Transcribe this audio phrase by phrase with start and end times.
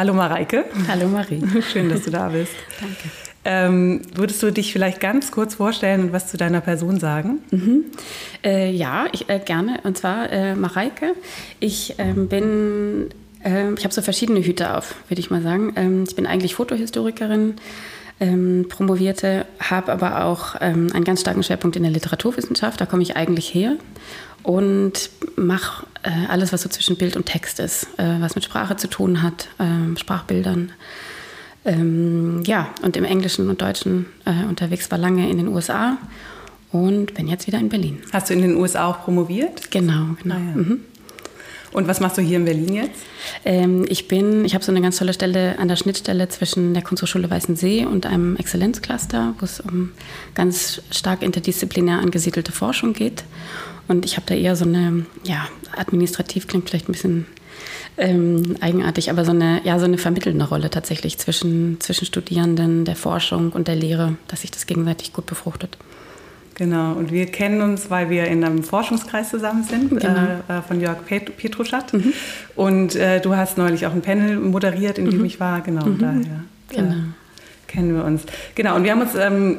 [0.00, 0.64] Hallo Mareike.
[0.88, 1.42] Hallo Marie.
[1.72, 2.54] Schön, dass du da bist.
[2.80, 3.10] Danke.
[3.44, 7.40] Ähm, würdest du dich vielleicht ganz kurz vorstellen und was zu deiner Person sagen?
[7.50, 7.84] Mhm.
[8.42, 9.80] Äh, ja, ich, äh, gerne.
[9.82, 11.12] Und zwar äh, Mareike.
[11.58, 13.10] Ich ähm, bin,
[13.44, 15.74] ähm, ich habe so verschiedene Hüte auf, würde ich mal sagen.
[15.76, 17.56] Ähm, ich bin eigentlich Fotohistorikerin,
[18.20, 22.80] ähm, promovierte, habe aber auch ähm, einen ganz starken Schwerpunkt in der Literaturwissenschaft.
[22.80, 23.76] Da komme ich eigentlich her
[24.42, 28.76] und mache äh, alles, was so zwischen Bild und Text ist, äh, was mit Sprache
[28.76, 30.72] zu tun hat, äh, Sprachbildern.
[31.64, 35.98] Ähm, ja, und im Englischen und Deutschen äh, unterwegs war lange in den USA
[36.72, 38.00] und bin jetzt wieder in Berlin.
[38.12, 39.70] Hast du in den USA auch promoviert?
[39.70, 40.36] Genau, genau.
[40.36, 40.56] Ah, ja.
[40.56, 40.80] mhm.
[41.72, 43.00] Und was machst du hier in Berlin jetzt?
[43.44, 46.82] Ähm, ich bin, ich habe so eine ganz tolle Stelle an der Schnittstelle zwischen der
[46.82, 49.92] Kunsthochschule Weißensee und einem Exzellenzcluster, wo es um
[50.34, 53.22] ganz stark interdisziplinär angesiedelte Forschung geht.
[53.90, 57.26] Und ich habe da eher so eine, ja, administrativ klingt vielleicht ein bisschen
[57.98, 62.94] ähm, eigenartig, aber so eine, ja, so eine vermittelnde Rolle tatsächlich zwischen, zwischen Studierenden, der
[62.94, 65.76] Forschung und der Lehre, dass sich das gegenseitig gut befruchtet.
[66.54, 70.20] Genau, und wir kennen uns, weil wir in einem Forschungskreis zusammen sind, genau.
[70.48, 71.92] äh, äh von Jörg Pet Petruschat.
[71.92, 72.12] Mhm.
[72.54, 75.24] Und äh, du hast neulich auch ein Panel moderiert, in dem mhm.
[75.24, 75.98] ich war, genau, mhm.
[75.98, 76.94] daher äh, genau.
[77.66, 78.22] kennen wir uns.
[78.54, 79.58] Genau, und wir haben uns ähm,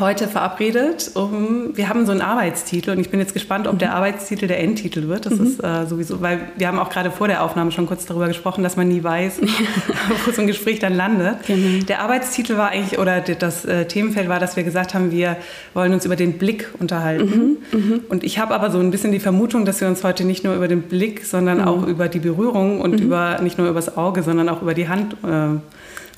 [0.00, 1.10] heute verabredet.
[1.14, 3.78] Um, wir haben so einen Arbeitstitel und ich bin jetzt gespannt, ob mhm.
[3.78, 5.26] der Arbeitstitel der Endtitel wird.
[5.26, 5.46] Das mhm.
[5.46, 8.62] ist äh, sowieso, weil wir haben auch gerade vor der Aufnahme schon kurz darüber gesprochen,
[8.62, 9.40] dass man nie weiß,
[10.26, 11.46] wo so ein Gespräch dann landet.
[11.46, 11.84] Genau.
[11.84, 15.36] Der Arbeitstitel war eigentlich, oder das äh, Themenfeld war, dass wir gesagt haben, wir
[15.74, 17.58] wollen uns über den Blick unterhalten.
[17.72, 17.78] Mhm.
[17.78, 18.00] mhm.
[18.08, 20.54] Und ich habe aber so ein bisschen die Vermutung, dass wir uns heute nicht nur
[20.54, 21.64] über den Blick, sondern mhm.
[21.64, 23.06] auch über die Berührung und mhm.
[23.06, 25.58] über nicht nur über das Auge, sondern auch über die Hand äh,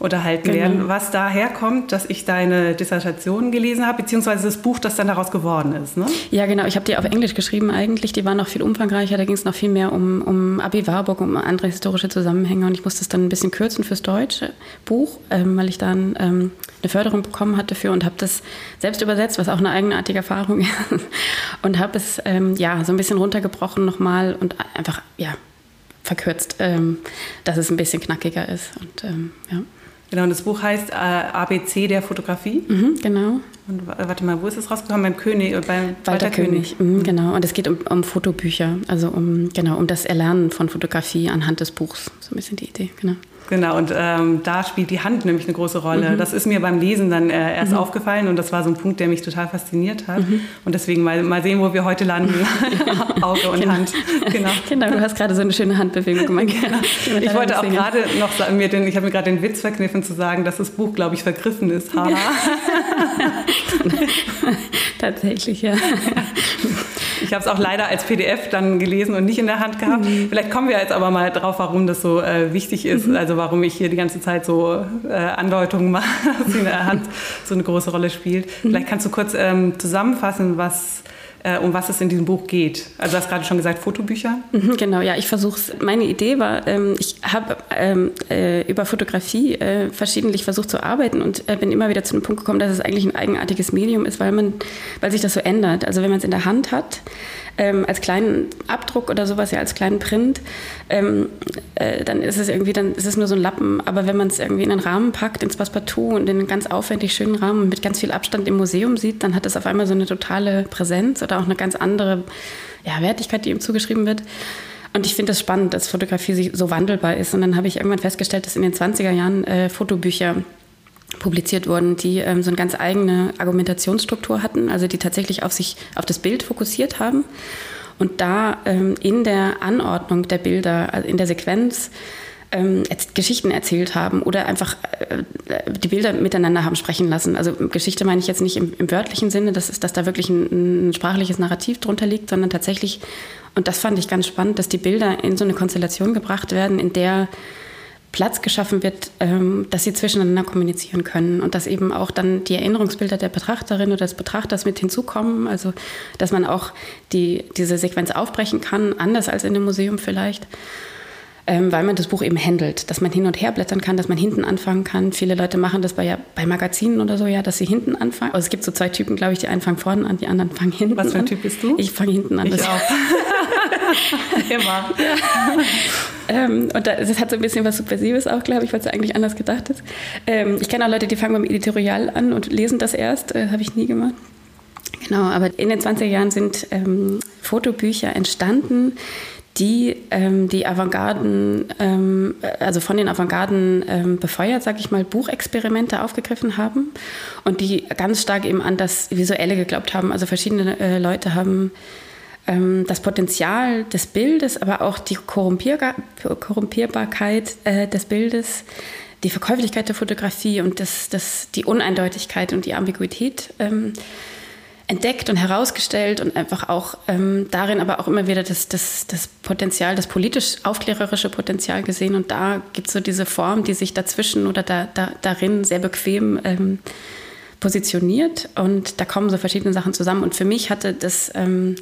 [0.00, 0.56] unterhalten genau.
[0.56, 5.08] werden, was daher kommt, dass ich deine Dissertation gelesen habe, beziehungsweise das Buch, das dann
[5.08, 5.96] daraus geworden ist.
[5.96, 6.06] Ne?
[6.30, 6.66] Ja, genau.
[6.66, 8.12] Ich habe die auf Englisch geschrieben eigentlich.
[8.12, 9.17] Die waren noch viel umfangreicher.
[9.17, 12.67] Da ging es noch viel mehr um, um Abi Warburg, um andere historische Zusammenhänge.
[12.67, 14.52] Und ich musste es dann ein bisschen kürzen fürs deutsche
[14.84, 18.42] Buch, ähm, weil ich dann ähm, eine Förderung bekommen hatte dafür und habe das
[18.78, 20.70] selbst übersetzt, was auch eine eigenartige Erfahrung ist.
[21.62, 25.34] und habe es ähm, ja so ein bisschen runtergebrochen nochmal und einfach ja
[26.05, 26.98] verkürzt, ähm,
[27.42, 28.70] dass es ein bisschen knackiger ist.
[28.80, 29.58] Und ähm, ja.
[30.11, 32.63] Genau, und das Buch heißt äh, ABC der Fotografie.
[32.67, 33.41] Mhm, genau.
[33.69, 35.02] Und warte mal, wo ist es rausgekommen?
[35.02, 36.79] Beim König, äh, beim Walter, Walter König.
[36.79, 36.80] König.
[36.80, 37.35] Mhm, genau.
[37.35, 41.61] Und es geht um, um, Fotobücher, also um genau um das Erlernen von Fotografie anhand
[41.61, 42.11] des Buchs.
[42.20, 43.17] So ein bisschen die Idee, genau.
[43.48, 46.11] Genau, und ähm, da spielt die Hand nämlich eine große Rolle.
[46.11, 46.19] Mhm.
[46.19, 47.79] Das ist mir beim Lesen dann äh, erst mhm.
[47.79, 50.20] aufgefallen und das war so ein Punkt, der mich total fasziniert hat.
[50.20, 50.42] Mhm.
[50.67, 52.35] Und deswegen mal, mal sehen, wo wir heute landen.
[53.23, 53.73] Auge und genau.
[53.73, 53.92] Hand.
[54.31, 54.51] Genau.
[54.69, 56.48] genau, du hast gerade so eine schöne Handbewegung gemacht.
[57.07, 57.20] genau.
[57.20, 60.03] Ich wollte auch gerade noch sagen, mir den, ich habe mir gerade den Witz verkniffen
[60.03, 61.95] zu sagen, dass das Buch, glaube ich, vergriffen ist.
[61.95, 62.09] Ja.
[64.98, 65.75] Tatsächlich, ja.
[67.23, 70.05] Ich habe es auch leider als PDF dann gelesen und nicht in der Hand gehabt.
[70.05, 70.29] Mhm.
[70.29, 73.06] Vielleicht kommen wir jetzt aber mal drauf, warum das so äh, wichtig ist.
[73.06, 73.17] Mhm.
[73.17, 76.08] Also warum ich hier die ganze Zeit so äh, Andeutungen mache,
[76.45, 77.02] dass in der Hand
[77.45, 78.46] so eine große Rolle spielt.
[78.46, 78.70] Mhm.
[78.70, 81.02] Vielleicht kannst du kurz ähm, zusammenfassen, was
[81.62, 82.86] um was es in diesem Buch geht.
[82.98, 84.38] Also du hast gerade schon gesagt, Fotobücher.
[84.52, 85.72] Mhm, genau, ja, ich versuche es.
[85.80, 91.22] Meine Idee war, ähm, ich habe ähm, äh, über Fotografie äh, verschiedentlich versucht zu arbeiten
[91.22, 94.04] und äh, bin immer wieder zu dem Punkt gekommen, dass es eigentlich ein eigenartiges Medium
[94.04, 94.54] ist, weil, man,
[95.00, 95.84] weil sich das so ändert.
[95.84, 97.00] Also wenn man es in der Hand hat,
[97.58, 100.41] ähm, als kleinen Abdruck oder sowas, ja, als kleinen Print,
[100.89, 101.29] ähm,
[101.74, 103.80] äh, dann ist es irgendwie, dann ist es nur so ein Lappen.
[103.86, 106.67] Aber wenn man es irgendwie in einen Rahmen packt, ins Passepartout und in einen ganz
[106.67, 109.86] aufwendig schönen Rahmen mit ganz viel Abstand im Museum sieht, dann hat es auf einmal
[109.86, 112.24] so eine totale Präsenz oder auch eine ganz andere
[112.85, 114.23] ja, Wertigkeit, die ihm zugeschrieben wird.
[114.95, 117.35] Und ich finde das spannend, dass Fotografie so wandelbar ist.
[117.35, 120.36] Und dann habe ich irgendwann festgestellt, dass in den 20er Jahren äh, Fotobücher
[121.19, 125.77] publiziert wurden, die ähm, so eine ganz eigene Argumentationsstruktur hatten, also die tatsächlich auf sich,
[125.95, 127.24] auf das Bild fokussiert haben
[127.98, 131.91] und da ähm, in der Anordnung der Bilder, also in der Sequenz,
[132.50, 135.23] ähm, Geschichten erzählt haben oder einfach äh,
[135.70, 137.37] die Bilder miteinander haben sprechen lassen.
[137.37, 140.88] Also Geschichte meine ich jetzt nicht im, im wörtlichen Sinne, dass, dass da wirklich ein,
[140.88, 143.00] ein, sprachliches Narrativ drunter liegt, sondern tatsächlich,
[143.55, 146.79] und das fand ich ganz spannend, dass die Bilder in so eine Konstellation gebracht werden,
[146.79, 147.29] in der
[148.12, 152.55] Platz geschaffen wird, ähm, dass sie zwischeneinander kommunizieren können und dass eben auch dann die
[152.55, 155.46] Erinnerungsbilder der Betrachterin oder des Betrachters mit hinzukommen.
[155.46, 155.72] Also,
[156.16, 156.72] dass man auch
[157.12, 160.46] die, diese Sequenz aufbrechen kann, anders als in einem Museum vielleicht,
[161.49, 164.06] ähm, weil man das Buch eben handelt, dass man hin und her blättern kann, dass
[164.06, 165.12] man hinten anfangen kann.
[165.12, 168.35] Viele Leute machen das bei, ja, bei Magazinen oder so, ja, dass sie hinten anfangen.
[168.35, 170.50] Also es gibt so zwei Typen, glaube ich, die einen fangen vorne an, die anderen
[170.50, 171.06] fangen hinten an.
[171.06, 171.75] Was für ein Typ bist du?
[171.79, 172.49] Ich fange hinten an.
[172.49, 172.81] Ich auch.
[174.50, 174.95] Immer.
[174.99, 175.65] Ja.
[176.29, 179.35] Ähm, und das hat so ein bisschen was Subversives auch, glaube ich, was eigentlich anders
[179.35, 179.83] gedacht ist.
[180.27, 183.35] Ähm, ich kenne auch Leute, die fangen beim Editorial an und lesen das erst.
[183.35, 184.12] Äh, Habe ich nie gemacht.
[185.09, 188.93] Genau, aber in den 20er Jahren sind ähm, Fotobücher entstanden,
[189.58, 196.02] die ähm, die Avantgarden, ähm, also von den Avantgarden ähm, befeuert, sage ich mal, Buchexperimente
[196.02, 196.93] aufgegriffen haben
[197.44, 200.12] und die ganz stark eben an das Visuelle geglaubt haben.
[200.12, 201.72] Also verschiedene äh, Leute haben
[202.46, 205.94] ähm, das Potenzial des Bildes, aber auch die Korrumpierbar
[206.40, 208.64] Korrumpierbarkeit äh, des Bildes,
[209.25, 213.93] die Verkäuflichkeit der Fotografie und das, das, die Uneindeutigkeit und die Ambiguität ähm,
[214.88, 219.29] entdeckt und herausgestellt und einfach auch ähm, darin aber auch immer wieder das, das, das
[219.29, 222.14] Potenzial, das politisch-aufklärerische Potenzial gesehen.
[222.14, 225.79] Und da gibt es so diese Form, die sich dazwischen oder da, da, darin sehr
[225.79, 226.79] bequem ähm,
[227.61, 228.49] positioniert.
[228.56, 230.23] Und da kommen so verschiedene Sachen zusammen.
[230.23, 231.76] Und für mich hatte das, ähm,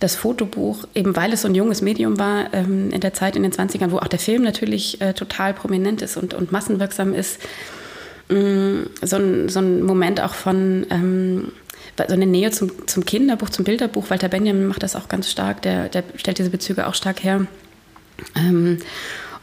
[0.00, 3.42] das Fotobuch, eben weil es so ein junges Medium war, ähm, in der Zeit in
[3.42, 7.40] den 20ern, wo auch der Film natürlich äh, total prominent ist und, und massenwirksam ist,
[8.28, 11.52] mm, so ein, so ein Moment auch von ähm,
[11.96, 14.10] so eine Nähe zum, zum Kinderbuch, zum Bilderbuch.
[14.10, 17.46] Walter Benjamin macht das auch ganz stark, der, der stellt diese Bezüge auch stark her.
[18.36, 18.78] Ähm,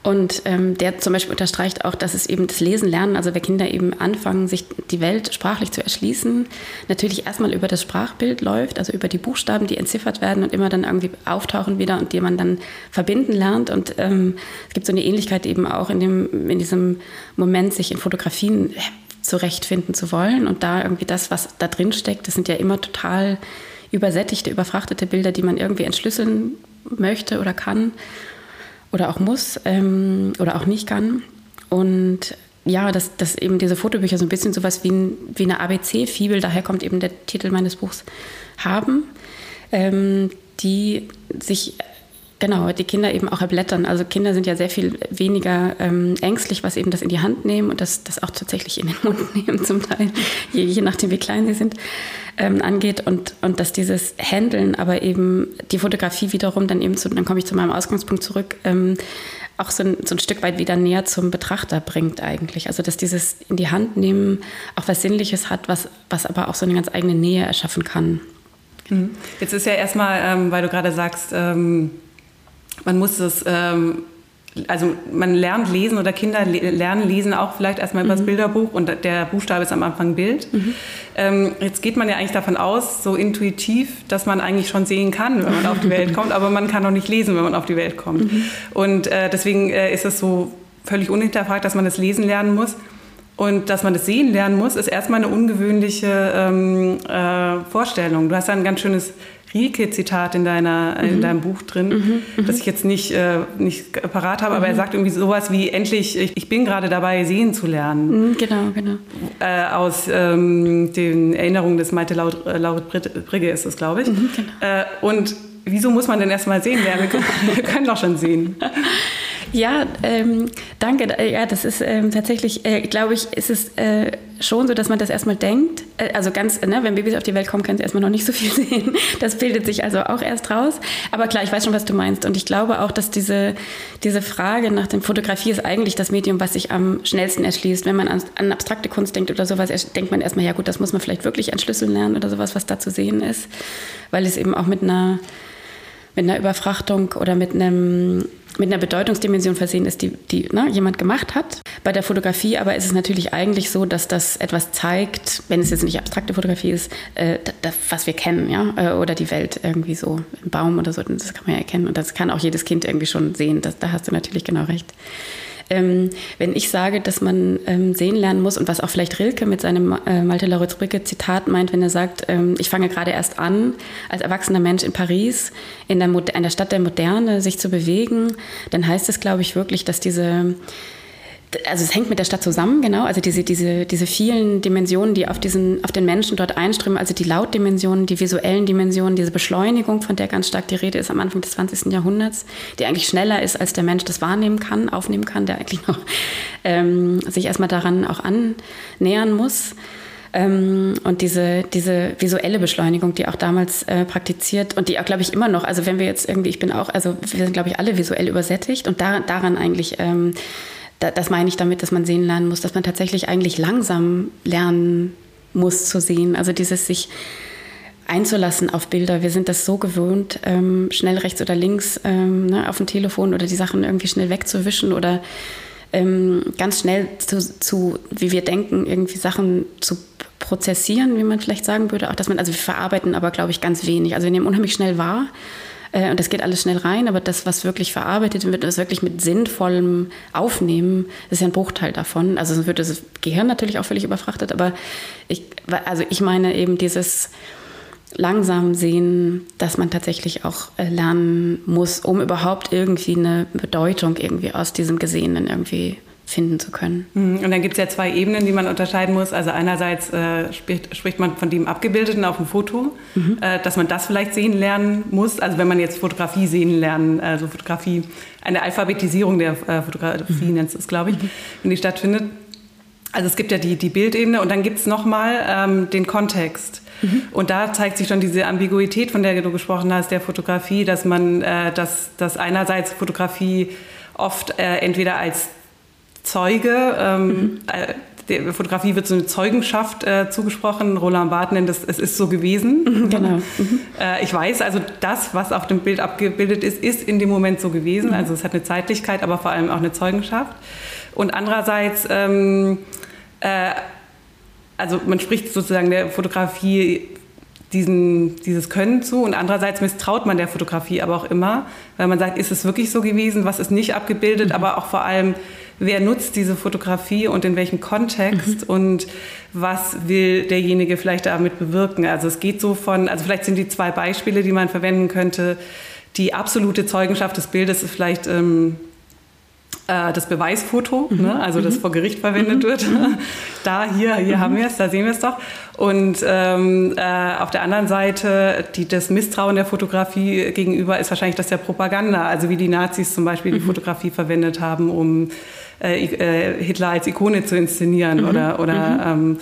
[0.03, 3.42] und ähm, der zum Beispiel unterstreicht auch, dass es eben das Lesen lernen, also wenn
[3.42, 6.48] Kinder eben anfangen, sich die Welt sprachlich zu erschließen,
[6.88, 10.69] natürlich erstmal über das Sprachbild läuft, also über die Buchstaben, die entziffert werden und immer
[10.69, 12.57] dann irgendwie auftauchen wieder und die man dann
[12.89, 13.69] verbinden lernt.
[13.69, 14.38] Und ähm,
[14.69, 17.00] es gibt so eine Ähnlichkeit eben auch in, dem, in diesem
[17.36, 18.74] Moment, sich in Fotografien
[19.21, 20.47] zurechtfinden zu wollen.
[20.47, 23.38] Und da irgendwie das, was da drin steckt, das sind ja immer total
[23.91, 26.53] übersättigte, überfrachtete Bilder, die man irgendwie entschlüsseln
[26.89, 27.91] möchte oder kann
[28.91, 31.23] oder auch muss ähm, oder auch nicht kann.
[31.69, 32.35] Und
[32.65, 36.41] ja, dass, dass eben diese Fotobücher so ein bisschen sowas wie, ein, wie eine ABC-Fibel,
[36.41, 38.03] daher kommt eben der Titel meines Buchs,
[38.57, 39.03] haben,
[39.71, 40.29] ähm,
[40.59, 41.07] die
[41.39, 41.75] sich
[42.42, 43.86] Genau, die Kinder eben auch erblättern.
[43.86, 47.46] Also Kinder sind ja sehr viel weniger ähm, ängstlich, was eben das in die Hand
[47.46, 50.10] nehmen und das, das auch tatsächlich in den Mund nehmen zum Teil,
[50.52, 51.76] je, je nachdem wie klein sie sind,
[52.38, 53.06] ähm, angeht.
[53.06, 57.38] Und, und dass dieses Handeln, aber eben die Fotografie wiederum dann eben zu, dann komme
[57.38, 58.98] ich zu meinem Ausgangspunkt zurück, ähm,
[59.58, 62.66] auch so ein, so ein Stück weit wieder näher zum Betrachter bringt eigentlich.
[62.66, 64.40] Also dass dieses in die Hand nehmen
[64.76, 68.20] auch was Sinnliches hat, was, was aber auch so eine ganz eigene Nähe erschaffen kann.
[68.90, 69.12] Mhm.
[69.40, 71.92] Jetzt ist ja erstmal, ähm, weil du gerade sagst, ähm
[72.85, 74.03] man muss es, ähm,
[74.68, 78.25] also man lernt lesen oder Kinder lernen lesen auch vielleicht erstmal über das mhm.
[78.25, 80.51] Bilderbuch und der Buchstabe ist am Anfang Bild.
[80.51, 80.75] Mhm.
[81.15, 85.12] Ähm, jetzt geht man ja eigentlich davon aus, so intuitiv, dass man eigentlich schon sehen
[85.12, 87.56] kann, wenn man auf die Welt kommt, aber man kann noch nicht lesen, wenn man
[87.56, 88.31] auf die Welt kommt.
[88.31, 88.44] Mhm.
[88.73, 90.51] Und äh, deswegen äh, ist es so
[90.83, 92.75] völlig unhinterfragt, dass man das Lesen lernen muss.
[93.38, 98.29] Und dass man das sehen lernen muss, ist erstmal eine ungewöhnliche ähm, äh, Vorstellung.
[98.29, 99.13] Du hast ein ganz schönes
[99.53, 101.09] Rieke-Zitat in, deiner, mhm.
[101.09, 104.68] in deinem Buch drin, mhm, mhm, das ich jetzt nicht, äh, nicht parat habe, aber
[104.68, 104.77] er mhm.
[104.77, 108.30] sagt irgendwie sowas wie, endlich, ich, ich bin gerade dabei, sehen zu lernen.
[108.30, 108.95] Mhm, genau, genau.
[109.39, 112.89] Äh, aus ähm, den Erinnerungen des Maite Laut, äh, Laut
[113.25, 114.07] Brigge ist es, glaube ich.
[114.07, 114.51] Mhm, genau.
[114.62, 117.01] Äh, und wieso muss man denn erstmal sehen lernen?
[117.01, 118.56] Wir können, wir können doch schon sehen.
[119.53, 120.50] Ja, ähm,
[120.80, 121.07] danke.
[121.30, 124.98] Ja, das ist ähm, tatsächlich, äh, glaube ich, ist es äh, schon so, dass man
[124.98, 125.83] das erstmal denkt.
[125.98, 128.25] Äh, also ganz, ne, wenn Babys auf die Welt kommen, können sie erstmal noch nicht
[128.25, 128.95] so viel sehen.
[129.19, 130.75] Das bildet sich also auch erst raus.
[131.12, 132.25] Aber klar, ich weiß schon, was du meinst.
[132.25, 133.56] Und ich glaube auch, dass diese,
[134.03, 137.86] diese Frage nach dem Fotografie ist eigentlich das Medium, was sich am schnellsten erschließt.
[137.86, 140.80] Wenn man an, an abstrakte Kunst denkt oder sowas, denkt man erstmal, ja gut, das
[140.80, 143.49] muss man vielleicht wirklich entschlüsseln lernen oder sowas, was da zu sehen ist.
[144.11, 145.19] Weil es eben auch mit einer
[146.15, 148.25] mit einer Überfrachtung oder mit einem
[148.57, 151.61] mit einer Bedeutungsdimension versehen ist, die, die ne, jemand gemacht hat.
[151.83, 155.69] Bei der Fotografie aber ist es natürlich eigentlich so, dass das etwas zeigt, wenn es
[155.69, 159.61] jetzt nicht abstrakte Fotografie ist, äh, das, was wir kennen, ja, äh, oder die Welt
[159.63, 162.39] irgendwie so, im Baum oder so, das kann man ja erkennen und das kann auch
[162.39, 164.94] jedes Kind irgendwie schon sehen, das, da hast du natürlich genau recht
[165.71, 169.45] ähm, wenn ich sage, dass man ähm, sehen lernen muss und was auch vielleicht Rilke
[169.45, 173.11] mit seinem äh, Malte Laurits Brücke Zitat meint, wenn er sagt, ähm, ich fange gerade
[173.11, 173.73] erst an,
[174.09, 175.54] als erwachsener Mensch in Paris,
[175.87, 178.33] in der, in der Stadt der Moderne, sich zu bewegen,
[178.69, 180.56] dann heißt es, glaube ich, wirklich, dass diese
[181.68, 183.04] also es hängt mit der Stadt zusammen, genau.
[183.04, 187.14] Also diese, diese, diese vielen Dimensionen, die auf, diesen, auf den Menschen dort einströmen, also
[187.14, 191.20] die Lautdimensionen, die visuellen Dimensionen, diese Beschleunigung, von der ganz stark die Rede ist am
[191.20, 191.92] Anfang des 20.
[191.92, 192.46] Jahrhunderts,
[192.80, 196.00] die eigentlich schneller ist, als der Mensch das wahrnehmen kann, aufnehmen kann, der eigentlich noch
[196.64, 199.76] ähm, sich erstmal daran auch annähern muss.
[200.34, 205.22] Ähm, und diese, diese visuelle Beschleunigung, die auch damals äh, praktiziert und die auch, glaube
[205.22, 207.68] ich, immer noch, also wenn wir jetzt irgendwie, ich bin auch, also wir sind, glaube
[207.68, 210.34] ich, alle visuell übersättigt und da, daran eigentlich ähm,
[211.10, 215.16] das meine ich damit, dass man sehen lernen muss, dass man tatsächlich eigentlich langsam lernen
[215.54, 216.36] muss zu sehen.
[216.36, 217.10] Also dieses sich
[218.08, 219.22] einzulassen auf Bilder.
[219.24, 223.34] Wir sind das so gewöhnt, ähm, schnell rechts oder links ähm, ne, auf dem Telefon
[223.34, 225.22] oder die Sachen irgendwie schnell wegzuwischen oder
[225.94, 229.98] ähm, ganz schnell zu, zu, wie wir denken, irgendwie Sachen zu
[230.40, 232.10] prozessieren, wie man vielleicht sagen würde.
[232.10, 234.14] Auch dass man, also wir verarbeiten aber, glaube ich, ganz wenig.
[234.14, 235.28] Also wir nehmen unheimlich schnell wahr
[235.94, 239.21] und das geht alles schnell rein, aber das, was wirklich verarbeitet wird, das wirklich mit
[239.21, 242.38] sinnvollem Aufnehmen, ist ja ein Bruchteil davon.
[242.38, 244.71] Also sonst wird das Gehirn natürlich auch völlig überfrachtet, aber
[245.28, 245.44] ich,
[245.86, 247.30] also ich meine eben dieses
[248.16, 254.54] langsam sehen, dass man tatsächlich auch äh, lernen muss, um überhaupt irgendwie eine Bedeutung irgendwie
[254.54, 255.98] aus diesem Gesehenen irgendwie
[256.31, 257.07] finden zu können.
[257.14, 257.40] Mhm.
[257.44, 259.33] Und dann gibt es ja zwei Ebenen, die man unterscheiden muss.
[259.33, 263.38] Also einerseits äh, spricht, spricht, man von dem Abgebildeten auf dem Foto, mhm.
[263.42, 265.40] äh, dass man das vielleicht sehen lernen muss.
[265.40, 268.04] Also wenn man jetzt Fotografie sehen lernen, also Fotografie,
[268.42, 270.54] eine Alphabetisierung der äh, Fotografie mhm.
[270.54, 271.30] nennt es, glaube ich, mhm.
[271.64, 272.23] wenn die stattfindet.
[273.11, 276.81] Also es gibt ja die, die Bildebene und dann gibt es nochmal ähm, den Kontext.
[277.02, 277.23] Mhm.
[277.31, 281.04] Und da zeigt sich schon diese Ambiguität, von der du gesprochen hast, der Fotografie, dass
[281.04, 283.71] man, äh, dass, dass einerseits Fotografie
[284.14, 285.50] oft äh, entweder als
[286.23, 286.95] Zeuge.
[286.97, 287.59] Ähm, mhm.
[287.68, 287.94] Äh,
[288.30, 290.97] der Fotografie wird so eine Zeugenschaft äh, zugesprochen.
[290.97, 292.83] Roland Barth nennt es, es ist so gewesen.
[292.83, 293.37] Mhm, genau.
[293.57, 293.80] Mhm.
[293.99, 297.59] Äh, ich weiß also, das, was auf dem Bild abgebildet ist, ist in dem Moment
[297.59, 298.09] so gewesen.
[298.09, 298.16] Mhm.
[298.16, 300.56] Also es hat eine Zeitlichkeit, aber vor allem auch eine Zeugenschaft.
[301.13, 302.78] Und andererseits, ähm,
[303.42, 303.71] äh,
[304.78, 307.09] also man spricht sozusagen der Fotografie
[307.73, 312.19] diesen, dieses Können zu und andererseits misstraut man der Fotografie aber auch immer, weil man
[312.19, 314.56] sagt, ist es wirklich so gewesen, was ist nicht abgebildet, mhm.
[314.56, 315.35] aber auch vor allem,
[315.81, 318.73] wer nutzt diese Fotografie und in welchem Kontext mhm.
[318.73, 319.07] und
[319.52, 322.06] was will derjenige vielleicht damit bewirken.
[322.06, 325.57] Also es geht so von, also vielleicht sind die zwei Beispiele, die man verwenden könnte.
[326.18, 328.76] Die absolute Zeugenschaft des Bildes ist vielleicht ähm,
[329.88, 331.21] äh, das Beweisfoto, mhm.
[331.21, 331.42] ne?
[331.42, 331.80] also das mhm.
[331.80, 332.68] vor Gericht verwendet mhm.
[332.68, 332.85] wird.
[333.64, 335.38] Da, hier, hier haben wir es, da sehen wir es doch.
[335.78, 341.35] Und ähm, äh, auf der anderen Seite, die, das Misstrauen der Fotografie gegenüber ist wahrscheinlich
[341.35, 345.30] das der Propaganda, also wie die Nazis zum Beispiel die Fotografie verwendet haben, um
[345.81, 348.30] äh, äh, Hitler als Ikone zu inszenieren mhm.
[348.30, 349.38] oder, oder mhm.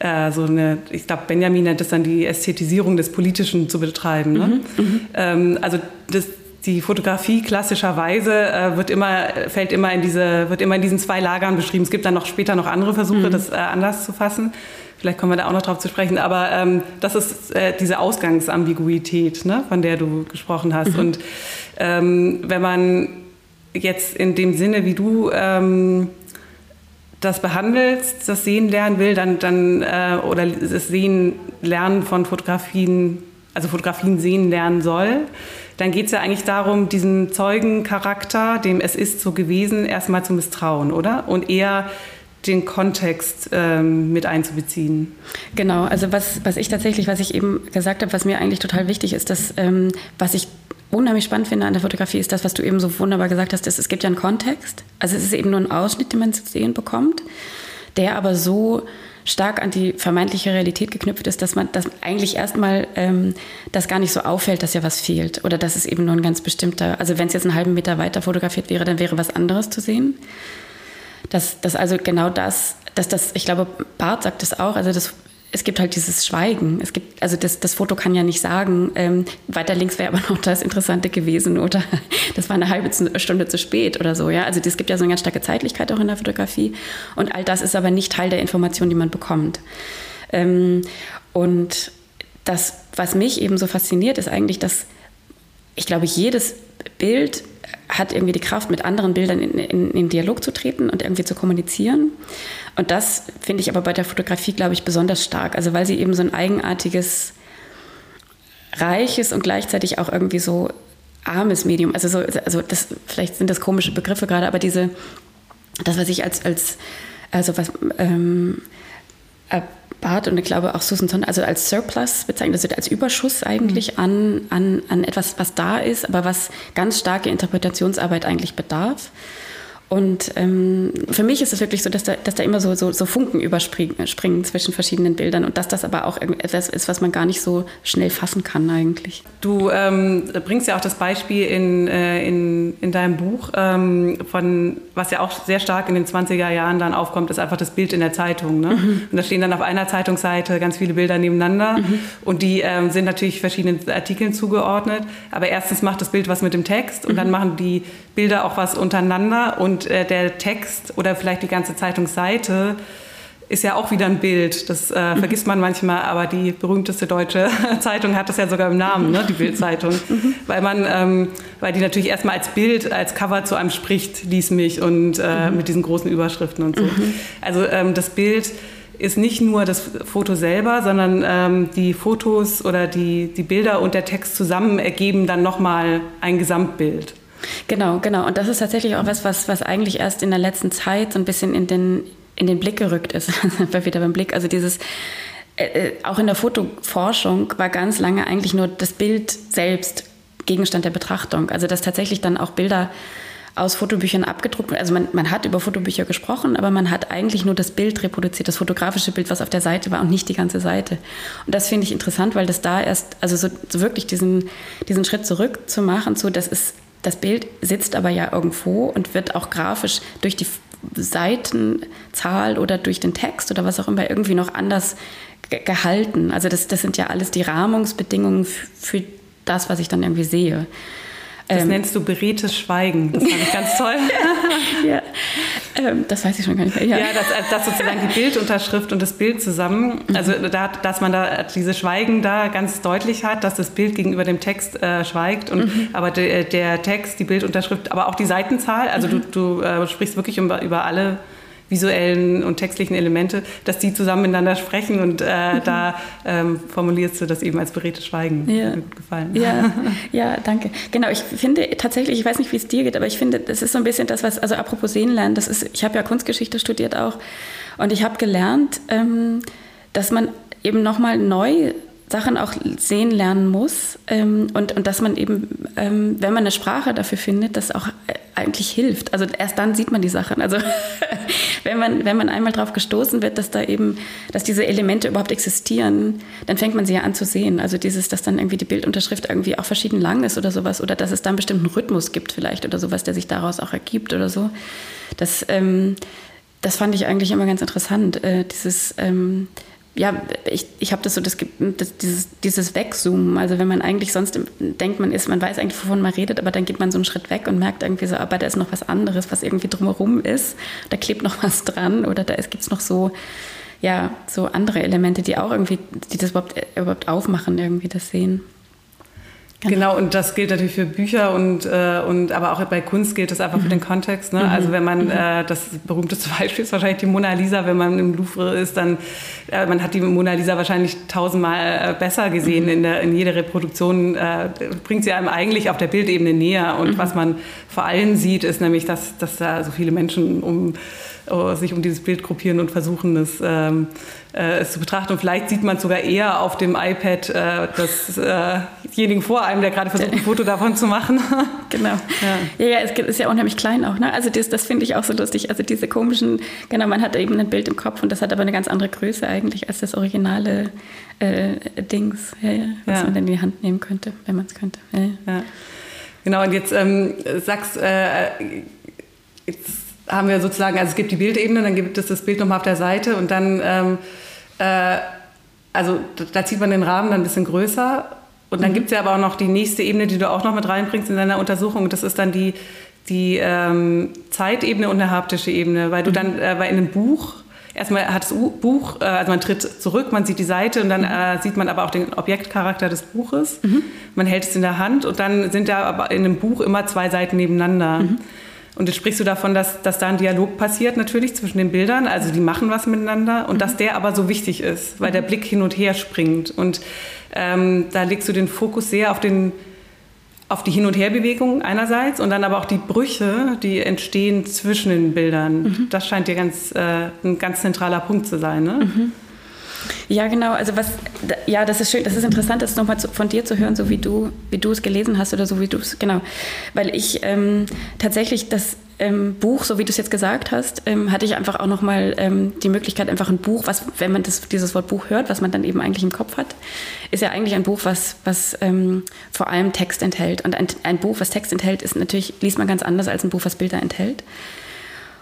[0.00, 3.80] ähm, äh, so eine, ich glaube, Benjamin nennt es dann die Ästhetisierung des Politischen zu
[3.80, 4.32] betreiben.
[4.32, 4.46] Ne?
[4.76, 4.84] Mhm.
[4.84, 5.00] mhm.
[5.14, 5.78] Ähm, also
[6.10, 6.26] das,
[6.66, 11.20] die Fotografie klassischerweise äh, wird immer, fällt immer in diese, wird immer in diesen zwei
[11.20, 11.84] Lagern beschrieben.
[11.84, 13.30] Es gibt dann noch später noch andere Versuche, mhm.
[13.30, 14.52] das äh, anders zu fassen.
[14.98, 16.18] Vielleicht kommen wir da auch noch drauf zu sprechen.
[16.18, 20.92] Aber ähm, das ist äh, diese Ausgangsambiguität, ne, von der du gesprochen hast.
[20.92, 20.98] Mhm.
[20.98, 21.18] Und
[21.78, 23.08] ähm, wenn man
[23.74, 26.08] jetzt in dem Sinne, wie du ähm,
[27.20, 33.18] das behandelst, das Sehen lernen will, dann, dann äh, oder das Sehen lernen von Fotografien,
[33.54, 35.22] also Fotografien sehen lernen soll,
[35.76, 40.32] dann geht es ja eigentlich darum, diesen Zeugencharakter, dem es ist so gewesen, erstmal zu
[40.32, 41.24] misstrauen, oder?
[41.28, 41.90] Und eher
[42.46, 45.12] den Kontext ähm, mit einzubeziehen.
[45.54, 48.88] Genau, also was, was ich tatsächlich, was ich eben gesagt habe, was mir eigentlich total
[48.88, 50.48] wichtig ist, dass ähm, was ich
[50.90, 53.66] unheimlich spannend finde an der Fotografie, ist das, was du eben so wunderbar gesagt hast,
[53.66, 54.84] ist, es gibt ja einen Kontext.
[54.98, 57.22] Also es ist eben nur ein Ausschnitt, den man zu sehen bekommt,
[57.96, 58.86] der aber so
[59.24, 63.34] stark an die vermeintliche Realität geknüpft ist, dass man dass eigentlich erstmal ähm,
[63.70, 66.22] das gar nicht so auffällt, dass ja was fehlt oder dass es eben nur ein
[66.22, 69.30] ganz bestimmter, also wenn es jetzt einen halben Meter weiter fotografiert wäre, dann wäre was
[69.30, 70.18] anderes zu sehen.
[71.28, 73.66] Dass, dass also genau das, dass das, ich glaube,
[73.98, 75.14] Barth sagt es auch, also das
[75.52, 76.78] es gibt halt dieses Schweigen.
[76.80, 80.22] Es gibt, also das, das Foto kann ja nicht sagen, ähm, weiter links wäre aber
[80.28, 81.82] noch das Interessante gewesen oder
[82.36, 84.30] das war eine halbe Stunde zu spät oder so.
[84.30, 86.74] Ja, also es gibt ja so eine ganz starke Zeitlichkeit auch in der Fotografie
[87.16, 89.60] und all das ist aber nicht Teil der Information, die man bekommt.
[90.32, 90.82] Ähm,
[91.32, 91.92] und
[92.44, 94.86] das, was mich eben so fasziniert, ist eigentlich, dass
[95.74, 96.54] ich glaube, jedes
[96.98, 97.44] Bild
[97.88, 101.24] hat irgendwie die Kraft, mit anderen Bildern in, in, in Dialog zu treten und irgendwie
[101.24, 102.12] zu kommunizieren.
[102.80, 105.54] Und das finde ich aber bei der Fotografie, glaube ich, besonders stark.
[105.54, 107.34] Also weil sie eben so ein eigenartiges,
[108.74, 110.70] reiches und gleichzeitig auch irgendwie so
[111.22, 114.88] armes Medium, also so, also das, vielleicht sind das komische Begriffe gerade, aber diese,
[115.84, 116.78] das, was ich als, als
[117.30, 118.62] also was, ähm,
[120.00, 123.98] Barth und ich glaube auch Susan Son, also als Surplus bezeichnet, also als Überschuss eigentlich
[123.98, 124.02] mhm.
[124.02, 129.10] an, an, an etwas, was da ist, aber was ganz starke Interpretationsarbeit eigentlich bedarf.
[129.90, 132.92] Und ähm, für mich ist es wirklich so, dass da, dass da immer so, so,
[132.92, 133.96] so Funken überspringen
[134.44, 137.64] zwischen verschiedenen Bildern und dass das aber auch etwas ist, was man gar nicht so
[137.82, 139.24] schnell fassen kann eigentlich.
[139.40, 144.76] Du ähm, bringst ja auch das Beispiel in, äh, in, in deinem Buch, ähm, von
[145.00, 147.94] was ja auch sehr stark in den 20er Jahren dann aufkommt, ist einfach das Bild
[147.94, 148.60] in der Zeitung.
[148.60, 148.76] Ne?
[148.76, 149.02] Mhm.
[149.10, 152.00] Und da stehen dann auf einer Zeitungsseite ganz viele Bilder nebeneinander mhm.
[152.24, 155.02] und die ähm, sind natürlich verschiedenen Artikeln zugeordnet.
[155.30, 157.16] Aber erstens macht das Bild was mit dem Text und mhm.
[157.16, 157.82] dann machen die
[158.14, 162.76] Bilder auch was untereinander und äh, der Text oder vielleicht die ganze Zeitungsseite
[163.50, 164.70] ist ja auch wieder ein Bild.
[164.70, 165.18] Das äh, mhm.
[165.18, 167.48] vergisst man manchmal, aber die berühmteste deutsche
[167.80, 170.34] Zeitung hat das ja sogar im Namen, ne, die Bildzeitung, mhm.
[170.46, 171.28] weil man, ähm,
[171.58, 175.50] weil die natürlich erstmal als Bild, als Cover zu einem spricht, lies mich und äh,
[175.50, 175.56] mhm.
[175.56, 176.84] mit diesen großen Überschriften und so.
[176.84, 177.14] Mhm.
[177.40, 178.52] Also ähm, das Bild
[179.00, 183.94] ist nicht nur das Foto selber, sondern ähm, die Fotos oder die, die Bilder und
[183.94, 187.14] der Text zusammen ergeben dann nochmal ein Gesamtbild.
[187.66, 188.26] Genau, genau.
[188.26, 191.18] Und das ist tatsächlich auch was, was, was eigentlich erst in der letzten Zeit so
[191.18, 192.04] ein bisschen in den,
[192.36, 193.30] in den Blick gerückt ist.
[193.84, 194.34] wieder beim Blick.
[194.34, 194.78] Also dieses,
[195.56, 200.04] äh, äh, auch in der Fotoforschung war ganz lange eigentlich nur das Bild selbst
[200.46, 201.50] Gegenstand der Betrachtung.
[201.50, 202.90] Also dass tatsächlich dann auch Bilder
[203.56, 204.72] aus Fotobüchern abgedruckt.
[204.72, 208.48] Also man, man hat über Fotobücher gesprochen, aber man hat eigentlich nur das Bild reproduziert,
[208.48, 210.98] das fotografische Bild, was auf der Seite war und nicht die ganze Seite.
[211.46, 214.48] Und das finde ich interessant, weil das da erst, also so, so wirklich diesen,
[214.88, 219.14] diesen Schritt zurück zu machen, so das ist, das Bild sitzt aber ja irgendwo und
[219.14, 220.46] wird auch grafisch durch die
[220.94, 224.96] Seitenzahl oder durch den Text oder was auch immer irgendwie noch anders
[225.48, 226.30] gehalten.
[226.30, 229.02] Also das, das sind ja alles die Rahmungsbedingungen für
[229.44, 230.66] das, was ich dann irgendwie sehe.
[231.50, 233.10] Das ähm, nennst du beredtes Schweigen.
[233.12, 233.96] Das fand ich ganz toll.
[234.86, 235.02] ja,
[235.74, 236.86] ähm, das weiß ich schon gar nicht mehr.
[236.86, 240.14] Ja, ja dass, dass, sozusagen die Bildunterschrift und das Bild zusammen, mhm.
[240.14, 244.22] also da, dass man da diese Schweigen da ganz deutlich hat, dass das Bild gegenüber
[244.22, 245.88] dem Text äh, schweigt und mhm.
[245.92, 249.22] aber de, der Text, die Bildunterschrift, aber auch die Seitenzahl, also mhm.
[249.32, 251.18] du, du äh, sprichst wirklich über, über alle
[251.70, 255.60] visuellen und textlichen Elemente, dass die zusammen miteinander sprechen und äh, mhm.
[255.64, 255.94] da
[256.26, 258.48] ähm, formulierst du das eben als beredtes Schweigen.
[258.50, 258.74] Ja.
[258.94, 259.34] Gefallen.
[259.34, 259.72] Ja,
[260.12, 260.70] ja, danke.
[260.90, 263.62] Genau, ich finde tatsächlich, ich weiß nicht, wie es dir geht, aber ich finde, das
[263.62, 266.02] ist so ein bisschen das, was, also apropos sehen lernen, das ist, ich habe ja
[266.02, 267.18] Kunstgeschichte studiert auch
[267.78, 269.40] und ich habe gelernt, ähm,
[269.92, 270.28] dass man
[270.62, 271.72] eben nochmal neu
[272.10, 276.50] Sachen auch sehen lernen muss ähm, und, und dass man eben, ähm, wenn man eine
[276.50, 279.12] Sprache dafür findet, das auch äh, eigentlich hilft.
[279.12, 280.42] Also erst dann sieht man die Sachen.
[280.42, 280.56] Also
[281.62, 283.96] wenn man, wenn man einmal darauf gestoßen wird, dass da eben,
[284.32, 287.60] dass diese Elemente überhaupt existieren, dann fängt man sie ja an zu sehen.
[287.60, 290.96] Also dieses, dass dann irgendwie die Bildunterschrift irgendwie auch verschieden lang ist oder sowas oder
[290.96, 294.12] dass es da einen bestimmten Rhythmus gibt vielleicht oder sowas, der sich daraus auch ergibt
[294.12, 294.50] oder so.
[295.16, 295.94] Das, ähm,
[296.60, 298.24] das fand ich eigentlich immer ganz interessant.
[298.24, 299.46] Äh, dieses ähm,
[299.94, 303.36] ja, ich, ich habe das so, das, das, dieses, dieses Wegzoomen.
[303.38, 306.50] Also wenn man eigentlich sonst denkt, man ist, man weiß eigentlich, wovon man redet, aber
[306.50, 308.70] dann geht man so einen Schritt weg und merkt irgendwie so, aber da ist noch
[308.70, 310.56] was anderes, was irgendwie drumherum ist.
[310.90, 313.10] Da klebt noch was dran oder da gibt es noch so,
[313.82, 315.78] ja, so andere Elemente, die auch irgendwie,
[316.12, 318.42] die das überhaupt, überhaupt aufmachen, irgendwie das Sehen.
[319.60, 319.74] Genau.
[319.74, 319.96] genau.
[319.96, 323.40] und das gilt natürlich für Bücher und, äh, und aber auch bei Kunst gilt das
[323.40, 323.62] einfach mhm.
[323.62, 324.32] für den Kontext.
[324.32, 324.42] Ne?
[324.42, 324.48] Mhm.
[324.48, 325.10] Also wenn man, mhm.
[325.10, 328.96] äh, das berühmteste Beispiel ist wahrscheinlich die Mona Lisa, wenn man im Louvre ist, dann,
[329.52, 332.64] äh, man hat die Mona Lisa wahrscheinlich tausendmal äh, besser gesehen.
[332.64, 332.70] Mhm.
[332.70, 334.48] In, der, in jeder Reproduktion äh,
[334.82, 336.78] bringt sie einem eigentlich auf der Bildebene näher.
[336.78, 336.98] Und mhm.
[336.98, 337.36] was man
[337.68, 340.72] vor allem sieht, ist nämlich, dass, dass da so viele Menschen um
[341.30, 343.88] äh, sich um dieses Bild gruppieren und versuchen, es, ähm,
[344.32, 345.12] äh, es zu betrachten.
[345.12, 349.70] Und vielleicht sieht man sogar eher auf dem iPad äh, desjenigen äh vor einem, der
[349.70, 351.20] gerade versucht, ein Foto davon zu machen.
[351.68, 351.88] genau.
[352.58, 352.64] Ja.
[352.64, 353.98] ja, ja, es ist ja unheimlich klein auch.
[353.98, 354.12] Ne?
[354.12, 355.50] Also das, das finde ich auch so lustig.
[355.50, 358.42] Also diese komischen, genau, man hat eben ein Bild im Kopf und das hat aber
[358.42, 360.70] eine ganz andere Größe eigentlich als das originale
[361.18, 364.54] äh, Dings, ja, ja, was man dann in die Hand nehmen könnte, wenn man es
[364.54, 364.78] könnte.
[366.24, 367.14] Genau, und jetzt ähm,
[367.44, 368.28] sagst, äh,
[369.46, 372.58] jetzt haben wir sozusagen, also es gibt die Bildebene, dann gibt es das Bild nochmal
[372.58, 373.98] auf der Seite und dann, ähm,
[374.58, 374.98] äh,
[375.72, 376.00] also
[376.32, 378.04] da zieht man den Rahmen dann ein bisschen größer
[378.50, 378.74] und dann mhm.
[378.74, 381.08] gibt es ja aber auch noch die nächste Ebene, die du auch noch mit reinbringst
[381.08, 381.88] in deiner Untersuchung.
[381.88, 382.54] Das ist dann die,
[383.08, 386.14] die ähm, Zeitebene und eine haptische Ebene, weil du mhm.
[386.14, 387.34] dann äh, in einem Buch
[387.74, 391.02] erstmal hat das Buch, äh, also man tritt zurück, man sieht die Seite und dann
[391.02, 391.06] mhm.
[391.06, 393.60] äh, sieht man aber auch den Objektcharakter des Buches.
[393.62, 393.82] Mhm.
[394.14, 396.86] Man hält es in der Hand und dann sind da aber in einem Buch immer
[396.86, 398.00] zwei Seiten nebeneinander.
[398.00, 398.18] Mhm.
[398.80, 402.06] Und jetzt sprichst du davon, dass, dass da ein Dialog passiert natürlich zwischen den Bildern,
[402.06, 403.58] also die machen was miteinander und mhm.
[403.58, 406.50] dass der aber so wichtig ist, weil der Blick hin und her springt.
[406.50, 406.80] Und
[407.34, 409.52] ähm, da legst du den Fokus sehr auf, den,
[410.48, 414.88] auf die Hin- und Herbewegung einerseits und dann aber auch die Brüche, die entstehen zwischen
[414.88, 415.62] den Bildern.
[415.62, 415.86] Mhm.
[415.90, 418.64] Das scheint dir ganz, äh, ein ganz zentraler Punkt zu sein.
[418.64, 418.80] Ne?
[418.86, 419.12] Mhm.
[420.08, 420.52] Ja, genau.
[420.52, 420.88] Also was,
[421.46, 423.98] ja, das ist schön, das ist interessant, das nochmal von dir zu hören, so wie
[423.98, 426.20] du, wie du es gelesen hast oder so wie du es, genau.
[426.74, 427.66] Weil ich ähm,
[427.98, 431.58] tatsächlich das ähm, Buch, so wie du es jetzt gesagt hast, ähm, hatte ich einfach
[431.58, 435.08] auch nochmal ähm, die Möglichkeit, einfach ein Buch, was, wenn man das, dieses Wort Buch
[435.08, 436.54] hört, was man dann eben eigentlich im Kopf hat,
[437.10, 440.42] ist ja eigentlich ein Buch, was, was ähm, vor allem Text enthält.
[440.44, 443.30] Und ein, ein Buch, was Text enthält, ist natürlich, liest man ganz anders als ein
[443.30, 444.22] Buch, was Bilder enthält.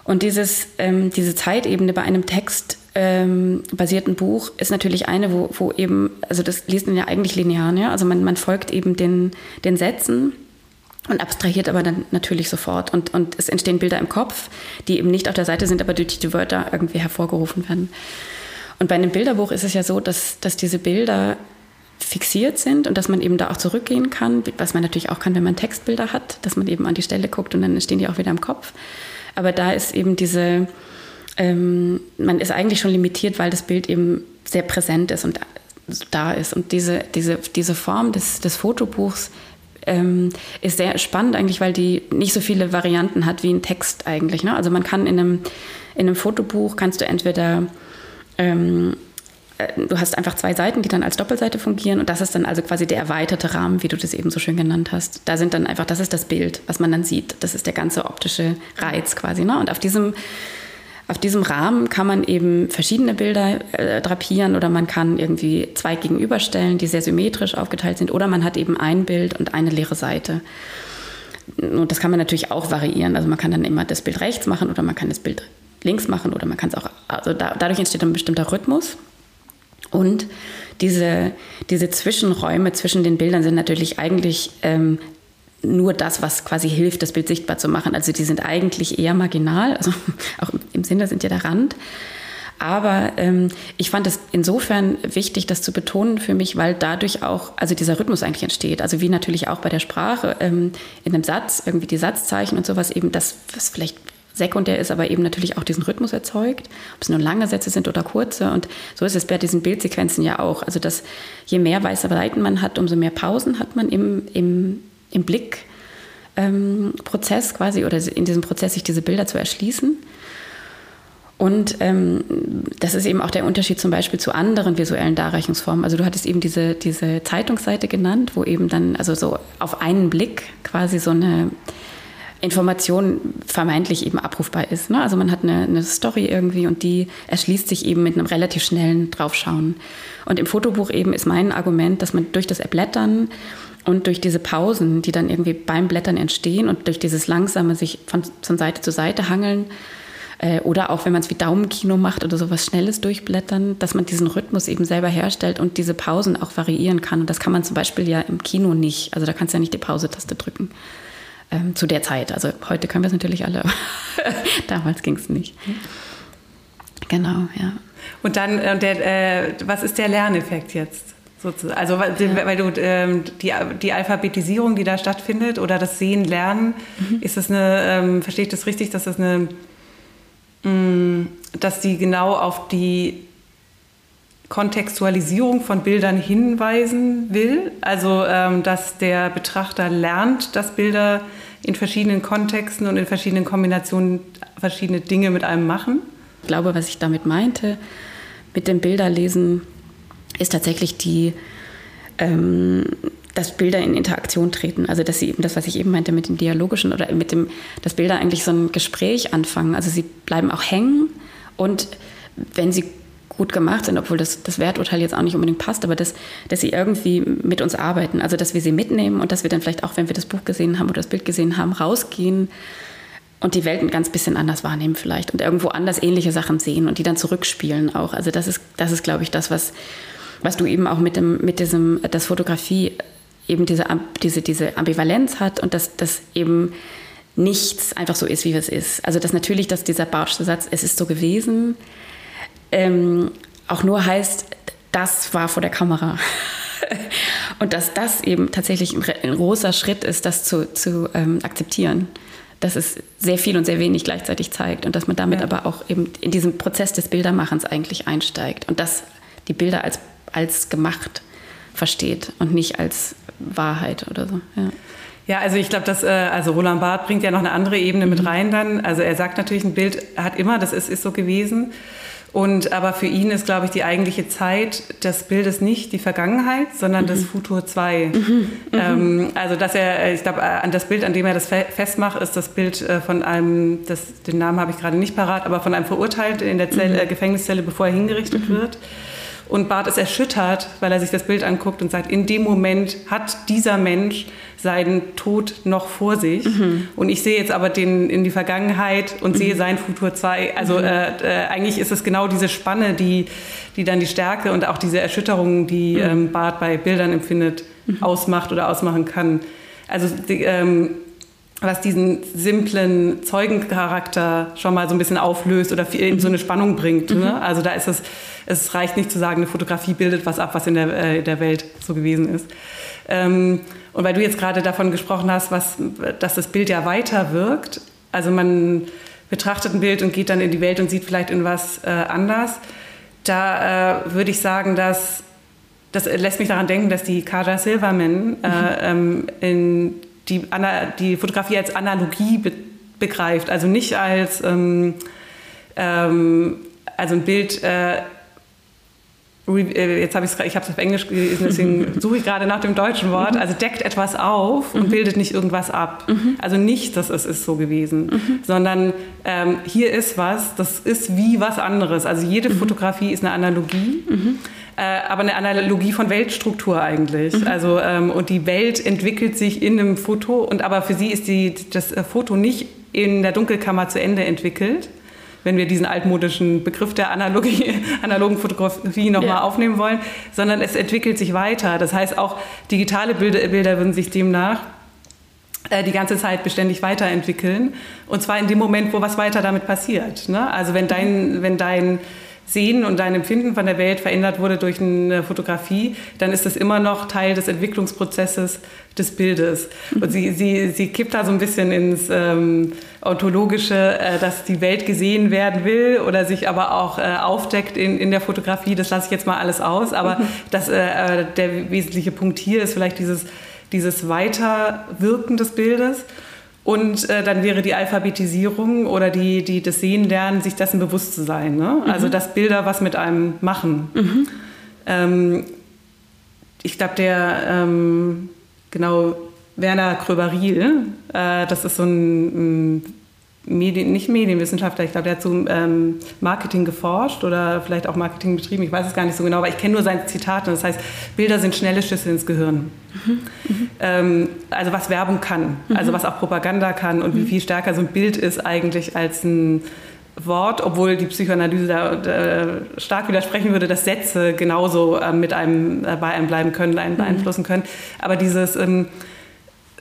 [0.02, 5.48] Und dieses, ähm, diese Zeitebene bei einem Text ähm, basierten Buch ist natürlich eine, wo,
[5.52, 7.92] wo eben, also das liest man ja eigentlich linear, ja?
[7.92, 9.30] also man, man folgt eben den,
[9.64, 10.32] den Sätzen
[11.08, 12.92] und abstrahiert aber dann natürlich sofort.
[12.92, 14.50] Und, und es entstehen Bilder im Kopf,
[14.88, 17.88] die eben nicht auf der Seite sind, aber durch die Wörter irgendwie hervorgerufen werden.
[18.80, 21.36] Und bei einem Bilderbuch ist es ja so, dass, dass diese Bilder
[22.00, 25.36] fixiert sind und dass man eben da auch zurückgehen kann, was man natürlich auch kann,
[25.36, 28.08] wenn man Textbilder hat, dass man eben an die Stelle guckt und dann stehen die
[28.08, 28.72] auch wieder im Kopf.
[29.36, 30.66] Aber da ist eben diese,
[31.38, 35.40] ähm, man ist eigentlich schon limitiert, weil das Bild eben sehr präsent ist und
[36.10, 36.52] da ist.
[36.52, 39.30] Und diese, diese, diese Form des, des Fotobuchs
[39.86, 44.06] ähm, ist sehr spannend eigentlich, weil die nicht so viele Varianten hat wie ein Text
[44.06, 44.42] eigentlich.
[44.42, 44.54] Ne?
[44.54, 45.40] Also man kann in einem,
[45.94, 47.62] in einem Fotobuch kannst du entweder
[48.36, 48.96] ähm,
[49.58, 52.44] äh, du hast einfach zwei Seiten, die dann als Doppelseite fungieren und das ist dann
[52.44, 55.22] also quasi der erweiterte Rahmen, wie du das eben so schön genannt hast.
[55.24, 57.36] Da sind dann einfach, das ist das Bild, was man dann sieht.
[57.40, 59.44] Das ist der ganze optische Reiz quasi.
[59.44, 59.58] Ne?
[59.58, 60.14] Und auf diesem
[61.08, 65.96] auf diesem Rahmen kann man eben verschiedene Bilder äh, drapieren oder man kann irgendwie zwei
[65.96, 69.94] gegenüberstellen, die sehr symmetrisch aufgeteilt sind oder man hat eben ein Bild und eine leere
[69.94, 70.42] Seite.
[71.56, 73.16] Und das kann man natürlich auch variieren.
[73.16, 75.42] Also man kann dann immer das Bild rechts machen oder man kann das Bild
[75.82, 78.98] links machen oder man kann es auch, also da, dadurch entsteht ein bestimmter Rhythmus.
[79.90, 80.26] Und
[80.82, 81.32] diese,
[81.70, 84.98] diese Zwischenräume zwischen den Bildern sind natürlich eigentlich ähm,
[85.62, 87.94] nur das, was quasi hilft, das Bild sichtbar zu machen.
[87.94, 89.92] Also die sind eigentlich eher marginal, also
[90.38, 91.74] auch im Sinne sind ja der Rand.
[92.60, 97.52] Aber ähm, ich fand es insofern wichtig, das zu betonen für mich, weil dadurch auch,
[97.56, 98.82] also dieser Rhythmus eigentlich entsteht.
[98.82, 100.72] Also wie natürlich auch bei der Sprache ähm,
[101.04, 103.96] in einem Satz, irgendwie die Satzzeichen und sowas eben, das, was vielleicht
[104.34, 107.86] sekundär ist, aber eben natürlich auch diesen Rhythmus erzeugt, ob es nur lange Sätze sind
[107.86, 108.50] oder kurze.
[108.50, 110.62] Und so ist es bei diesen Bildsequenzen ja auch.
[110.62, 111.02] Also dass
[111.46, 117.50] je mehr weiße Seiten man hat, umso mehr Pausen hat man im, im im Blickprozess
[117.50, 119.96] ähm, quasi oder in diesem Prozess, sich diese Bilder zu erschließen.
[121.38, 122.24] Und ähm,
[122.80, 125.84] das ist eben auch der Unterschied zum Beispiel zu anderen visuellen Darreichungsformen.
[125.84, 130.10] Also du hattest eben diese, diese Zeitungsseite genannt, wo eben dann also so auf einen
[130.10, 131.50] Blick quasi so eine
[132.40, 134.90] Information vermeintlich eben abrufbar ist.
[134.90, 135.00] Ne?
[135.00, 138.62] Also man hat eine, eine, Story irgendwie und die erschließt sich eben mit einem relativ
[138.62, 139.76] schnellen Draufschauen.
[140.24, 143.28] Und im Fotobuch eben ist mein Argument, dass man durch das Erblättern
[143.88, 147.98] und durch diese Pausen, die dann irgendwie beim Blättern entstehen und durch dieses langsame sich
[148.06, 149.64] von, von Seite zu Seite hangeln,
[150.36, 154.04] äh, oder auch wenn man es wie Daumenkino macht oder sowas Schnelles durchblättern, dass man
[154.04, 157.20] diesen Rhythmus eben selber herstellt und diese Pausen auch variieren kann.
[157.20, 159.14] Und das kann man zum Beispiel ja im Kino nicht.
[159.14, 160.70] Also da kannst du ja nicht die Pause-Taste drücken.
[161.50, 162.30] Ähm, zu der Zeit.
[162.30, 163.62] Also heute können wir es natürlich alle,
[164.66, 165.54] damals ging es nicht.
[167.08, 167.72] Genau, ja.
[168.22, 171.14] Und dann, äh, der, äh, was ist der Lerneffekt jetzt?
[171.40, 171.78] Sozusagen.
[171.78, 172.46] Also weil, ja.
[172.46, 177.18] weil du ähm, die, die Alphabetisierung, die da stattfindet, oder das Sehen, Lernen, mhm.
[177.20, 179.48] ist das eine, ähm, verstehe ich das richtig, dass das eine,
[180.64, 181.28] mh, mm,
[181.60, 183.24] dass die genau auf die
[184.48, 187.72] Kontextualisierung von Bildern hinweisen will?
[187.82, 191.20] Also ähm, dass der Betrachter lernt, dass Bilder
[191.62, 194.20] in verschiedenen Kontexten und in verschiedenen Kombinationen
[194.58, 196.00] verschiedene Dinge mit einem machen?
[196.42, 197.78] Ich glaube, was ich damit meinte,
[198.54, 199.62] mit dem Bilderlesen
[200.38, 201.32] ist tatsächlich die,
[202.18, 202.84] ähm,
[203.34, 204.86] dass Bilder in Interaktion treten.
[204.86, 207.48] Also dass sie eben das, was ich eben meinte mit dem dialogischen oder mit dem,
[207.82, 209.74] dass Bilder eigentlich so ein Gespräch anfangen.
[209.74, 211.10] Also sie bleiben auch hängen
[211.56, 211.88] und
[212.54, 212.84] wenn sie
[213.28, 216.14] gut gemacht sind, obwohl das, das Werturteil jetzt auch nicht unbedingt passt, aber dass,
[216.48, 218.20] dass sie irgendwie mit uns arbeiten.
[218.20, 220.44] Also dass wir sie mitnehmen und dass wir dann vielleicht auch, wenn wir das Buch
[220.44, 222.48] gesehen haben oder das Bild gesehen haben, rausgehen
[223.40, 226.88] und die Welt ein ganz bisschen anders wahrnehmen vielleicht und irgendwo anders ähnliche Sachen sehen
[226.88, 228.12] und die dann zurückspielen auch.
[228.12, 229.72] Also das ist, das ist glaube ich, das, was,
[230.42, 232.92] was du eben auch mit dem, mit diesem, dass Fotografie
[233.48, 233.84] eben diese,
[234.22, 236.72] diese, diese Ambivalenz hat und dass das eben
[237.36, 239.04] nichts einfach so ist, wie es ist.
[239.04, 241.76] Also dass natürlich, dass dieser Bartschste Satz, es ist so gewesen,
[242.72, 243.30] ähm,
[243.66, 244.46] auch nur heißt,
[244.92, 246.18] das war vor der Kamera.
[247.58, 252.08] und dass das eben tatsächlich ein, großer Schritt ist, das zu, zu ähm, akzeptieren.
[252.60, 255.46] Dass es sehr viel und sehr wenig gleichzeitig zeigt und dass man damit ja.
[255.46, 259.04] aber auch eben in diesen Prozess des Bildermachens eigentlich einsteigt und dass
[259.46, 260.00] die Bilder als
[260.32, 261.22] als gemacht
[261.74, 264.40] versteht und nicht als Wahrheit oder so.
[264.56, 264.70] Ja.
[265.28, 268.06] Ja, also ich glaube, dass äh, also Roland Barth bringt ja noch eine andere Ebene
[268.06, 268.26] mit mhm.
[268.26, 268.80] rein dann.
[268.80, 271.72] Also er sagt natürlich, ein Bild hat immer, das ist, ist so gewesen.
[272.32, 276.68] Und aber für ihn ist, glaube ich, die eigentliche Zeit des Bildes nicht die Vergangenheit,
[276.74, 277.08] sondern mhm.
[277.08, 278.06] das Futur 2.
[278.06, 278.20] Mhm.
[278.20, 278.50] mhm.
[278.72, 282.34] Ähm, also dass er, ich glaube, an das Bild, an dem er das festmacht, ist
[282.34, 285.74] das Bild äh, von einem, das, den Namen habe ich gerade nicht parat, aber von
[285.74, 287.00] einem Verurteilten in der Zelle, mhm.
[287.00, 288.54] äh, Gefängniszelle, bevor er hingerichtet mhm.
[288.54, 288.78] wird.
[289.48, 292.96] Und Bart ist erschüttert, weil er sich das Bild anguckt und sagt, in dem Moment
[293.08, 294.26] hat dieser Mensch
[294.58, 296.44] seinen Tod noch vor sich.
[296.44, 296.88] Mhm.
[296.96, 299.38] Und ich sehe jetzt aber den in die Vergangenheit und mhm.
[299.38, 300.56] sehe sein Futur 2.
[300.56, 300.84] Also mhm.
[300.84, 303.26] äh, äh, eigentlich ist es genau diese Spanne, die,
[303.76, 306.02] die dann die Stärke und auch diese Erschütterung, die mhm.
[306.02, 308.02] ähm, Bart bei Bildern empfindet, mhm.
[308.02, 309.40] ausmacht oder ausmachen kann.
[309.86, 310.90] Also die, ähm,
[311.60, 316.76] was diesen simplen Zeugencharakter schon mal so ein bisschen auflöst oder in so eine Spannung
[316.76, 317.10] bringt.
[317.10, 317.16] Ne?
[317.16, 317.42] Mhm.
[317.42, 318.02] Also da ist es,
[318.46, 321.40] es reicht nicht zu sagen, eine Fotografie bildet was ab, was in der, äh, der
[321.40, 322.46] Welt so gewesen ist.
[323.08, 323.60] Ähm,
[323.92, 325.76] und weil du jetzt gerade davon gesprochen hast, was,
[326.20, 327.80] dass das Bild ja weiter wirkt,
[328.12, 328.82] also man
[329.28, 331.90] betrachtet ein Bild und geht dann in die Welt und sieht vielleicht in was äh,
[331.90, 332.60] anders.
[333.24, 335.24] Da äh, würde ich sagen, dass
[335.90, 338.66] das lässt mich daran denken, dass die Kaja Silverman äh, mhm.
[338.80, 339.94] ähm, in
[340.28, 340.42] die,
[340.98, 342.52] die Fotografie als Analogie be
[342.98, 344.94] begreift, also nicht als ähm,
[345.76, 346.56] ähm,
[346.96, 347.98] also ein Bild äh,
[349.56, 352.60] äh, jetzt habe ich es ich habe auf Englisch gelesen, deswegen suche ich gerade nach
[352.60, 353.36] dem deutschen Wort.
[353.36, 354.90] Also deckt etwas auf und mhm.
[354.90, 356.04] bildet nicht irgendwas ab.
[356.08, 356.36] Mhm.
[356.40, 358.40] Also nicht, dass es ist so gewesen, mhm.
[358.46, 358.92] sondern
[359.24, 362.04] ähm, hier ist was, das ist wie was anderes.
[362.04, 364.04] Also jede Fotografie ist eine Analogie.
[364.78, 367.34] Äh, aber eine Analogie von Weltstruktur eigentlich.
[367.34, 367.48] Mhm.
[367.48, 371.26] Also ähm, und die Welt entwickelt sich in einem Foto und aber für sie ist
[371.26, 374.88] die, das Foto nicht in der Dunkelkammer zu Ende entwickelt,
[375.42, 379.40] wenn wir diesen altmodischen Begriff der Analogie, analogen Fotografie nochmal ja.
[379.40, 379.98] aufnehmen wollen,
[380.30, 381.78] sondern es entwickelt sich weiter.
[381.78, 382.36] Das heißt, auch
[382.70, 384.60] digitale Bilder, Bilder würden sich demnach
[385.70, 387.74] äh, die ganze Zeit beständig weiterentwickeln.
[388.06, 390.28] Und zwar in dem Moment, wo was weiter damit passiert.
[390.28, 390.48] Ne?
[390.48, 391.98] Also wenn dein, wenn dein
[392.48, 396.56] Sehen und dein Empfinden von der Welt verändert wurde durch eine Fotografie, dann ist das
[396.56, 398.60] immer noch Teil des Entwicklungsprozesses
[398.96, 399.68] des Bildes.
[399.94, 404.62] Und sie, sie, sie kippt da so ein bisschen ins ähm, Ontologische, äh, dass die
[404.62, 408.74] Welt gesehen werden will oder sich aber auch äh, aufdeckt in, in der Fotografie.
[408.74, 409.92] Das lasse ich jetzt mal alles aus.
[409.92, 410.28] Aber mhm.
[410.50, 413.26] das, äh, äh der wesentliche Punkt hier ist vielleicht dieses,
[413.72, 416.04] dieses Weiterwirken des Bildes.
[416.68, 421.14] Und äh, dann wäre die Alphabetisierung oder die, die, das Sehen lernen, sich dessen bewusst
[421.14, 421.56] zu sein.
[421.56, 421.80] Ne?
[421.82, 421.90] Mhm.
[421.90, 423.88] Also dass Bilder was mit einem machen.
[423.94, 424.28] Mhm.
[424.84, 425.44] Ähm,
[426.62, 428.28] ich glaube, der ähm,
[428.70, 429.16] genau
[429.56, 432.94] Werner Kröberil, äh, das ist so ein, ein
[433.48, 438.36] Medien, nicht Medienwissenschaftler, ich glaube, der hat zu ähm, Marketing geforscht oder vielleicht auch Marketing
[438.36, 440.50] betrieben, ich weiß es gar nicht so genau, aber ich kenne nur seine Zitate.
[440.50, 440.78] Das heißt,
[441.16, 442.70] Bilder sind schnelle Schüsse ins Gehirn.
[443.06, 443.20] Mhm.
[443.80, 445.76] Ähm, also was Werbung kann, mhm.
[445.76, 447.26] also was auch Propaganda kann und wie mhm.
[447.26, 449.62] viel stärker so ein Bild ist eigentlich als ein
[450.24, 455.84] Wort, obwohl die Psychoanalyse da äh, stark widersprechen würde, dass Sätze genauso äh, mit einem
[455.84, 456.98] äh, bei einem bleiben können, einen mhm.
[456.98, 457.62] beeinflussen können.
[458.00, 458.86] Aber dieses ähm,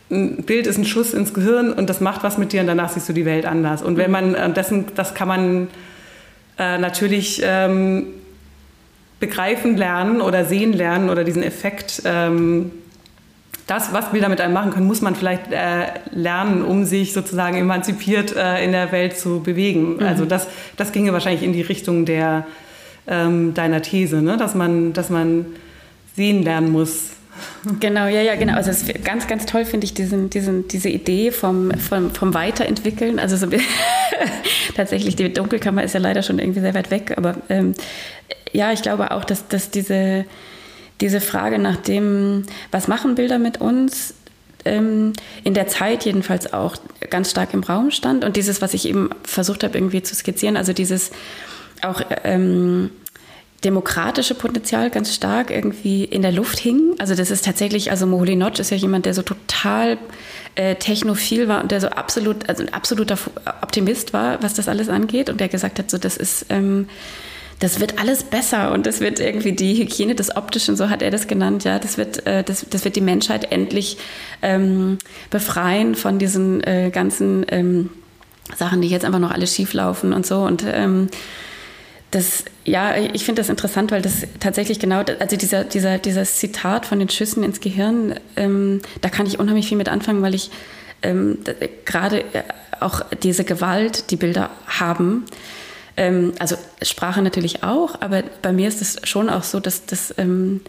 [0.10, 2.90] ein Bild ist ein Schuss ins Gehirn und das macht was mit dir und danach
[2.90, 3.82] siehst du die Welt anders.
[3.82, 4.12] Und wenn mhm.
[4.12, 5.68] man äh, dessen, das kann man
[6.58, 8.08] äh, natürlich ähm,
[9.20, 12.72] begreifen lernen oder sehen lernen oder diesen Effekt, ähm,
[13.66, 17.58] das, was Bilder mit einem machen können, muss man vielleicht äh, lernen, um sich sozusagen
[17.58, 19.96] emanzipiert äh, in der Welt zu bewegen.
[19.96, 20.04] Mhm.
[20.04, 22.48] Also das, das ginge wahrscheinlich in die Richtung der,
[23.08, 24.38] ähm, deiner These, ne?
[24.38, 25.48] dass, man, dass man
[26.16, 27.17] sehen lernen muss
[27.80, 28.56] Genau, ja, ja, genau.
[28.56, 28.72] Also
[29.04, 33.20] ganz, ganz toll finde ich diesen, diesen, diese Idee vom, vom, vom Weiterentwickeln.
[33.20, 33.48] Also so,
[34.76, 37.74] tatsächlich, die Dunkelkammer ist ja leider schon irgendwie sehr weit weg, aber ähm,
[38.54, 40.26] ja, ich glaube auch, dass, dass diese,
[41.02, 44.14] diese Frage nach dem, was machen Bilder mit uns,
[44.66, 46.76] ähm, in der Zeit jedenfalls auch
[47.10, 48.24] ganz stark im Raum stand.
[48.24, 51.12] Und dieses, was ich eben versucht habe irgendwie zu skizzieren, also dieses
[51.82, 52.90] auch ähm,
[53.68, 56.96] demokratische Potenzial ganz stark irgendwie in der Luft hing.
[57.00, 59.98] Also das ist tatsächlich, also Moholi Notch ist ja jemand, der so total
[60.56, 63.18] äh, technophil war und der so absolut, also ein absoluter
[63.62, 66.88] Optimist war, was das alles angeht und der gesagt hat, so das ist, ähm,
[67.60, 71.12] das wird alles besser und das wird irgendwie die Hygiene des Optischen, so hat er
[71.12, 73.98] das genannt, ja, das wird, äh, das, das wird die Menschheit endlich
[74.42, 74.98] ähm,
[75.30, 77.90] befreien von diesen äh, ganzen ähm,
[78.56, 81.10] Sachen, die jetzt einfach noch alle schief laufen und so und ähm,
[82.12, 86.86] das, ja, ich finde das interessant, weil das tatsächlich genau, also dieser, dieser, dieses Zitat
[86.86, 90.50] von den Schüssen ins Gehirn, ähm, da kann ich unheimlich viel mit anfangen, weil ich
[91.02, 91.40] ähm,
[91.86, 92.44] gerade äh,
[92.80, 95.26] auch diese Gewalt, die Bilder haben,
[95.98, 100.14] ähm, also Sprache natürlich auch, aber bei mir ist es schon auch so, dass, dass,
[100.18, 100.62] ähm,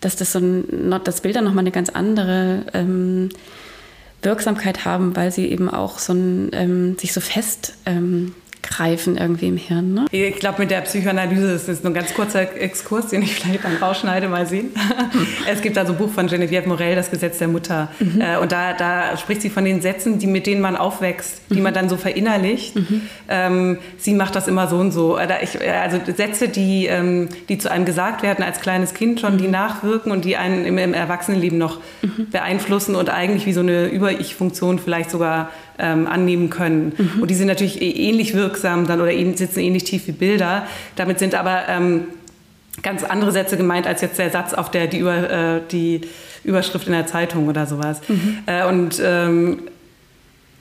[0.00, 3.28] dass das so ein, dass Bilder nochmal eine ganz andere ähm,
[4.22, 7.74] Wirksamkeit haben, weil sie eben auch so ein, ähm, sich so fest
[8.64, 9.94] greifen irgendwie im Hirn.
[9.94, 10.06] Ne?
[10.10, 13.64] Ich glaube, mit der Psychoanalyse ist das nur ein ganz kurzer Exkurs, den ich vielleicht
[13.64, 14.70] dann rausschneide, mal sehen.
[15.48, 17.88] es gibt also ein Buch von Genevieve Morel, Das Gesetz der Mutter.
[18.00, 18.20] Mhm.
[18.20, 21.56] Äh, und da, da, spricht sie von den Sätzen, die, mit denen man aufwächst, die
[21.56, 21.62] mhm.
[21.62, 22.76] man dann so verinnerlicht.
[22.76, 23.02] Mhm.
[23.28, 25.18] Ähm, sie macht das immer so und so.
[25.18, 25.28] Äh,
[25.82, 29.52] also Sätze, die, ähm, die zu einem gesagt werden als kleines Kind schon, die mhm.
[29.52, 32.30] nachwirken und die einen im, im Erwachsenenleben noch mhm.
[32.30, 36.92] beeinflussen und eigentlich wie so eine Über-Ich-Funktion vielleicht sogar ähm, annehmen können.
[36.96, 37.22] Mhm.
[37.22, 40.66] Und die sind natürlich eh ähnlich wirksam dann oder eben sitzen ähnlich tief wie Bilder.
[40.96, 42.04] Damit sind aber ähm,
[42.82, 46.02] ganz andere Sätze gemeint als jetzt der Satz auf der die, Über, äh, die
[46.44, 48.00] Überschrift in der Zeitung oder sowas.
[48.08, 48.38] Mhm.
[48.46, 49.58] Äh, und ähm,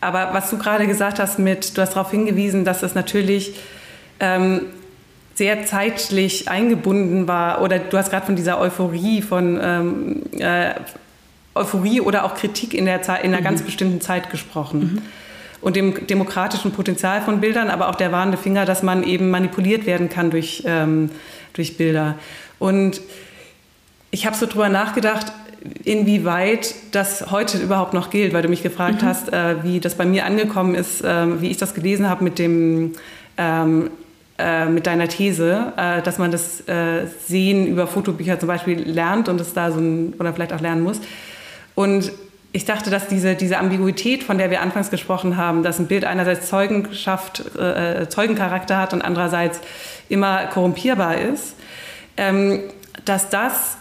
[0.02, 3.56] aber was du gerade gesagt hast mit, du hast darauf hingewiesen, dass es natürlich
[4.20, 4.62] ähm,
[5.36, 10.74] sehr zeitlich eingebunden war oder du hast gerade von dieser Euphorie von ähm, äh,
[11.56, 13.46] Euphorie oder auch Kritik in, der Zeit, in einer mhm.
[13.46, 14.80] ganz bestimmten Zeit gesprochen.
[14.80, 15.02] Mhm.
[15.62, 19.86] und dem demokratischen Potenzial von Bildern, aber auch der warnende Finger, dass man eben manipuliert
[19.86, 21.10] werden kann durch, ähm,
[21.54, 22.16] durch Bilder.
[22.60, 23.00] Und
[24.12, 25.32] ich habe so drüber nachgedacht,
[25.86, 29.06] inwieweit das heute überhaupt noch gilt, weil du mich gefragt mhm.
[29.06, 32.40] hast, äh, wie das bei mir angekommen ist, äh, wie ich das gelesen habe mit
[32.40, 32.94] dem
[33.38, 33.90] ähm,
[34.38, 39.30] äh, mit deiner These, äh, dass man das äh, Sehen über Fotobücher zum Beispiel lernt
[39.30, 41.00] und es da so ein, oder vielleicht auch lernen muss.
[41.76, 42.12] Und
[42.52, 46.06] ich dachte, dass diese, diese Ambiguität, von der wir anfangs gesprochen haben, dass ein Bild
[46.06, 49.60] einerseits Zeugenschaft, äh, Zeugencharakter hat und andererseits
[50.08, 51.56] immer korrumpierbar ist,
[52.16, 52.60] ähm,
[53.06, 53.78] dass das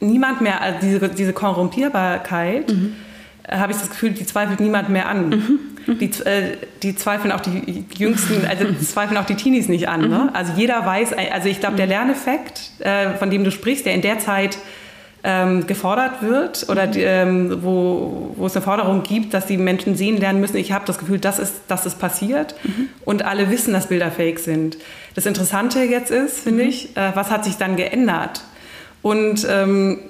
[0.00, 2.96] niemand mehr, also diese, diese Korrumpierbarkeit, mhm.
[3.44, 5.28] Äh, habe ich das Gefühl, die zweifelt niemand mehr an.
[5.28, 5.58] Mhm.
[5.86, 5.98] Mhm.
[5.98, 10.02] Die, äh, die, zweifeln auch die Jüngsten, also zweifeln auch die Teenies nicht an.
[10.02, 10.28] Ne?
[10.30, 10.30] Mhm.
[10.32, 11.92] Also jeder weiß, also ich glaube, der mhm.
[11.92, 14.58] Lerneffekt, äh, von dem du sprichst, der in der Zeit
[15.24, 19.94] ähm, gefordert wird oder die, ähm, wo, wo es eine Forderung gibt, dass die Menschen
[19.94, 22.88] sehen lernen müssen, ich habe das Gefühl, das ist, das ist passiert mhm.
[23.04, 24.78] und alle wissen, dass Bilder fake sind.
[25.14, 26.68] Das Interessante jetzt ist, finde mhm.
[26.68, 28.42] ich, äh, was hat sich dann geändert?
[29.02, 30.00] Und ähm,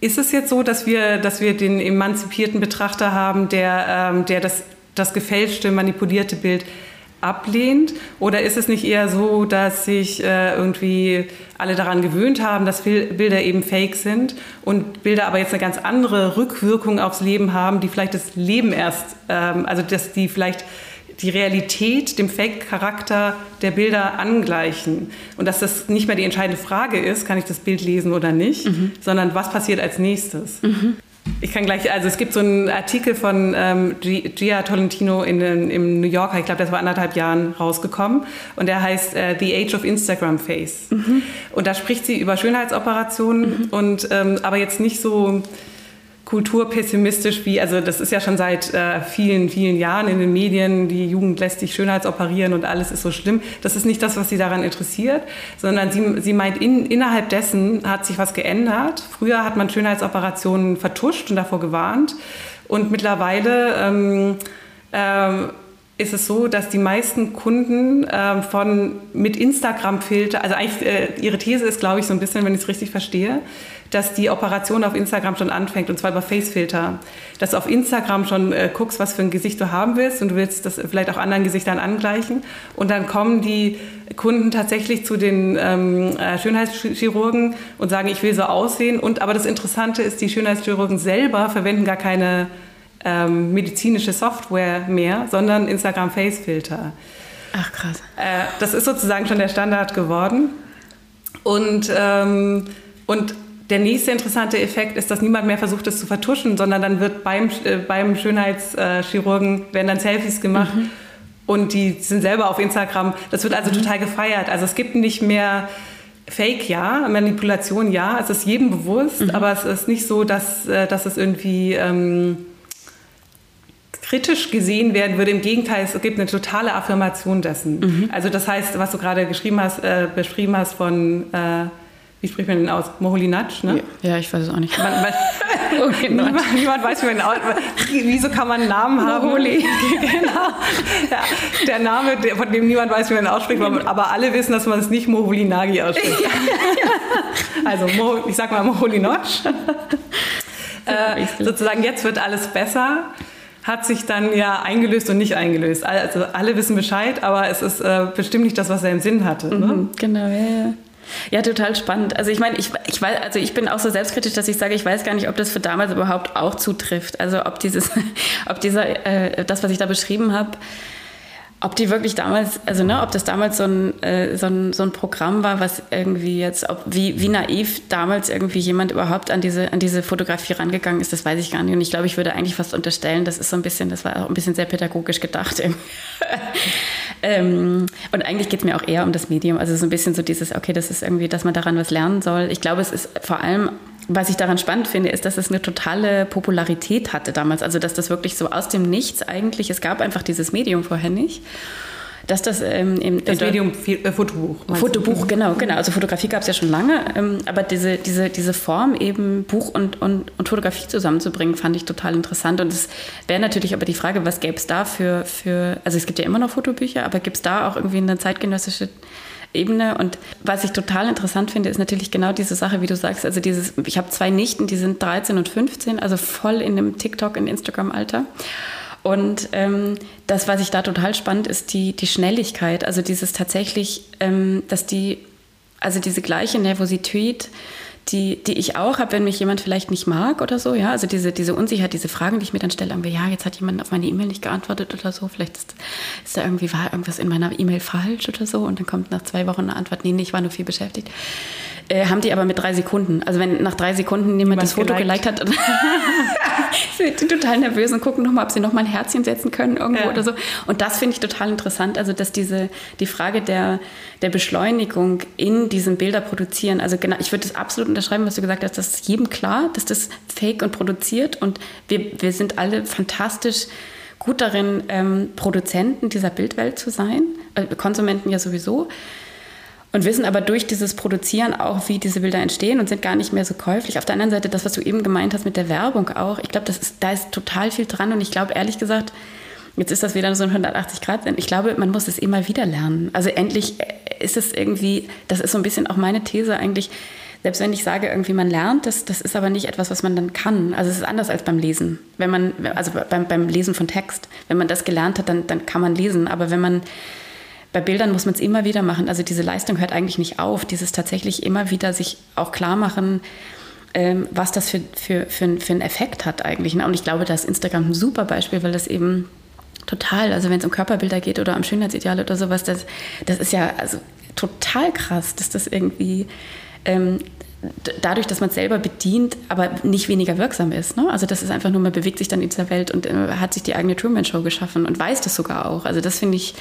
[0.00, 4.40] ist es jetzt so, dass wir, dass wir den emanzipierten Betrachter haben, der, ähm, der
[4.40, 4.62] das,
[4.94, 6.64] das gefälschte, manipulierte Bild
[7.26, 7.94] ablehnt?
[8.20, 11.26] Oder ist es nicht eher so, dass sich äh, irgendwie
[11.58, 15.78] alle daran gewöhnt haben, dass Bilder eben fake sind und Bilder aber jetzt eine ganz
[15.78, 20.64] andere Rückwirkung aufs Leben haben, die vielleicht das Leben erst, ähm, also dass die vielleicht
[21.20, 25.10] die Realität dem Fake-Charakter der Bilder angleichen.
[25.36, 28.32] Und dass das nicht mehr die entscheidende Frage ist, kann ich das Bild lesen oder
[28.32, 28.92] nicht, mhm.
[29.00, 30.62] sondern was passiert als nächstes.
[30.62, 30.96] Mhm.
[31.40, 35.70] Ich kann gleich, also es gibt so einen Artikel von ähm, Gia Tolentino in, in,
[35.70, 38.24] im New Yorker, ich glaube, das war anderthalb Jahren rausgekommen
[38.56, 40.86] und der heißt äh, The Age of Instagram Face.
[40.90, 41.22] Mhm.
[41.52, 43.68] Und da spricht sie über Schönheitsoperationen mhm.
[43.70, 45.42] und ähm, aber jetzt nicht so
[46.26, 50.88] kulturpessimistisch wie, also das ist ja schon seit äh, vielen, vielen Jahren in den Medien,
[50.88, 53.40] die Jugend lässt sich schönheitsoperieren und alles ist so schlimm.
[53.62, 55.22] Das ist nicht das, was sie daran interessiert,
[55.56, 59.04] sondern sie, sie meint, in, innerhalb dessen hat sich was geändert.
[59.08, 62.16] Früher hat man Schönheitsoperationen vertuscht und davor gewarnt
[62.66, 64.36] und mittlerweile ähm,
[64.92, 65.50] ähm,
[65.98, 71.38] ist es so, dass die meisten Kunden äh, von mit Instagram-Filter, also eigentlich äh, ihre
[71.38, 73.40] These ist, glaube ich, so ein bisschen, wenn ich es richtig verstehe,
[73.90, 76.98] dass die Operation auf Instagram schon anfängt und zwar über Facefilter.
[77.38, 80.32] Dass du auf Instagram schon äh, guckst, was für ein Gesicht du haben willst und
[80.32, 82.42] du willst das vielleicht auch anderen Gesichtern angleichen
[82.74, 83.78] und dann kommen die
[84.16, 89.32] Kunden tatsächlich zu den ähm, äh, Schönheitschirurgen und sagen, ich will so aussehen und aber
[89.32, 92.48] das Interessante ist, die Schönheitschirurgen selber verwenden gar keine
[93.04, 96.92] ähm, medizinische Software mehr, sondern Instagram Face Filter.
[97.52, 98.02] Ach krass.
[98.16, 100.50] Äh, das ist sozusagen schon der Standard geworden.
[101.42, 102.64] Und, ähm,
[103.06, 103.34] und
[103.70, 107.24] der nächste interessante Effekt ist, dass niemand mehr versucht, es zu vertuschen, sondern dann wird
[107.24, 110.90] beim, äh, beim Schönheitschirurgen werden dann Selfies gemacht mhm.
[111.46, 113.14] und die sind selber auf Instagram.
[113.30, 113.82] Das wird also mhm.
[113.82, 114.48] total gefeiert.
[114.48, 115.68] Also es gibt nicht mehr
[116.28, 118.18] Fake, ja, Manipulation, ja.
[118.20, 119.30] Es ist jedem bewusst, mhm.
[119.30, 122.38] aber es ist nicht so, dass, äh, dass es irgendwie ähm,
[124.08, 125.30] kritisch gesehen werden würde.
[125.32, 127.80] Im Gegenteil, es gibt eine totale Affirmation dessen.
[127.80, 128.10] Mhm.
[128.12, 131.66] Also das heißt, was du gerade geschrieben hast, äh, beschrieben hast von, äh,
[132.20, 132.86] wie spricht man denn aus?
[133.00, 133.82] Moholinatsch, ne?
[134.02, 134.78] Ja, ja, ich weiß es auch nicht.
[134.78, 135.12] Man, man,
[135.88, 137.36] okay, niemand, niemand, weiß, wie man aus,
[137.90, 139.26] wieso kann man einen Namen haben?
[139.26, 139.64] Moholi.
[140.00, 140.50] genau.
[141.10, 141.18] Ja,
[141.66, 144.78] der Name, von dem niemand weiß, wie man ihn ausspricht, aber alle wissen, dass man
[144.78, 146.22] es nicht Moholinagi ausspricht.
[147.64, 147.86] also,
[148.28, 149.40] ich sag mal Moholinatsch.
[150.86, 153.10] äh, sozusagen, jetzt wird alles besser
[153.66, 155.84] hat sich dann ja eingelöst und nicht eingelöst.
[155.84, 159.24] Also alle wissen Bescheid, aber es ist äh, bestimmt nicht das, was er im Sinn
[159.24, 159.48] hatte.
[159.48, 159.66] Ne?
[159.66, 160.74] Mhm, genau, ja, ja.
[161.30, 162.16] Ja, total spannend.
[162.16, 164.74] Also ich meine, ich, ich weiß, also ich bin auch so selbstkritisch, dass ich sage,
[164.74, 167.20] ich weiß gar nicht, ob das für damals überhaupt auch zutrifft.
[167.20, 167.90] Also ob dieses,
[168.46, 170.50] ob dieser, äh, das, was ich da beschrieben habe,
[171.60, 174.82] ob die wirklich damals, also ne, ob das damals so ein, äh, so ein, so
[174.82, 179.40] ein Programm war, was irgendwie jetzt, ob, wie, wie naiv damals irgendwie jemand überhaupt an
[179.40, 181.74] diese, an diese Fotografie rangegangen ist, das weiß ich gar nicht.
[181.74, 184.22] Und ich glaube, ich würde eigentlich fast unterstellen, das ist so ein bisschen, das war
[184.22, 185.62] auch ein bisschen sehr pädagogisch gedacht.
[187.22, 189.56] ähm, und eigentlich geht es mir auch eher um das Medium.
[189.56, 192.20] Also so ein bisschen so dieses, okay, das ist irgendwie, dass man daran was lernen
[192.20, 192.48] soll.
[192.50, 193.70] Ich glaube, es ist vor allem
[194.08, 197.62] was ich daran spannend finde, ist, dass es eine totale Popularität hatte damals.
[197.62, 201.10] Also, dass das wirklich so aus dem Nichts eigentlich, es gab einfach dieses Medium vorher
[201.10, 201.42] nicht.
[202.26, 204.56] Dass das ähm, im, das Medium äh, Fotobuch.
[204.74, 205.26] Fotobuch, du?
[205.28, 205.76] genau, genau.
[205.76, 209.68] Also Fotografie gab es ja schon lange, ähm, aber diese, diese, diese Form eben Buch
[209.68, 212.60] und, und, und Fotografie zusammenzubringen, fand ich total interessant.
[212.60, 212.88] Und es
[213.28, 216.24] wäre natürlich aber die Frage, was gäbe es da für, für, also es gibt ja
[216.24, 218.88] immer noch Fotobücher, aber gibt es da auch irgendwie eine zeitgenössische
[219.54, 219.96] Ebene.
[219.98, 223.24] Und was ich total interessant finde, ist natürlich genau diese Sache, wie du sagst.
[223.24, 226.98] Also dieses, ich habe zwei Nichten, die sind 13 und 15, also voll in dem
[226.98, 228.24] TikTok- und Instagram-Alter.
[229.02, 229.94] Und ähm,
[230.26, 234.84] das, was ich da total spannend ist, die, die Schnelligkeit, also dieses tatsächlich, ähm, dass
[234.84, 235.18] die,
[235.78, 237.48] also diese gleiche Nervosität,
[238.08, 241.08] die, die ich auch habe, wenn mich jemand vielleicht nicht mag oder so, ja, also
[241.08, 243.82] diese, diese Unsicherheit, diese Fragen, die ich mir dann stelle, irgendwie, ja, jetzt hat jemand
[243.82, 245.74] auf meine E-Mail nicht geantwortet oder so, vielleicht ist,
[246.24, 249.22] ist da irgendwie, war irgendwas in meiner E-Mail falsch oder so und dann kommt nach
[249.22, 251.10] zwei Wochen eine Antwort, nee, nee, ich war nur viel beschäftigt.
[251.88, 253.22] Äh, haben die aber mit drei Sekunden.
[253.22, 255.48] Also wenn nach drei Sekunden jemand, das Foto geliked, geliked hat,
[256.96, 260.02] sind die total nervös und gucken nochmal, ob sie nochmal ein Herzchen setzen können irgendwo
[260.02, 260.10] ja.
[260.10, 260.32] oder so.
[260.66, 261.96] Und das finde ich total interessant.
[261.96, 263.78] Also dass diese, die Frage der,
[264.20, 268.40] der Beschleunigung in diesem Bilder produzieren, also genau, ich würde das absolut unterschreiben, was du
[268.40, 272.58] gesagt hast, das ist jedem klar, dass das fake und produziert und wir, wir sind
[272.58, 273.66] alle fantastisch
[274.18, 277.22] gut darin, ähm, Produzenten dieser Bildwelt zu sein,
[277.54, 278.88] äh, Konsumenten ja sowieso
[279.96, 283.32] und wissen aber durch dieses Produzieren auch, wie diese Bilder entstehen und sind gar nicht
[283.32, 283.96] mehr so käuflich.
[283.96, 286.50] Auf der anderen Seite, das, was du eben gemeint hast mit der Werbung auch, ich
[286.50, 286.70] glaube,
[287.00, 289.14] da ist total viel dran und ich glaube, ehrlich gesagt,
[289.78, 291.20] jetzt ist das wieder so ein 180 Grad.
[291.38, 293.08] Ich glaube, man muss es immer wieder lernen.
[293.14, 293.76] Also endlich
[294.20, 296.90] ist es irgendwie, das ist so ein bisschen auch meine These eigentlich,
[297.42, 300.14] selbst wenn ich sage, irgendwie man lernt, das, das ist aber nicht etwas, was man
[300.14, 300.74] dann kann.
[300.74, 302.00] Also es ist anders als beim Lesen.
[302.18, 304.28] Wenn man, also beim, beim Lesen von Text.
[304.48, 306.28] Wenn man das gelernt hat, dann, dann kann man lesen.
[306.28, 306.82] Aber wenn man
[307.76, 309.06] bei Bildern muss man es immer wieder machen.
[309.06, 310.64] Also diese Leistung hört eigentlich nicht auf.
[310.64, 313.20] Dieses tatsächlich immer wieder sich auch klar machen,
[313.92, 316.74] ähm, was das für, für, für, für einen Effekt hat eigentlich.
[316.74, 319.28] Und ich glaube, da ist Instagram ein super Beispiel, weil das eben
[319.84, 322.86] total, also wenn es um Körperbilder geht oder um Schönheitsideale oder sowas, das,
[323.26, 323.98] das ist ja also
[324.36, 326.28] total krass, dass das irgendwie
[326.86, 327.18] ähm,
[328.00, 330.96] dadurch, dass man es selber bedient, aber nicht weniger wirksam ist.
[330.96, 331.10] Ne?
[331.10, 333.52] Also das ist einfach nur, man bewegt sich dann in dieser Welt und äh, hat
[333.52, 335.84] sich die eigene Truman-Show geschaffen und weiß das sogar auch.
[335.84, 336.54] Also das finde ich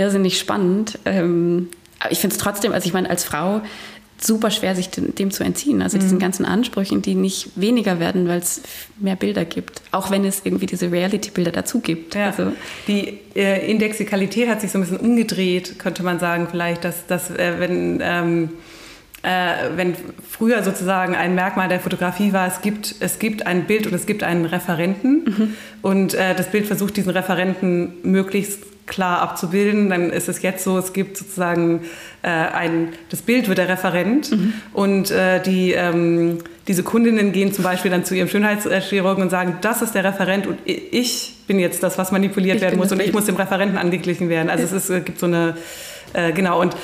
[0.00, 0.98] irrsinnig spannend.
[1.04, 3.60] Ähm, aber ich finde es trotzdem, also ich meine, als Frau
[4.22, 5.82] super schwer, sich dem zu entziehen.
[5.82, 6.20] Also diesen mhm.
[6.20, 8.62] ganzen Ansprüchen, die nicht weniger werden, weil es
[8.98, 9.82] mehr Bilder gibt.
[9.92, 12.14] Auch wenn es irgendwie diese Reality-Bilder dazu gibt.
[12.14, 12.26] Ja.
[12.26, 12.52] Also
[12.86, 17.30] die äh, Indexikalität hat sich so ein bisschen umgedreht, könnte man sagen, vielleicht, dass, dass
[17.30, 18.00] äh, wenn.
[18.02, 18.50] Ähm,
[19.22, 19.94] äh, wenn
[20.26, 24.06] früher sozusagen ein Merkmal der Fotografie war, es gibt, es gibt ein Bild und es
[24.06, 25.54] gibt einen Referenten mhm.
[25.82, 28.60] und äh, das Bild versucht diesen Referenten möglichst
[28.90, 31.82] klar abzubilden, dann ist es jetzt so, es gibt sozusagen
[32.22, 34.52] äh, ein, das Bild wird der Referent mhm.
[34.74, 36.38] und äh, die, ähm,
[36.68, 40.46] diese Kundinnen gehen zum Beispiel dann zu ihrem Schönheitschirurgen und sagen, das ist der Referent
[40.46, 43.78] und ich bin jetzt das, was manipuliert ich werden muss und ich muss dem Referenten
[43.78, 44.50] angeglichen werden.
[44.50, 44.76] Also ja.
[44.76, 45.56] es ist, gibt so eine,
[46.12, 46.74] äh, genau und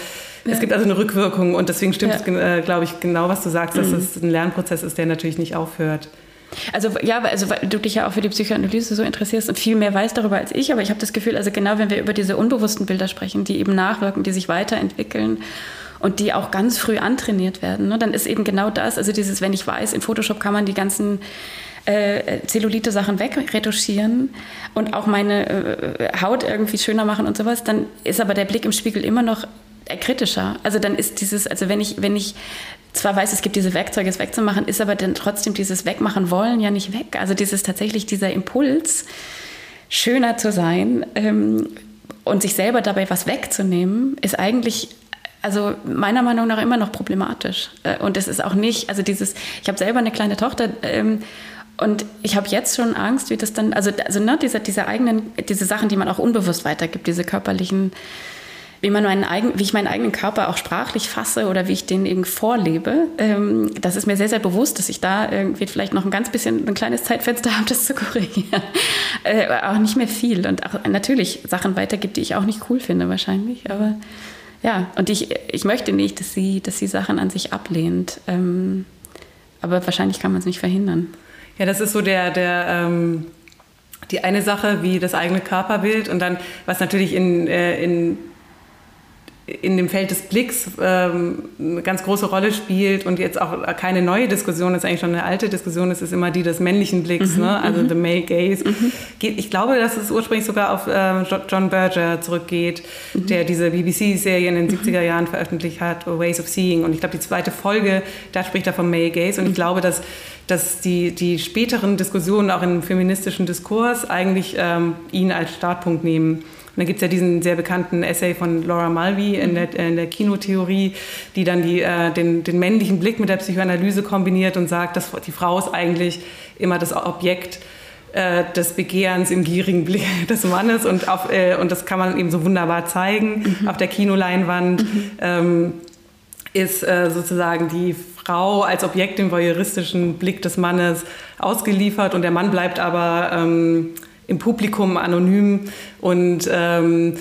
[0.45, 0.53] ja.
[0.53, 2.21] Es gibt also eine Rückwirkung und deswegen stimmt ja.
[2.21, 3.97] es, äh, glaube ich, genau, was du sagst, dass mhm.
[3.97, 6.09] es ein Lernprozess ist, der natürlich nicht aufhört.
[6.73, 9.77] Also ja, also weil du dich ja auch für die Psychoanalyse so interessierst und viel
[9.77, 12.13] mehr weißt darüber als ich, aber ich habe das Gefühl, also genau wenn wir über
[12.13, 15.43] diese unbewussten Bilder sprechen, die eben nachwirken, die sich weiterentwickeln
[15.99, 19.41] und die auch ganz früh antrainiert werden, ne, dann ist eben genau das, also dieses,
[19.41, 21.21] wenn ich weiß, in Photoshop kann man die ganzen
[21.87, 24.31] äh, Zellulite-Sachen wegretuschieren
[24.75, 25.49] und auch meine
[25.99, 29.23] äh, Haut irgendwie schöner machen und sowas, dann ist aber der Blick im Spiegel immer
[29.23, 29.47] noch
[30.01, 30.57] kritischer.
[30.65, 32.35] Also dann ist dieses, also wenn ich, wenn ich
[32.97, 36.61] zwar weiß, es gibt diese Werkzeuge, es wegzumachen, ist aber dann trotzdem dieses Wegmachen wollen
[36.61, 37.17] ja nicht weg.
[37.19, 39.05] Also dieses tatsächlich dieser Impuls,
[39.89, 41.69] schöner zu sein ähm,
[42.25, 44.89] und sich selber dabei was wegzunehmen, ist eigentlich
[45.43, 47.71] also meiner Meinung nach immer noch problematisch.
[47.85, 51.23] Äh, und es ist auch nicht, also dieses, ich habe selber eine kleine Tochter ähm,
[51.79, 55.33] und ich habe jetzt schon Angst, wie das dann, also, also ne, diese, diese eigenen,
[55.49, 57.93] diese Sachen, die man auch unbewusst weitergibt, diese körperlichen
[58.87, 61.87] wie, man meinen eigen, wie ich meinen eigenen Körper auch sprachlich fasse oder wie ich
[61.87, 63.09] den eben vorlebe.
[63.19, 66.31] Ähm, das ist mir sehr, sehr bewusst, dass ich da irgendwie vielleicht noch ein ganz
[66.31, 68.63] bisschen ein kleines Zeitfenster habe, das zu korrigieren.
[69.25, 72.79] Äh, auch nicht mehr viel und auch natürlich Sachen weitergibt, die ich auch nicht cool
[72.79, 73.69] finde wahrscheinlich.
[73.69, 73.97] Aber
[74.63, 78.21] ja, und ich, ich möchte nicht, dass sie, dass sie Sachen an sich ablehnt.
[78.29, 78.85] Ähm,
[79.63, 81.09] aber wahrscheinlich kann man es nicht verhindern.
[81.59, 83.27] Ja, das ist so der, der ähm,
[84.13, 88.19] die eine Sache wie das eigene Körperbild und dann, was natürlich in, äh, in
[89.47, 94.03] in dem Feld des Blicks ähm, eine ganz große Rolle spielt und jetzt auch keine
[94.03, 97.05] neue Diskussion, das ist eigentlich schon eine alte Diskussion, es ist immer die des männlichen
[97.05, 97.63] Blicks, mhm, ne?
[97.63, 97.89] also mhm.
[97.89, 98.69] the male gaze.
[98.69, 98.93] Mhm.
[99.21, 102.83] Ich glaube, dass es ursprünglich sogar auf äh, John Berger zurückgeht,
[103.15, 103.27] mhm.
[103.27, 105.07] der diese BBC-Serie in den 70er mhm.
[105.07, 106.83] Jahren veröffentlicht hat, Ways of Seeing.
[106.83, 109.41] Und ich glaube, die zweite Folge, da spricht er vom male gaze.
[109.41, 109.55] Und ich mhm.
[109.55, 110.03] glaube, dass
[110.47, 116.45] dass die, die späteren Diskussionen auch im feministischen Diskurs eigentlich ähm, ihn als Startpunkt nehmen.
[116.77, 119.97] Und dann gibt es ja diesen sehr bekannten Essay von Laura Mulvey in der, in
[119.97, 120.93] der Kinotheorie,
[121.35, 125.11] die dann die, äh, den, den männlichen Blick mit der Psychoanalyse kombiniert und sagt, dass
[125.27, 126.21] die Frau ist eigentlich
[126.59, 127.61] immer das Objekt
[128.13, 132.19] äh, des Begehrens im gierigen Blick des Mannes und, auf, äh, und das kann man
[132.19, 133.69] eben so wunderbar zeigen mhm.
[133.69, 134.83] auf der Kinoleinwand.
[134.83, 135.11] Mhm.
[135.21, 135.73] Ähm,
[136.53, 141.05] ist äh, sozusagen die Frau als Objekt dem voyeuristischen Blick des Mannes
[141.39, 143.91] ausgeliefert und der Mann bleibt aber ähm,
[144.27, 145.69] im Publikum anonym
[146.01, 147.17] und ähm,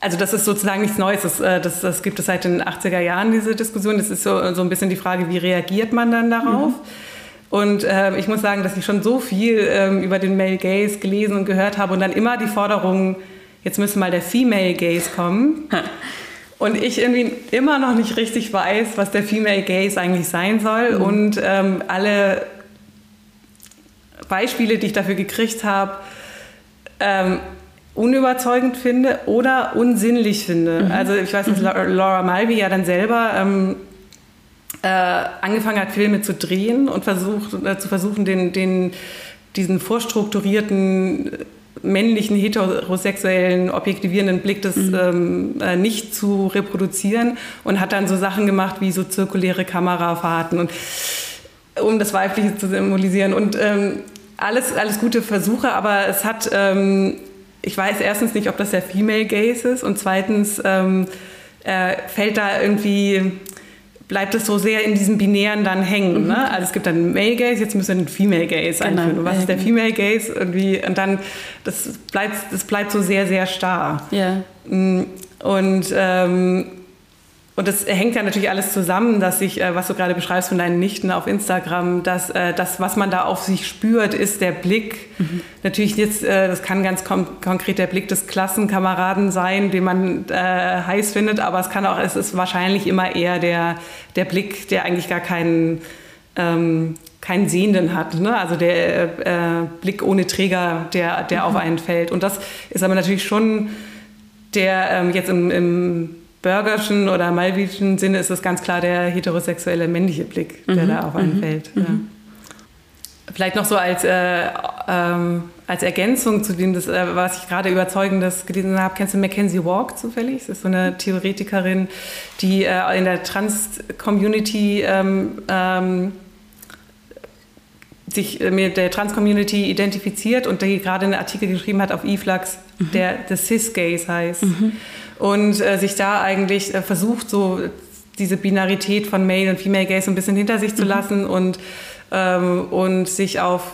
[0.00, 1.22] also das ist sozusagen nichts Neues.
[1.22, 3.96] Das, äh, das, das, gibt es seit den 80er Jahren, diese Diskussion.
[3.96, 6.68] Das ist so, so ein bisschen die Frage, wie reagiert man dann darauf?
[6.68, 6.74] Mhm.
[7.48, 10.98] Und äh, ich muss sagen, dass ich schon so viel ähm, über den Male Gaze
[10.98, 13.16] gelesen und gehört habe und dann immer die Forderung,
[13.62, 15.68] jetzt müsste mal der Female Gaze kommen.
[16.58, 20.92] Und ich irgendwie immer noch nicht richtig weiß, was der Female Gaze eigentlich sein soll.
[20.92, 21.02] Mhm.
[21.02, 22.46] Und ähm, alle
[24.30, 25.98] Beispiele, die ich dafür gekriegt habe,
[27.00, 27.40] ähm,
[27.94, 30.84] unüberzeugend finde oder unsinnlich finde.
[30.84, 30.92] Mhm.
[30.92, 31.94] Also ich weiß, dass mhm.
[31.94, 33.76] Laura Mulvey ja dann selber ähm,
[34.82, 38.92] äh, angefangen hat, Filme zu drehen und versucht, äh, zu versuchen, den, den,
[39.56, 41.30] diesen vorstrukturierten
[41.82, 44.94] männlichen, heterosexuellen, objektivierenden Blick des mhm.
[44.94, 50.58] ähm, äh, nicht zu reproduzieren und hat dann so Sachen gemacht wie so zirkuläre Kamerafahrten
[50.58, 50.70] und
[51.80, 54.00] um das Weibliche zu symbolisieren und ähm,
[54.36, 57.16] alles, alles gute Versuche, aber es hat, ähm,
[57.62, 61.06] ich weiß erstens nicht, ob das der Female Gaze ist und zweitens ähm,
[61.64, 63.32] äh, fällt da irgendwie
[64.08, 66.22] bleibt es so sehr in diesem Binären dann hängen.
[66.22, 66.28] Mhm.
[66.28, 66.50] Ne?
[66.50, 69.02] Also es gibt dann Male Gaze, jetzt müssen wir einen Female Gaze genau.
[69.02, 69.18] einführen.
[69.18, 70.32] Und was ist der Female Gaze?
[70.32, 71.18] Irgendwie, und dann,
[71.64, 74.06] das bleibt, das bleibt so sehr, sehr starr.
[74.10, 74.42] Ja.
[74.68, 75.06] Mm,
[75.42, 76.66] und ähm,
[77.56, 80.58] und das hängt ja natürlich alles zusammen, dass sich, äh, was du gerade beschreibst von
[80.58, 84.52] deinen Nichten auf Instagram, dass äh, das, was man da auf sich spürt, ist der
[84.52, 85.08] Blick.
[85.18, 85.40] Mhm.
[85.62, 91.12] Natürlich jetzt, äh, das kann ganz konkret der Blick des Klassenkameraden sein, den man heiß
[91.12, 93.76] findet, aber es kann auch, es ist wahrscheinlich immer eher der,
[94.16, 95.80] der Blick, der eigentlich gar keinen,
[96.36, 98.14] ähm, keinen Sehenden hat.
[98.14, 98.36] Ne?
[98.36, 101.44] Also der äh, Blick ohne Träger, der, der mhm.
[101.46, 102.10] auf einen fällt.
[102.10, 102.38] Und das
[102.68, 103.70] ist aber natürlich schon
[104.54, 106.16] der ähm, jetzt im, im
[106.46, 110.88] Burgerschen oder Malvischen Sinne ist es ganz klar der heterosexuelle männliche Blick, der mhm.
[110.88, 111.40] da auf einen mhm.
[111.40, 111.70] fällt.
[111.74, 111.82] Ja.
[111.82, 112.08] Mhm.
[113.34, 114.44] Vielleicht noch so als, äh,
[114.86, 118.94] ähm, als Ergänzung zu dem, das, äh, was ich gerade überzeugendes gelesen habe.
[118.96, 120.46] Kennst du Mackenzie Walk zufällig?
[120.46, 121.88] Das ist so eine Theoretikerin,
[122.40, 126.12] die äh, in der Trans-Community ähm, ähm,
[128.06, 132.90] sich mit der Trans-Community identifiziert und die gerade einen Artikel geschrieben hat auf eFlux, mhm.
[132.92, 134.44] der The Cis Gays heißt.
[134.44, 134.74] Mhm
[135.18, 137.60] und äh, sich da eigentlich äh, versucht, so
[138.18, 140.88] diese Binarität von Male und Female Gays ein bisschen hinter sich zu mhm.
[140.88, 141.58] lassen und,
[142.10, 143.72] ähm, und sich auf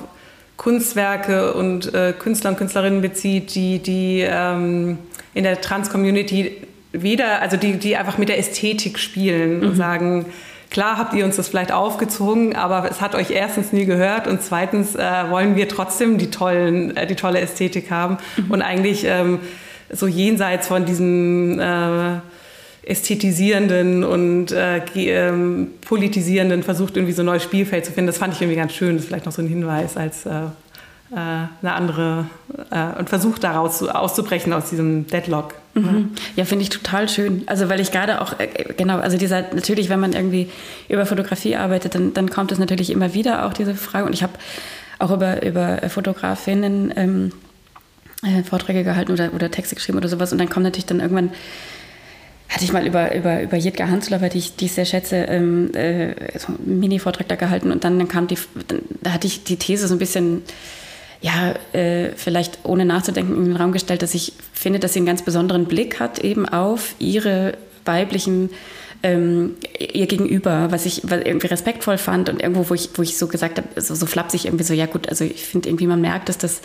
[0.57, 4.99] Kunstwerke und äh, Künstler und Künstlerinnen bezieht, die, die ähm,
[5.34, 6.53] in der Trans-Community
[6.93, 9.66] weder, also die, die einfach mit der Ästhetik spielen mhm.
[9.66, 10.26] und sagen,
[10.70, 14.43] klar habt ihr uns das vielleicht aufgezwungen, aber es hat euch erstens nie gehört und
[14.43, 18.51] zweitens äh, wollen wir trotzdem die, tollen, äh, die tolle Ästhetik haben mhm.
[18.51, 19.40] und eigentlich ähm,
[19.93, 22.16] so jenseits von diesem äh,
[22.84, 28.09] ästhetisierenden und äh, ähm, politisierenden versucht, irgendwie so ein neues Spielfeld zu finden.
[28.09, 28.95] Das fand ich irgendwie ganz schön.
[28.95, 32.26] Das ist vielleicht noch so ein Hinweis als äh, äh eine andere
[32.70, 35.55] äh, und versucht daraus auszubrechen aus diesem Deadlock.
[35.74, 36.11] Mhm.
[36.34, 37.45] Ja, finde ich total schön.
[37.47, 40.51] Also weil ich gerade auch, äh, genau, also dieser, natürlich, wenn man irgendwie
[40.88, 44.07] über Fotografie arbeitet, dann, dann kommt es natürlich immer wieder auch diese Frage.
[44.07, 44.32] Und ich habe
[44.99, 47.32] auch über, über Fotografinnen ähm,
[48.23, 50.33] äh, Vorträge gehalten oder, oder Texte geschrieben oder sowas.
[50.33, 51.31] Und dann kommt natürlich dann irgendwann,
[52.49, 55.75] hatte ich mal über, über, über Jitka Hanslover, die ich, die ich sehr schätze, ähm,
[55.75, 57.73] äh, so einen Mini-Vortrag da gehalten.
[57.73, 60.43] Und dann, dann kam die, dann, da hatte ich die These so ein bisschen,
[61.20, 65.07] ja, äh, vielleicht ohne nachzudenken in den Raum gestellt, dass ich finde, dass sie einen
[65.07, 67.55] ganz besonderen Blick hat eben auf ihre
[67.85, 68.51] weiblichen
[69.03, 73.18] ähm, ihr gegenüber, was ich was irgendwie respektvoll fand und irgendwo, wo ich, wo ich
[73.18, 76.00] so gesagt habe, so, so flapsig irgendwie so, ja gut, also ich finde irgendwie, man
[76.00, 76.61] merkt, dass das,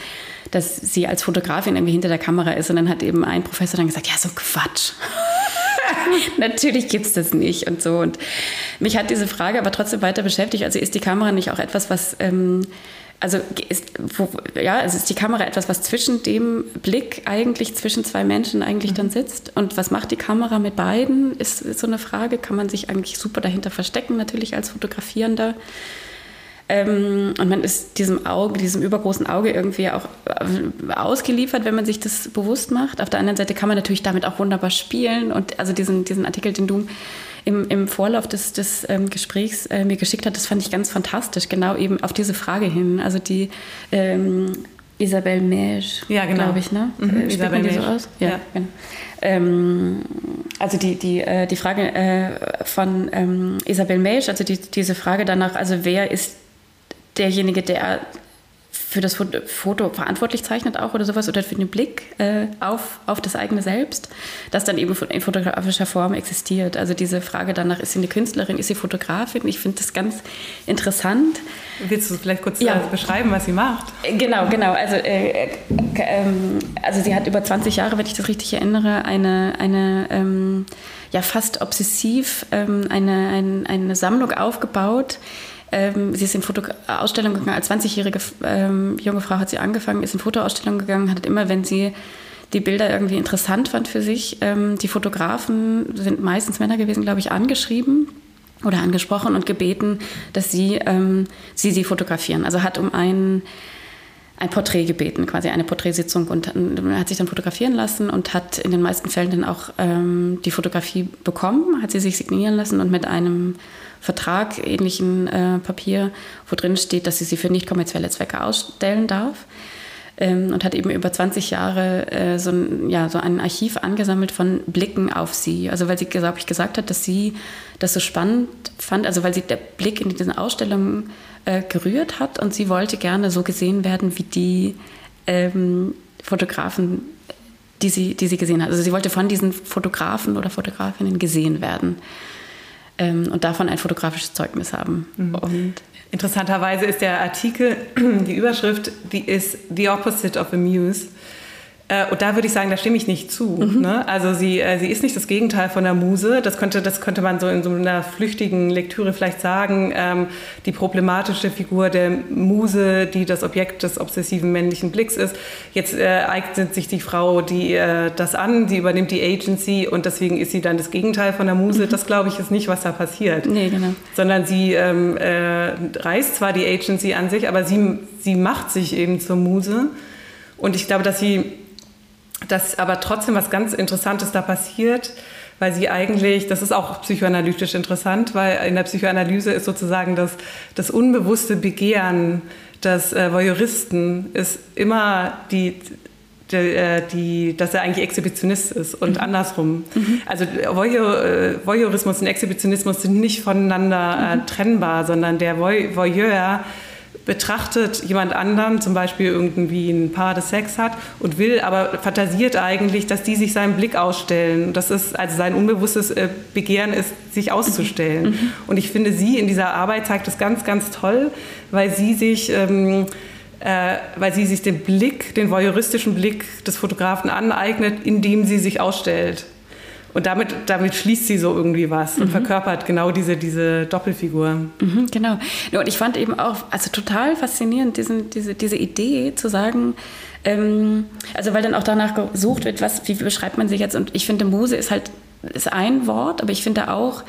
[0.51, 3.77] dass sie als Fotografin irgendwie hinter der Kamera ist und dann hat eben ein Professor
[3.77, 4.93] dann gesagt, ja, so Quatsch.
[6.37, 7.99] Natürlich gibt es das nicht und so.
[7.99, 8.19] Und
[8.79, 10.63] mich hat diese Frage aber trotzdem weiter beschäftigt.
[10.63, 12.67] Also ist die Kamera nicht auch etwas, was ähm,
[13.19, 13.39] also
[13.69, 18.23] ist, wo, ja, also ist die Kamera etwas, was zwischen dem Blick eigentlich zwischen zwei
[18.23, 18.95] Menschen eigentlich mhm.
[18.95, 19.53] dann sitzt?
[19.55, 21.35] Und was macht die Kamera mit beiden?
[21.37, 22.37] Ist, ist, so eine Frage.
[22.37, 25.55] Kann man sich eigentlich super dahinter verstecken, natürlich als Fotografierender.
[26.69, 31.85] Ähm, und man ist diesem Auge, diesem übergroßen Auge irgendwie auch äh, ausgeliefert, wenn man
[31.85, 33.01] sich das bewusst macht.
[33.01, 35.31] Auf der anderen Seite kann man natürlich damit auch wunderbar spielen.
[35.31, 36.87] Und also diesen, diesen Artikel, den du
[37.47, 40.91] im, im Vorlauf des, des ähm, Gesprächs äh, mir geschickt hat, das fand ich ganz
[40.91, 42.99] fantastisch, genau eben auf diese Frage hin.
[42.99, 43.49] Also die
[43.93, 44.51] ähm,
[44.97, 46.43] Isabelle Mesch, ja, genau.
[46.43, 46.91] glaube ich, ne?
[46.97, 48.09] Mhm, äh, Isabelle die so aus?
[48.19, 48.39] Ja, ja.
[48.53, 48.67] genau.
[49.21, 50.01] Ähm,
[50.59, 55.23] also die, die, äh, die Frage äh, von ähm, Isabel Mesch, also die, diese Frage
[55.23, 56.35] danach, also wer ist
[57.17, 58.01] derjenige, der
[58.89, 63.19] für das Foto verantwortlich zeichnet auch oder sowas oder für den Blick äh, auf, auf
[63.19, 64.07] das eigene Selbst,
[64.51, 66.77] das dann eben in fotografischer Form existiert.
[66.77, 69.45] Also diese Frage danach, ist sie eine Künstlerin, ist sie Fotografin?
[69.45, 70.23] Ich finde das ganz
[70.67, 71.41] interessant.
[71.85, 72.75] Willst du vielleicht kurz ja.
[72.75, 73.87] Äh, beschreiben, was sie macht?
[74.17, 74.71] Genau, genau.
[74.71, 75.49] Also, äh,
[75.97, 80.65] ähm, also sie hat über 20 Jahre, wenn ich das richtig erinnere, eine, eine ähm,
[81.11, 85.19] ja fast obsessiv ähm, eine, ein, eine Sammlung aufgebaut,
[85.71, 90.13] ähm, sie ist in Fotoausstellungen gegangen, als 20-jährige ähm, junge Frau hat sie angefangen, ist
[90.13, 91.93] in Fotoausstellungen gegangen, hat immer, wenn sie
[92.53, 97.19] die Bilder irgendwie interessant fand für sich, ähm, die Fotografen sind meistens Männer gewesen, glaube
[97.19, 98.07] ich, angeschrieben
[98.63, 99.99] oder angesprochen und gebeten,
[100.33, 102.45] dass sie ähm, sie, sie fotografieren.
[102.45, 103.43] Also hat um einen
[104.39, 108.69] ein Porträt gebeten, quasi eine Porträtsitzung und hat sich dann fotografieren lassen und hat in
[108.69, 112.91] den meisten Fällen dann auch ähm, die Fotografie bekommen, hat sie sich signieren lassen und
[112.91, 113.55] mit einem
[114.01, 116.11] Vertrag, ähnlichen äh, Papier,
[116.49, 119.45] wo drin steht, dass sie sie für nicht kommerzielle Zwecke ausstellen darf.
[120.19, 124.31] Ähm, und hat eben über 20 Jahre äh, so, ein, ja, so ein Archiv angesammelt
[124.31, 125.69] von Blicken auf sie.
[125.69, 127.35] Also weil sie, glaube ich, gesagt hat, dass sie
[127.77, 131.11] das so spannend fand, also weil sie der Blick in diesen Ausstellungen
[131.45, 134.75] äh, gerührt hat und sie wollte gerne so gesehen werden wie die
[135.27, 135.93] ähm,
[136.23, 137.01] Fotografen,
[137.83, 138.71] die sie, die sie gesehen hat.
[138.71, 141.97] Also sie wollte von diesen Fotografen oder Fotografinnen gesehen werden
[142.97, 145.07] ähm, und davon ein fotografisches Zeugnis haben.
[145.17, 145.35] Mhm.
[145.35, 145.73] Und
[146.11, 151.07] Interessanterweise ist der Artikel, die Überschrift, die ist The Opposite of a Muse.
[151.89, 153.45] Äh, und da würde ich sagen, da stimme ich nicht zu.
[153.45, 153.81] Mhm.
[153.81, 154.07] Ne?
[154.07, 156.41] Also sie, äh, sie ist nicht das Gegenteil von der Muse.
[156.41, 159.93] Das könnte, das könnte man so in so einer flüchtigen Lektüre vielleicht sagen.
[159.95, 160.27] Ähm,
[160.65, 165.35] die problematische Figur der Muse, die das Objekt des obsessiven männlichen Blicks ist.
[165.73, 170.05] Jetzt äh, eignet sich die Frau die, äh, das an, sie übernimmt die Agency und
[170.05, 171.85] deswegen ist sie dann das Gegenteil von der Muse.
[171.85, 171.89] Mhm.
[171.89, 173.45] Das glaube ich ist nicht, was da passiert.
[173.45, 173.93] Nee, genau.
[174.13, 178.93] Sondern sie ähm, äh, reißt zwar die Agency an sich, aber sie, sie macht sich
[178.93, 179.87] eben zur Muse.
[180.57, 181.45] Und ich glaube, dass sie
[182.47, 185.11] dass aber trotzdem was ganz Interessantes da passiert,
[185.59, 190.33] weil sie eigentlich, das ist auch psychoanalytisch interessant, weil in der Psychoanalyse ist sozusagen das,
[190.75, 192.43] das unbewusste Begehren
[192.83, 195.81] des äh, Voyeuristen ist immer die,
[196.51, 199.21] die, äh, die, dass er eigentlich Exhibitionist ist und mhm.
[199.21, 199.83] andersrum.
[199.95, 200.21] Mhm.
[200.27, 204.45] Also Voyeur, äh, Voyeurismus und Exhibitionismus sind nicht voneinander äh, mhm.
[204.45, 206.59] trennbar, sondern der Voyeur
[207.27, 212.55] betrachtet jemand anderen, zum Beispiel irgendwie ein Paar, das Sex hat und will, aber fantasiert
[212.55, 214.73] eigentlich, dass die sich seinen Blick ausstellen.
[214.73, 218.31] Das ist, also sein unbewusstes äh, Begehren ist, sich auszustellen.
[218.31, 218.39] Mhm.
[218.65, 221.29] Und ich finde, sie in dieser Arbeit zeigt das ganz, ganz toll,
[221.69, 222.49] weil sie sich...
[222.49, 223.05] Ähm,
[223.59, 228.79] äh, weil sie sich den Blick, den voyeuristischen Blick des Fotografen aneignet, indem sie sich
[228.79, 229.47] ausstellt.
[230.17, 232.23] Und damit, damit schließt sie so irgendwie was mhm.
[232.23, 234.65] und verkörpert genau diese, diese Doppelfigur.
[234.81, 235.37] Mhm, genau.
[235.71, 239.93] Und ich fand eben auch also total faszinierend, diesen, diese, diese Idee zu sagen,
[240.43, 241.05] ähm,
[241.35, 243.95] also weil dann auch danach gesucht wird, was, wie beschreibt man sich jetzt?
[243.95, 245.11] Und ich finde, Muse ist halt
[245.53, 247.21] ist ein Wort, aber ich finde auch,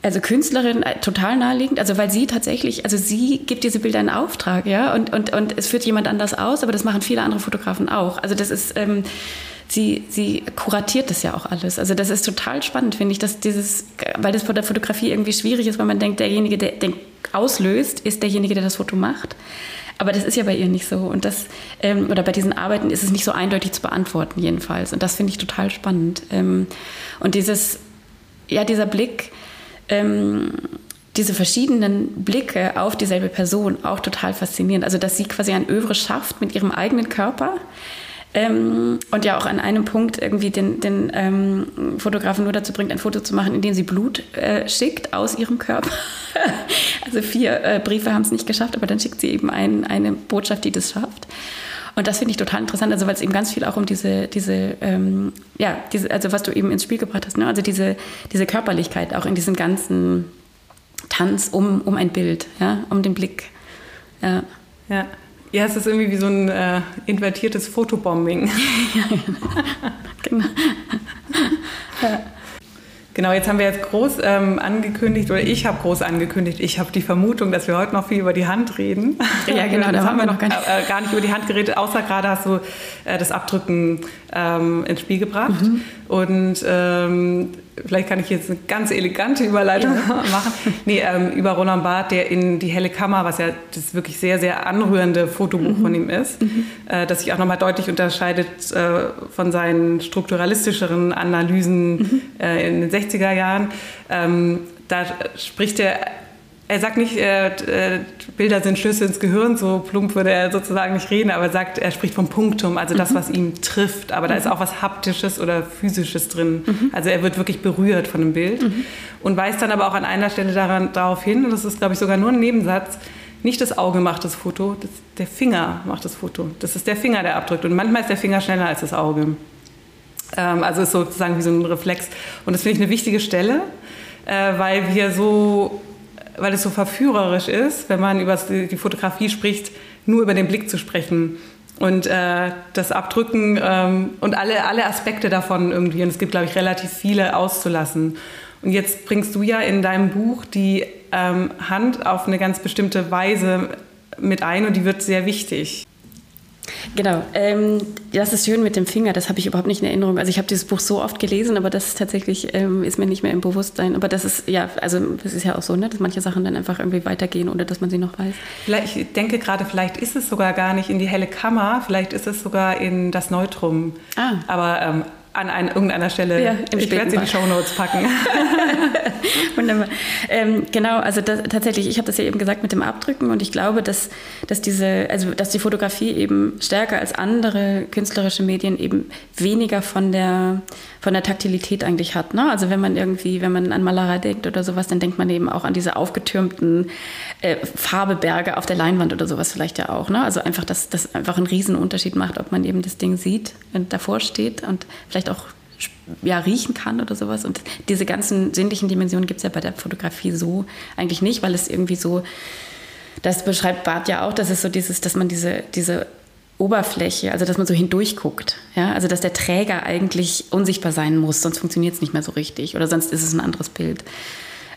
[0.00, 4.08] also Künstlerin äh, total naheliegend, also weil sie tatsächlich, also sie gibt diese Bilder in
[4.08, 7.40] Auftrag, ja, und, und, und es führt jemand anders aus, aber das machen viele andere
[7.40, 8.22] Fotografen auch.
[8.22, 9.02] Also das ist, ähm,
[9.74, 11.78] sie, sie kuratiert das ja auch alles.
[11.78, 13.86] Also das ist total spannend, finde ich, dass dieses,
[14.18, 16.94] weil das bei der Fotografie irgendwie schwierig ist, weil man denkt, derjenige, der den
[17.32, 19.36] auslöst, ist derjenige, der das Foto macht.
[19.98, 20.98] Aber das ist ja bei ihr nicht so.
[20.98, 21.46] Und das,
[21.80, 24.92] ähm, oder bei diesen Arbeiten ist es nicht so eindeutig zu beantworten, jedenfalls.
[24.92, 26.22] Und das finde ich total spannend.
[26.30, 26.66] Ähm,
[27.20, 27.78] und dieses,
[28.48, 29.30] ja, dieser Blick,
[29.88, 30.54] ähm,
[31.16, 34.84] diese verschiedenen Blicke auf dieselbe Person auch total faszinierend.
[34.84, 37.54] Also, dass sie quasi ein Övre schafft mit ihrem eigenen Körper,
[38.34, 41.66] ähm, und ja auch an einem Punkt irgendwie den, den ähm,
[41.98, 45.38] Fotografen nur dazu bringt, ein Foto zu machen, in dem sie Blut äh, schickt aus
[45.38, 45.90] ihrem Körper.
[47.06, 50.12] also vier äh, Briefe haben es nicht geschafft, aber dann schickt sie eben ein, eine
[50.12, 51.28] Botschaft, die das schafft.
[51.94, 54.26] Und das finde ich total interessant, also weil es eben ganz viel auch um diese,
[54.26, 57.46] diese, ähm, ja, diese, also was du eben ins Spiel gebracht hast, ne?
[57.46, 57.94] also diese,
[58.32, 60.24] diese Körperlichkeit auch in diesem ganzen
[61.08, 63.44] Tanz um, um ein Bild, ja, um den Blick.
[64.22, 64.42] Ja.
[64.88, 65.06] ja.
[65.54, 68.50] Ja, es ist irgendwie wie so ein äh, invertiertes Fotobombing.
[70.22, 70.46] genau.
[72.02, 72.20] ja.
[73.14, 76.90] Genau, jetzt haben wir jetzt groß ähm, angekündigt, oder ich habe groß angekündigt, ich habe
[76.90, 79.16] die Vermutung, dass wir heute noch viel über die Hand reden.
[79.46, 80.58] Ja, genau, da haben wir noch gar nicht.
[80.66, 82.58] Äh, gar nicht über die Hand geredet, außer gerade hast du
[83.04, 84.00] äh, das Abdrücken
[84.32, 85.62] ähm, ins Spiel gebracht.
[85.62, 85.82] Mhm.
[86.08, 87.50] Und ähm,
[87.86, 90.14] vielleicht kann ich jetzt eine ganz elegante Überleitung ja.
[90.30, 90.52] machen.
[90.84, 94.38] Nee, ähm, über Roland Barth, der in Die helle Kammer, was ja das wirklich sehr,
[94.38, 95.82] sehr anrührende Fotobuch mhm.
[95.82, 96.66] von ihm ist, mhm.
[96.88, 102.22] äh, das sich auch nochmal deutlich unterscheidet äh, von seinen strukturalistischeren Analysen mhm.
[102.38, 103.68] äh, in den 60er Jahren.
[104.10, 105.98] Ähm, da spricht er
[106.66, 108.00] er sagt nicht, äh, äh,
[108.36, 111.78] Bilder sind Schlüsse ins Gehirn, so plump würde er sozusagen nicht reden, aber er sagt,
[111.78, 113.14] er spricht vom Punktum, also das, mhm.
[113.14, 114.10] was ihm trifft.
[114.10, 114.52] Aber da ist mhm.
[114.52, 116.64] auch was Haptisches oder Physisches drin.
[116.66, 116.90] Mhm.
[116.92, 118.84] Also er wird wirklich berührt von dem Bild mhm.
[119.22, 121.94] und weist dann aber auch an einer Stelle daran, darauf hin, und das ist, glaube
[121.94, 122.98] ich, sogar nur ein Nebensatz,
[123.44, 126.50] nicht das Auge macht das Foto, das, der Finger macht das Foto.
[126.60, 127.64] Das ist der Finger, der abdrückt.
[127.66, 129.36] Und manchmal ist der Finger schneller als das Auge.
[130.36, 132.08] Ähm, also ist sozusagen wie so ein Reflex.
[132.46, 133.60] Und das finde ich eine wichtige Stelle,
[134.24, 135.82] äh, weil wir so
[136.36, 139.70] weil es so verführerisch ist, wenn man über die Fotografie spricht,
[140.06, 141.36] nur über den Blick zu sprechen
[141.78, 146.02] und äh, das Abdrücken ähm, und alle, alle Aspekte davon irgendwie.
[146.02, 148.16] Und es gibt, glaube ich, relativ viele auszulassen.
[148.62, 153.10] Und jetzt bringst du ja in deinem Buch die ähm, Hand auf eine ganz bestimmte
[153.10, 153.70] Weise
[154.18, 155.84] mit ein und die wird sehr wichtig.
[156.96, 157.78] Genau, ähm,
[158.12, 160.18] das ist schön mit dem Finger, das habe ich überhaupt nicht in Erinnerung.
[160.18, 163.06] Also ich habe dieses Buch so oft gelesen, aber das ist tatsächlich, ähm, ist mir
[163.06, 163.96] nicht mehr im Bewusstsein.
[163.96, 166.56] Aber das ist, ja, also das ist ja auch so, ne, dass manche Sachen dann
[166.56, 168.34] einfach irgendwie weitergehen, oder dass man sie noch weiß.
[168.64, 172.12] Vielleicht, ich denke gerade, vielleicht ist es sogar gar nicht in die helle Kammer, vielleicht
[172.12, 173.94] ist es sogar in das Neutrum.
[174.16, 174.34] Ah.
[174.46, 175.02] Aber ähm,
[175.34, 176.42] an ein, irgendeiner Stelle.
[176.42, 178.06] Ja, ich werde sie in die Show Notes packen.
[179.56, 179.88] Wunderbar.
[180.28, 183.42] Ähm, genau, also das, tatsächlich, ich habe das ja eben gesagt mit dem Abdrücken und
[183.42, 184.10] ich glaube, dass,
[184.46, 190.12] dass, diese, also, dass die Fotografie eben stärker als andere künstlerische Medien eben weniger von
[190.12, 190.62] der,
[191.00, 192.32] von der Taktilität eigentlich hat.
[192.32, 192.48] Ne?
[192.48, 195.48] Also wenn man irgendwie, wenn man an Malerei denkt oder sowas, dann denkt man eben
[195.48, 196.90] auch an diese aufgetürmten
[197.40, 200.10] äh, Farbeberge auf der Leinwand oder sowas vielleicht ja auch.
[200.10, 200.22] Ne?
[200.22, 203.92] Also einfach, dass das einfach einen Riesenunterschied macht, ob man eben das Ding sieht und
[203.92, 205.46] davor steht und vielleicht vielleicht auch
[206.22, 207.44] ja, riechen kann oder sowas.
[207.44, 210.64] Und diese ganzen sinnlichen Dimensionen gibt es ja bei der Fotografie so
[210.96, 212.22] eigentlich nicht, weil es irgendwie so,
[213.22, 216.06] das beschreibt Barth ja auch, dass es so dieses, dass man diese, diese
[216.58, 218.56] Oberfläche, also dass man so hindurchguckt.
[218.74, 218.92] Ja?
[218.92, 222.76] Also dass der Träger eigentlich unsichtbar sein muss, sonst funktioniert es nicht mehr so richtig
[222.76, 224.04] oder sonst ist es ein anderes Bild.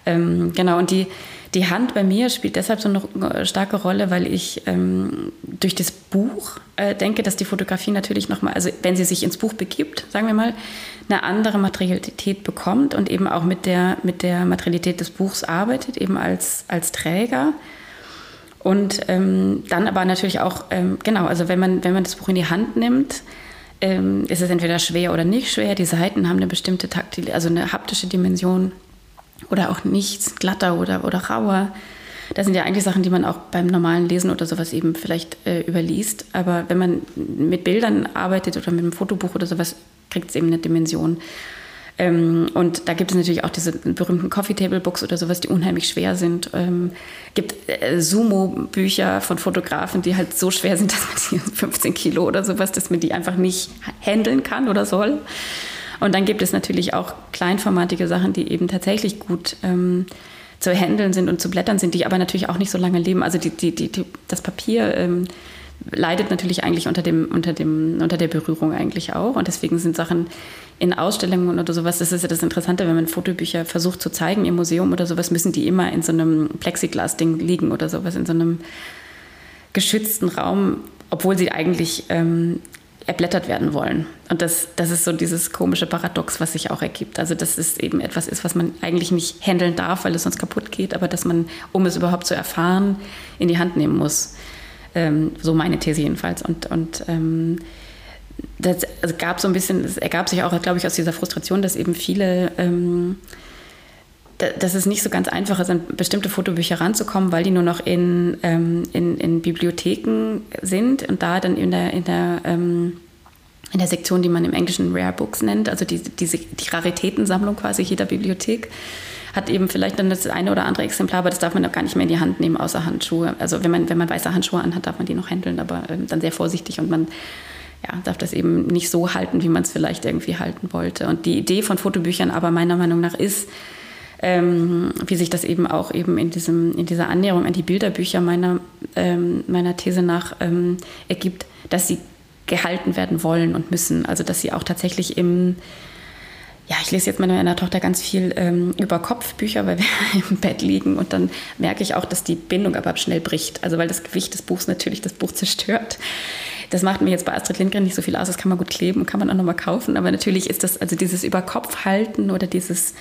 [0.06, 1.08] Ähm, genau, und die,
[1.54, 5.92] die Hand bei mir spielt deshalb so eine starke Rolle, weil ich ähm, durch das
[5.92, 10.06] Buch äh, denke, dass die Fotografie natürlich nochmal, also wenn sie sich ins Buch begibt,
[10.10, 10.54] sagen wir mal,
[11.10, 15.98] eine andere Materialität bekommt und eben auch mit der, mit der Materialität des Buchs arbeitet,
[15.98, 17.54] eben als, als Träger.
[18.60, 22.28] Und ähm, dann aber natürlich auch, ähm, genau, also wenn man, wenn man das Buch
[22.28, 23.22] in die Hand nimmt,
[23.80, 25.76] ähm, ist es entweder schwer oder nicht schwer.
[25.76, 28.74] Die Seiten haben eine bestimmte taktil, also eine haptische Dimension
[29.50, 31.72] oder auch nichts glatter oder, oder rauer.
[32.36, 35.38] Das sind ja eigentlich Sachen, die man auch beim normalen Lesen oder sowas eben vielleicht
[35.46, 36.26] äh, überliest.
[36.34, 39.76] Aber wenn man mit Bildern arbeitet oder mit einem Fotobuch oder sowas,
[40.10, 41.18] kriegt es eben eine Dimension.
[42.00, 45.48] Ähm, und da gibt es natürlich auch diese berühmten Coffee Table Books oder sowas, die
[45.48, 46.52] unheimlich schwer sind.
[46.54, 46.92] Ähm,
[47.34, 52.26] gibt äh, Sumo-Bücher von Fotografen, die halt so schwer sind, dass man die 15 Kilo
[52.26, 53.70] oder sowas, dass man die einfach nicht
[54.02, 55.20] handeln kann oder soll.
[56.00, 60.06] Und dann gibt es natürlich auch kleinformatige Sachen, die eben tatsächlich gut ähm,
[60.60, 63.24] zu handeln sind und zu blättern sind, die aber natürlich auch nicht so lange leben.
[63.24, 65.28] Also die, die, die, das Papier ähm,
[65.92, 69.36] leidet natürlich eigentlich unter, dem, unter, dem, unter der Berührung eigentlich auch.
[69.36, 70.28] Und deswegen sind Sachen
[70.80, 74.46] in Ausstellungen oder sowas, das ist ja das Interessante, wenn man Fotobücher versucht zu zeigen
[74.46, 78.26] im Museum oder sowas, müssen die immer in so einem Plexiglas-Ding liegen oder sowas, in
[78.26, 78.60] so einem
[79.74, 82.62] geschützten Raum, obwohl sie eigentlich ähm,
[83.08, 84.06] erblättert werden wollen.
[84.30, 87.20] Und das, das ist so dieses komische Paradox, was sich auch ergibt.
[87.20, 90.38] Also, dass es eben etwas ist, was man eigentlich nicht handeln darf, weil es sonst
[90.38, 92.98] kaputt geht, aber dass man, um es überhaupt zu erfahren,
[93.40, 94.36] in die Hand nehmen muss.
[94.94, 96.42] Ähm, so meine These jedenfalls.
[96.42, 97.60] Und, und ähm,
[98.60, 101.62] das also gab so ein bisschen, es ergab sich auch, glaube ich, aus dieser Frustration,
[101.62, 102.52] dass eben viele.
[102.58, 103.18] Ähm,
[104.38, 107.84] dass es nicht so ganz einfach ist, an bestimmte Fotobücher ranzukommen, weil die nur noch
[107.86, 112.98] in, ähm, in, in, Bibliotheken sind und da dann in der, in der, ähm,
[113.74, 117.56] in der Sektion, die man im Englischen Rare Books nennt, also die, diese, die Raritätensammlung
[117.56, 118.70] quasi jeder Bibliothek,
[119.34, 121.84] hat eben vielleicht dann das eine oder andere Exemplar, aber das darf man auch gar
[121.84, 123.36] nicht mehr in die Hand nehmen, außer Handschuhe.
[123.40, 126.08] Also wenn man, wenn man weiße Handschuhe anhat, darf man die noch handeln, aber ähm,
[126.08, 127.08] dann sehr vorsichtig und man
[127.88, 131.08] ja, darf das eben nicht so halten, wie man es vielleicht irgendwie halten wollte.
[131.08, 133.48] Und die Idee von Fotobüchern aber meiner Meinung nach ist,
[134.22, 138.22] ähm, wie sich das eben auch eben in, diesem, in dieser Annäherung an die Bilderbücher
[138.22, 138.60] meiner,
[138.96, 142.00] ähm, meiner These nach ähm, ergibt, dass sie
[142.48, 144.06] gehalten werden wollen und müssen.
[144.06, 145.58] Also dass sie auch tatsächlich im,
[146.68, 149.86] ja, ich lese jetzt meiner Tochter ganz viel ähm, über Kopfbücher, weil wir
[150.30, 153.64] im Bett liegen und dann merke ich auch, dass die Bindung aber schnell bricht.
[153.64, 156.00] Also weil das Gewicht des Buchs natürlich das Buch zerstört.
[156.70, 158.70] Das macht mir jetzt bei Astrid Lindgren nicht so viel aus, das kann man gut
[158.70, 162.94] kleben, kann man auch nochmal kaufen, aber natürlich ist das, also dieses Überkopfhalten oder dieses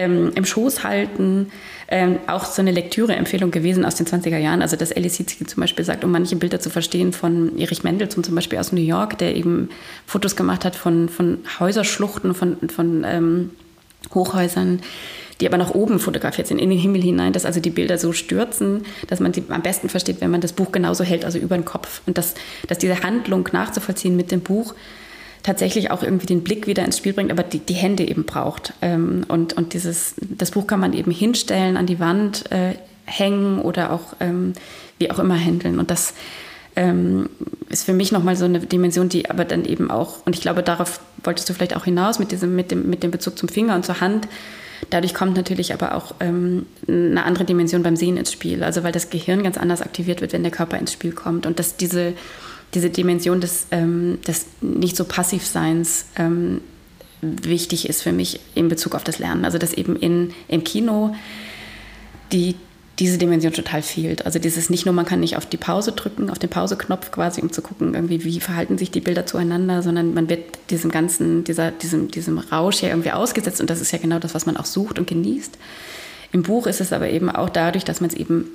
[0.00, 1.52] ähm, im Schoß halten,
[1.88, 4.62] ähm, auch so eine Lektüre-Empfehlung gewesen aus den 20er Jahren.
[4.62, 8.24] Also dass Alice Hitzki zum Beispiel sagt, um manche Bilder zu verstehen von Erich Mendelssohn
[8.24, 9.68] zum Beispiel aus New York, der eben
[10.06, 13.50] Fotos gemacht hat von, von Häuserschluchten, von, von ähm,
[14.14, 14.80] Hochhäusern,
[15.40, 18.12] die aber nach oben fotografiert sind, in den Himmel hinein, dass also die Bilder so
[18.12, 21.56] stürzen, dass man sie am besten versteht, wenn man das Buch genauso hält, also über
[21.56, 22.02] den Kopf.
[22.06, 22.34] Und dass,
[22.68, 24.74] dass diese Handlung nachzuvollziehen mit dem Buch
[25.42, 28.74] tatsächlich auch irgendwie den Blick wieder ins Spiel bringt, aber die, die Hände eben braucht.
[28.82, 32.74] Ähm, und und dieses, das Buch kann man eben hinstellen, an die Wand äh,
[33.06, 34.52] hängen oder auch ähm,
[34.98, 35.78] wie auch immer handeln.
[35.78, 36.14] Und das
[36.76, 37.28] ähm,
[37.68, 40.62] ist für mich nochmal so eine Dimension, die aber dann eben auch, und ich glaube,
[40.62, 43.74] darauf wolltest du vielleicht auch hinaus mit, diesem, mit, dem, mit dem Bezug zum Finger
[43.74, 44.28] und zur Hand.
[44.88, 48.64] Dadurch kommt natürlich aber auch ähm, eine andere Dimension beim Sehen ins Spiel.
[48.64, 51.44] Also weil das Gehirn ganz anders aktiviert wird, wenn der Körper ins Spiel kommt.
[51.44, 52.14] Und dass diese
[52.74, 56.60] diese Dimension des, ähm, des nicht so Passivseins ähm,
[57.20, 59.44] wichtig ist für mich in Bezug auf das Lernen.
[59.44, 61.14] Also dass eben in, im Kino
[62.32, 62.54] die,
[62.98, 64.24] diese Dimension total fehlt.
[64.24, 67.40] Also dieses nicht nur, man kann nicht auf die Pause drücken, auf den Pauseknopf quasi,
[67.40, 71.44] um zu gucken, irgendwie, wie verhalten sich die Bilder zueinander, sondern man wird diesem ganzen,
[71.44, 74.56] dieser, diesem, diesem Rausch ja irgendwie ausgesetzt und das ist ja genau das, was man
[74.56, 75.58] auch sucht und genießt.
[76.32, 78.46] Im Buch ist es aber eben auch dadurch, dass man es eben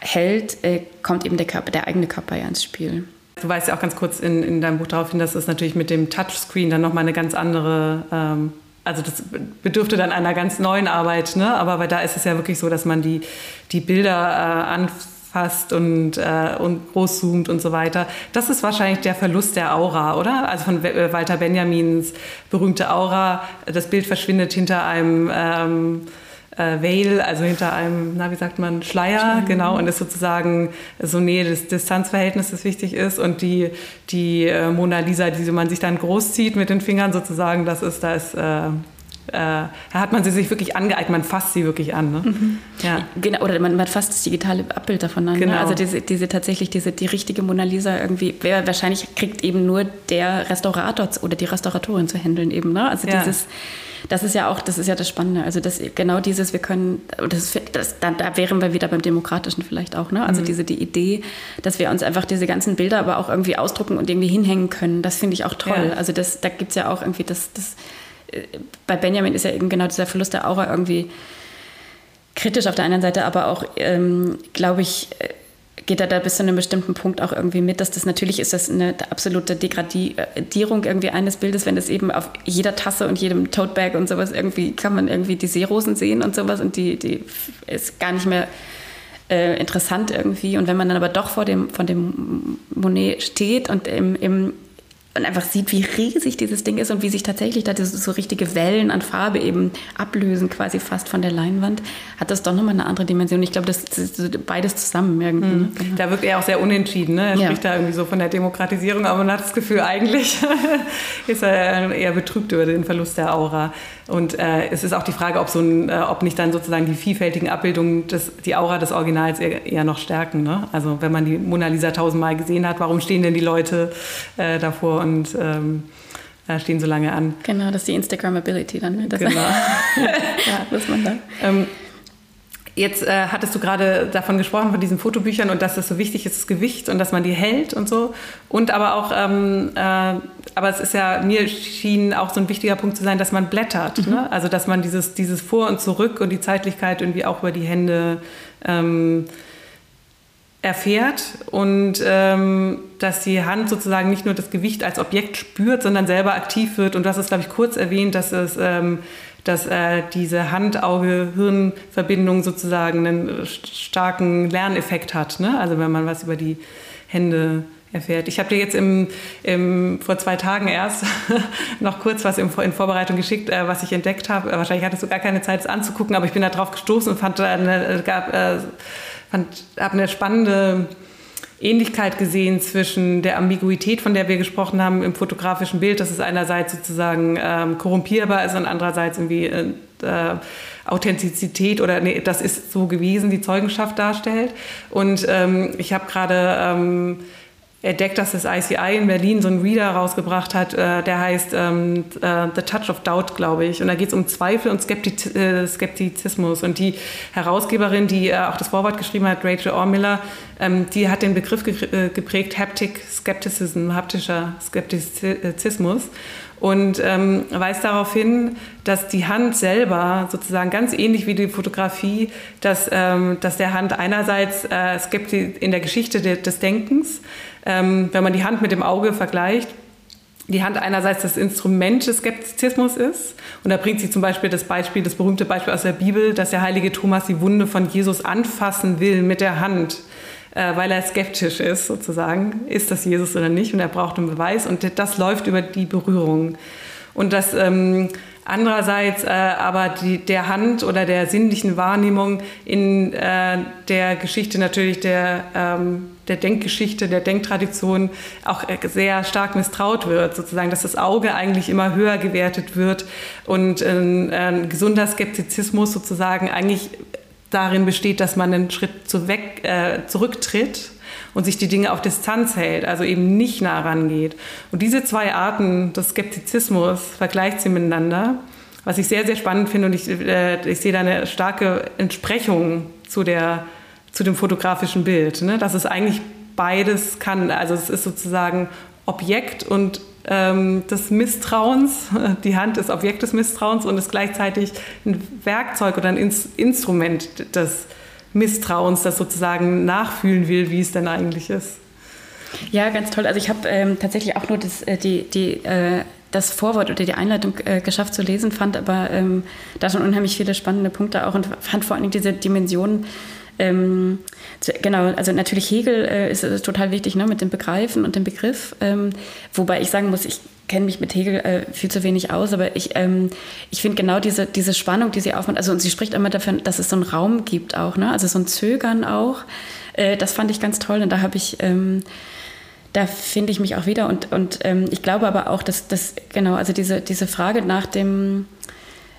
[0.00, 3.04] hält, äh, kommt eben der Körper, der eigene Körper ja ins Spiel.
[3.40, 5.74] Du weißt ja auch ganz kurz in, in deinem Buch darauf hin, dass es natürlich
[5.74, 8.52] mit dem Touchscreen dann nochmal eine ganz andere, ähm,
[8.84, 9.22] also das
[9.62, 11.54] bedürfte dann einer ganz neuen Arbeit, ne?
[11.54, 13.22] aber weil da ist es ja wirklich so, dass man die,
[13.72, 18.06] die Bilder äh, anfasst und, äh, und großzoomt und so weiter.
[18.32, 20.48] Das ist wahrscheinlich der Verlust der Aura, oder?
[20.48, 22.12] Also von äh, Walter Benjamins
[22.50, 25.30] berühmte Aura, das Bild verschwindet hinter einem...
[25.32, 26.02] Ähm,
[26.60, 31.20] äh, Veil, also hinter einem, na, wie sagt man, Schleier, genau, und ist sozusagen so
[31.20, 33.70] Nähe des Distanzverhältnisses wichtig ist und die,
[34.10, 38.02] die äh, Mona Lisa, die man sich dann großzieht mit den Fingern sozusagen, das ist,
[38.02, 38.72] da ist, äh, äh,
[39.32, 42.12] da hat man sie sich wirklich angeeignet, man fasst sie wirklich an.
[42.12, 42.22] Ne?
[42.24, 42.58] Mhm.
[42.82, 43.06] Ja.
[43.20, 45.34] Genau, oder man, man fasst das digitale Abbild davon an.
[45.34, 45.40] Ne?
[45.40, 45.52] Genau.
[45.52, 45.60] Ne?
[45.60, 49.84] Also diese, diese tatsächlich, diese, die richtige Mona Lisa irgendwie, wer, wahrscheinlich kriegt eben nur
[49.84, 52.72] der Restaurator oder die Restauratorin zu handeln eben.
[52.72, 52.88] Ne?
[52.88, 53.20] Also ja.
[53.20, 53.46] dieses
[54.08, 55.44] das ist ja auch, das ist ja das Spannende.
[55.44, 59.62] Also das, genau dieses, wir können, das, das, da, da wären wir wieder beim Demokratischen
[59.62, 60.26] vielleicht auch, ne?
[60.26, 60.46] Also mhm.
[60.46, 61.22] diese die Idee,
[61.62, 65.02] dass wir uns einfach diese ganzen Bilder aber auch irgendwie ausdrucken und irgendwie hinhängen können,
[65.02, 65.90] das finde ich auch toll.
[65.90, 65.96] Ja.
[65.96, 67.76] Also das, da gibt es ja auch irgendwie das, das,
[68.32, 68.42] äh,
[68.86, 71.10] bei Benjamin ist ja eben genau dieser Verlust der Aura irgendwie
[72.34, 75.28] kritisch auf der einen Seite, aber auch, ähm, glaube ich, äh,
[75.90, 78.52] geht er da bis zu einem bestimmten Punkt auch irgendwie mit, dass das natürlich ist
[78.52, 83.50] das eine absolute Degradierung irgendwie eines Bildes, wenn es eben auf jeder Tasse und jedem
[83.50, 87.24] Totebag und sowas irgendwie kann man irgendwie die Seerosen sehen und sowas und die, die
[87.66, 88.46] ist gar nicht mehr
[89.28, 90.58] äh, interessant irgendwie.
[90.58, 94.52] Und wenn man dann aber doch vor dem, von dem Monet steht und im, im
[95.12, 98.54] und einfach sieht, wie riesig dieses Ding ist und wie sich tatsächlich da so richtige
[98.54, 101.82] Wellen an Farbe eben ablösen, quasi fast von der Leinwand,
[102.18, 103.42] hat das doch nochmal eine andere Dimension.
[103.42, 105.46] Ich glaube, das ist beides zusammen irgendwie.
[105.46, 105.62] Mhm.
[105.62, 105.96] Ne?
[105.96, 107.16] Da wirkt er auch sehr unentschieden.
[107.16, 107.30] Ne?
[107.30, 107.46] Er ja.
[107.46, 110.38] spricht da irgendwie so von der Demokratisierung, aber man hat das Gefühl, eigentlich
[111.26, 113.72] ist er eher betrübt über den Verlust der Aura.
[114.10, 116.86] Und äh, es ist auch die Frage, ob, so ein, äh, ob nicht dann sozusagen
[116.86, 120.42] die vielfältigen Abbildungen des, die Aura des Originals eher, eher noch stärken.
[120.42, 120.68] Ne?
[120.72, 123.92] Also wenn man die Mona Lisa tausendmal gesehen hat, warum stehen denn die Leute
[124.36, 125.84] äh, davor und ähm,
[126.58, 127.34] stehen so lange an?
[127.44, 129.08] Genau, das ist die Instagrammability dann.
[129.08, 129.30] Das genau.
[129.96, 130.66] ja.
[130.70, 131.18] muss man dann.
[131.42, 131.66] Ähm,
[132.80, 136.24] Jetzt äh, hattest du gerade davon gesprochen, von diesen Fotobüchern und dass es so wichtig
[136.24, 138.14] ist, das Gewicht und dass man die hält und so.
[138.48, 140.14] Und aber auch, ähm, äh,
[140.54, 143.50] aber es ist ja, mir schien auch so ein wichtiger Punkt zu sein, dass man
[143.50, 144.06] blättert.
[144.06, 144.14] Mhm.
[144.14, 144.32] Ne?
[144.32, 147.64] Also, dass man dieses, dieses Vor und Zurück und die Zeitlichkeit irgendwie auch über die
[147.64, 148.22] Hände
[148.64, 149.26] ähm,
[150.62, 156.06] erfährt und ähm, dass die Hand sozusagen nicht nur das Gewicht als Objekt spürt, sondern
[156.06, 156.96] selber aktiv wird.
[156.96, 159.00] Und du hast es, glaube ich, kurz erwähnt, dass es ähm,
[159.44, 165.40] dass äh, diese Hand-Auge-Hirn-Verbindung sozusagen einen starken Lerneffekt hat.
[165.40, 165.58] Ne?
[165.58, 166.56] Also wenn man was über die
[167.06, 168.28] Hände erfährt.
[168.28, 169.08] Ich habe dir jetzt im,
[169.42, 171.04] im, vor zwei Tagen erst
[171.80, 174.52] noch kurz was in Vorbereitung geschickt, äh, was ich entdeckt habe.
[174.52, 177.18] Wahrscheinlich hattest du gar keine Zeit, es anzugucken, aber ich bin da drauf gestoßen und
[177.18, 178.58] fand, eine, äh,
[179.30, 180.86] fand habe eine spannende
[181.60, 186.20] Ähnlichkeit gesehen zwischen der Ambiguität, von der wir gesprochen haben im fotografischen Bild, dass es
[186.20, 189.74] einerseits sozusagen ähm, korrumpierbar ist und andererseits irgendwie äh,
[190.86, 194.52] Authentizität oder nee, das ist so gewesen, die Zeugenschaft darstellt.
[194.88, 197.18] Und ähm, ich habe gerade ähm,
[197.82, 202.04] entdeckt, dass das ICI in Berlin so einen Reader rausgebracht hat, äh, der heißt ähm,
[202.16, 203.80] uh, The Touch of Doubt, glaube ich.
[203.80, 206.62] Und da geht es um Zweifel und Skeptiz äh, Skeptizismus.
[206.62, 206.94] Und die
[207.32, 210.20] Herausgeberin, die äh, auch das Vorwort geschrieben hat, Rachel Ormiller,
[210.58, 216.10] ähm, die hat den Begriff ge äh, geprägt, Haptic Skepticism, haptischer Skeptizismus
[216.60, 222.30] und ähm, weist darauf hin, dass die Hand selber sozusagen ganz ähnlich wie die Fotografie,
[222.60, 227.22] dass, ähm, dass der Hand einerseits äh, Skepti in der Geschichte de des Denkens,
[227.66, 229.68] ähm, wenn man die Hand mit dem Auge vergleicht,
[230.50, 233.34] die Hand einerseits das Instrument des Skeptizismus ist.
[233.62, 236.50] Und da bringt sie zum Beispiel das Beispiel, das berühmte Beispiel aus der Bibel, dass
[236.50, 239.98] der heilige Thomas die Wunde von Jesus anfassen will mit der Hand,
[240.54, 242.66] äh, weil er skeptisch ist sozusagen.
[242.68, 243.72] Ist das Jesus oder nicht?
[243.74, 244.66] Und er braucht einen Beweis.
[244.66, 246.56] Und das läuft über die Berührung.
[247.14, 248.08] Und das ähm,
[248.44, 255.00] andererseits äh, aber die, der Hand oder der sinnlichen Wahrnehmung in äh, der Geschichte natürlich
[255.00, 258.10] der, ähm, der Denkgeschichte, der Denktradition
[258.44, 263.04] auch äh, sehr stark misstraut wird, sozusagen, dass das Auge eigentlich immer höher gewertet wird
[263.46, 266.90] und ein, ein gesunder Skeptizismus sozusagen eigentlich
[267.50, 270.92] darin besteht, dass man einen Schritt zu weg, äh, zurücktritt
[271.34, 274.36] und sich die Dinge auf Distanz hält, also eben nicht nah rangeht.
[274.72, 278.36] Und diese zwei Arten des Skeptizismus vergleicht sie miteinander,
[278.84, 282.86] was ich sehr, sehr spannend finde und ich, äh, ich sehe da eine starke Entsprechung
[283.08, 283.66] zu, der,
[284.12, 285.58] zu dem fotografischen Bild, ne?
[285.58, 286.20] dass es eigentlich
[286.56, 287.50] beides kann.
[287.50, 288.68] Also es ist sozusagen
[289.06, 292.08] Objekt und ähm, des Misstrauens.
[292.44, 294.72] Die Hand ist Objekt des Misstrauens und ist gleichzeitig
[295.04, 297.99] ein Werkzeug oder ein Ins Instrument des Misstrauens,
[298.32, 301.76] das sozusagen nachfühlen will, wie es denn eigentlich ist.
[302.72, 303.26] Ja, ganz toll.
[303.26, 307.04] Also ich habe ähm, tatsächlich auch nur das, äh, die, die, äh, das Vorwort oder
[307.04, 309.44] die Einleitung äh, geschafft zu lesen, fand aber ähm,
[309.78, 313.04] da schon unheimlich viele spannende Punkte auch und fand vor allem diese Dimension
[313.60, 314.20] ähm,
[314.80, 318.24] genau, also natürlich Hegel äh, ist, ist, total wichtig ne, mit dem Begreifen und dem
[318.24, 319.10] Begriff, ähm,
[319.52, 322.76] wobei ich sagen muss, ich kenne mich mit Hegel äh, viel zu wenig aus, aber
[322.76, 323.28] ich, ähm,
[323.72, 326.62] ich finde genau diese, diese Spannung, die sie aufmacht, also und sie spricht immer davon,
[326.62, 328.12] dass es so einen Raum gibt auch, ne?
[328.12, 329.38] also so ein Zögern auch,
[329.94, 332.04] äh, das fand ich ganz toll und da habe ich ähm,
[332.92, 336.14] da finde ich mich auch wieder und, und ähm, ich glaube aber auch, dass das,
[336.32, 338.46] genau, also diese, diese Frage nach dem,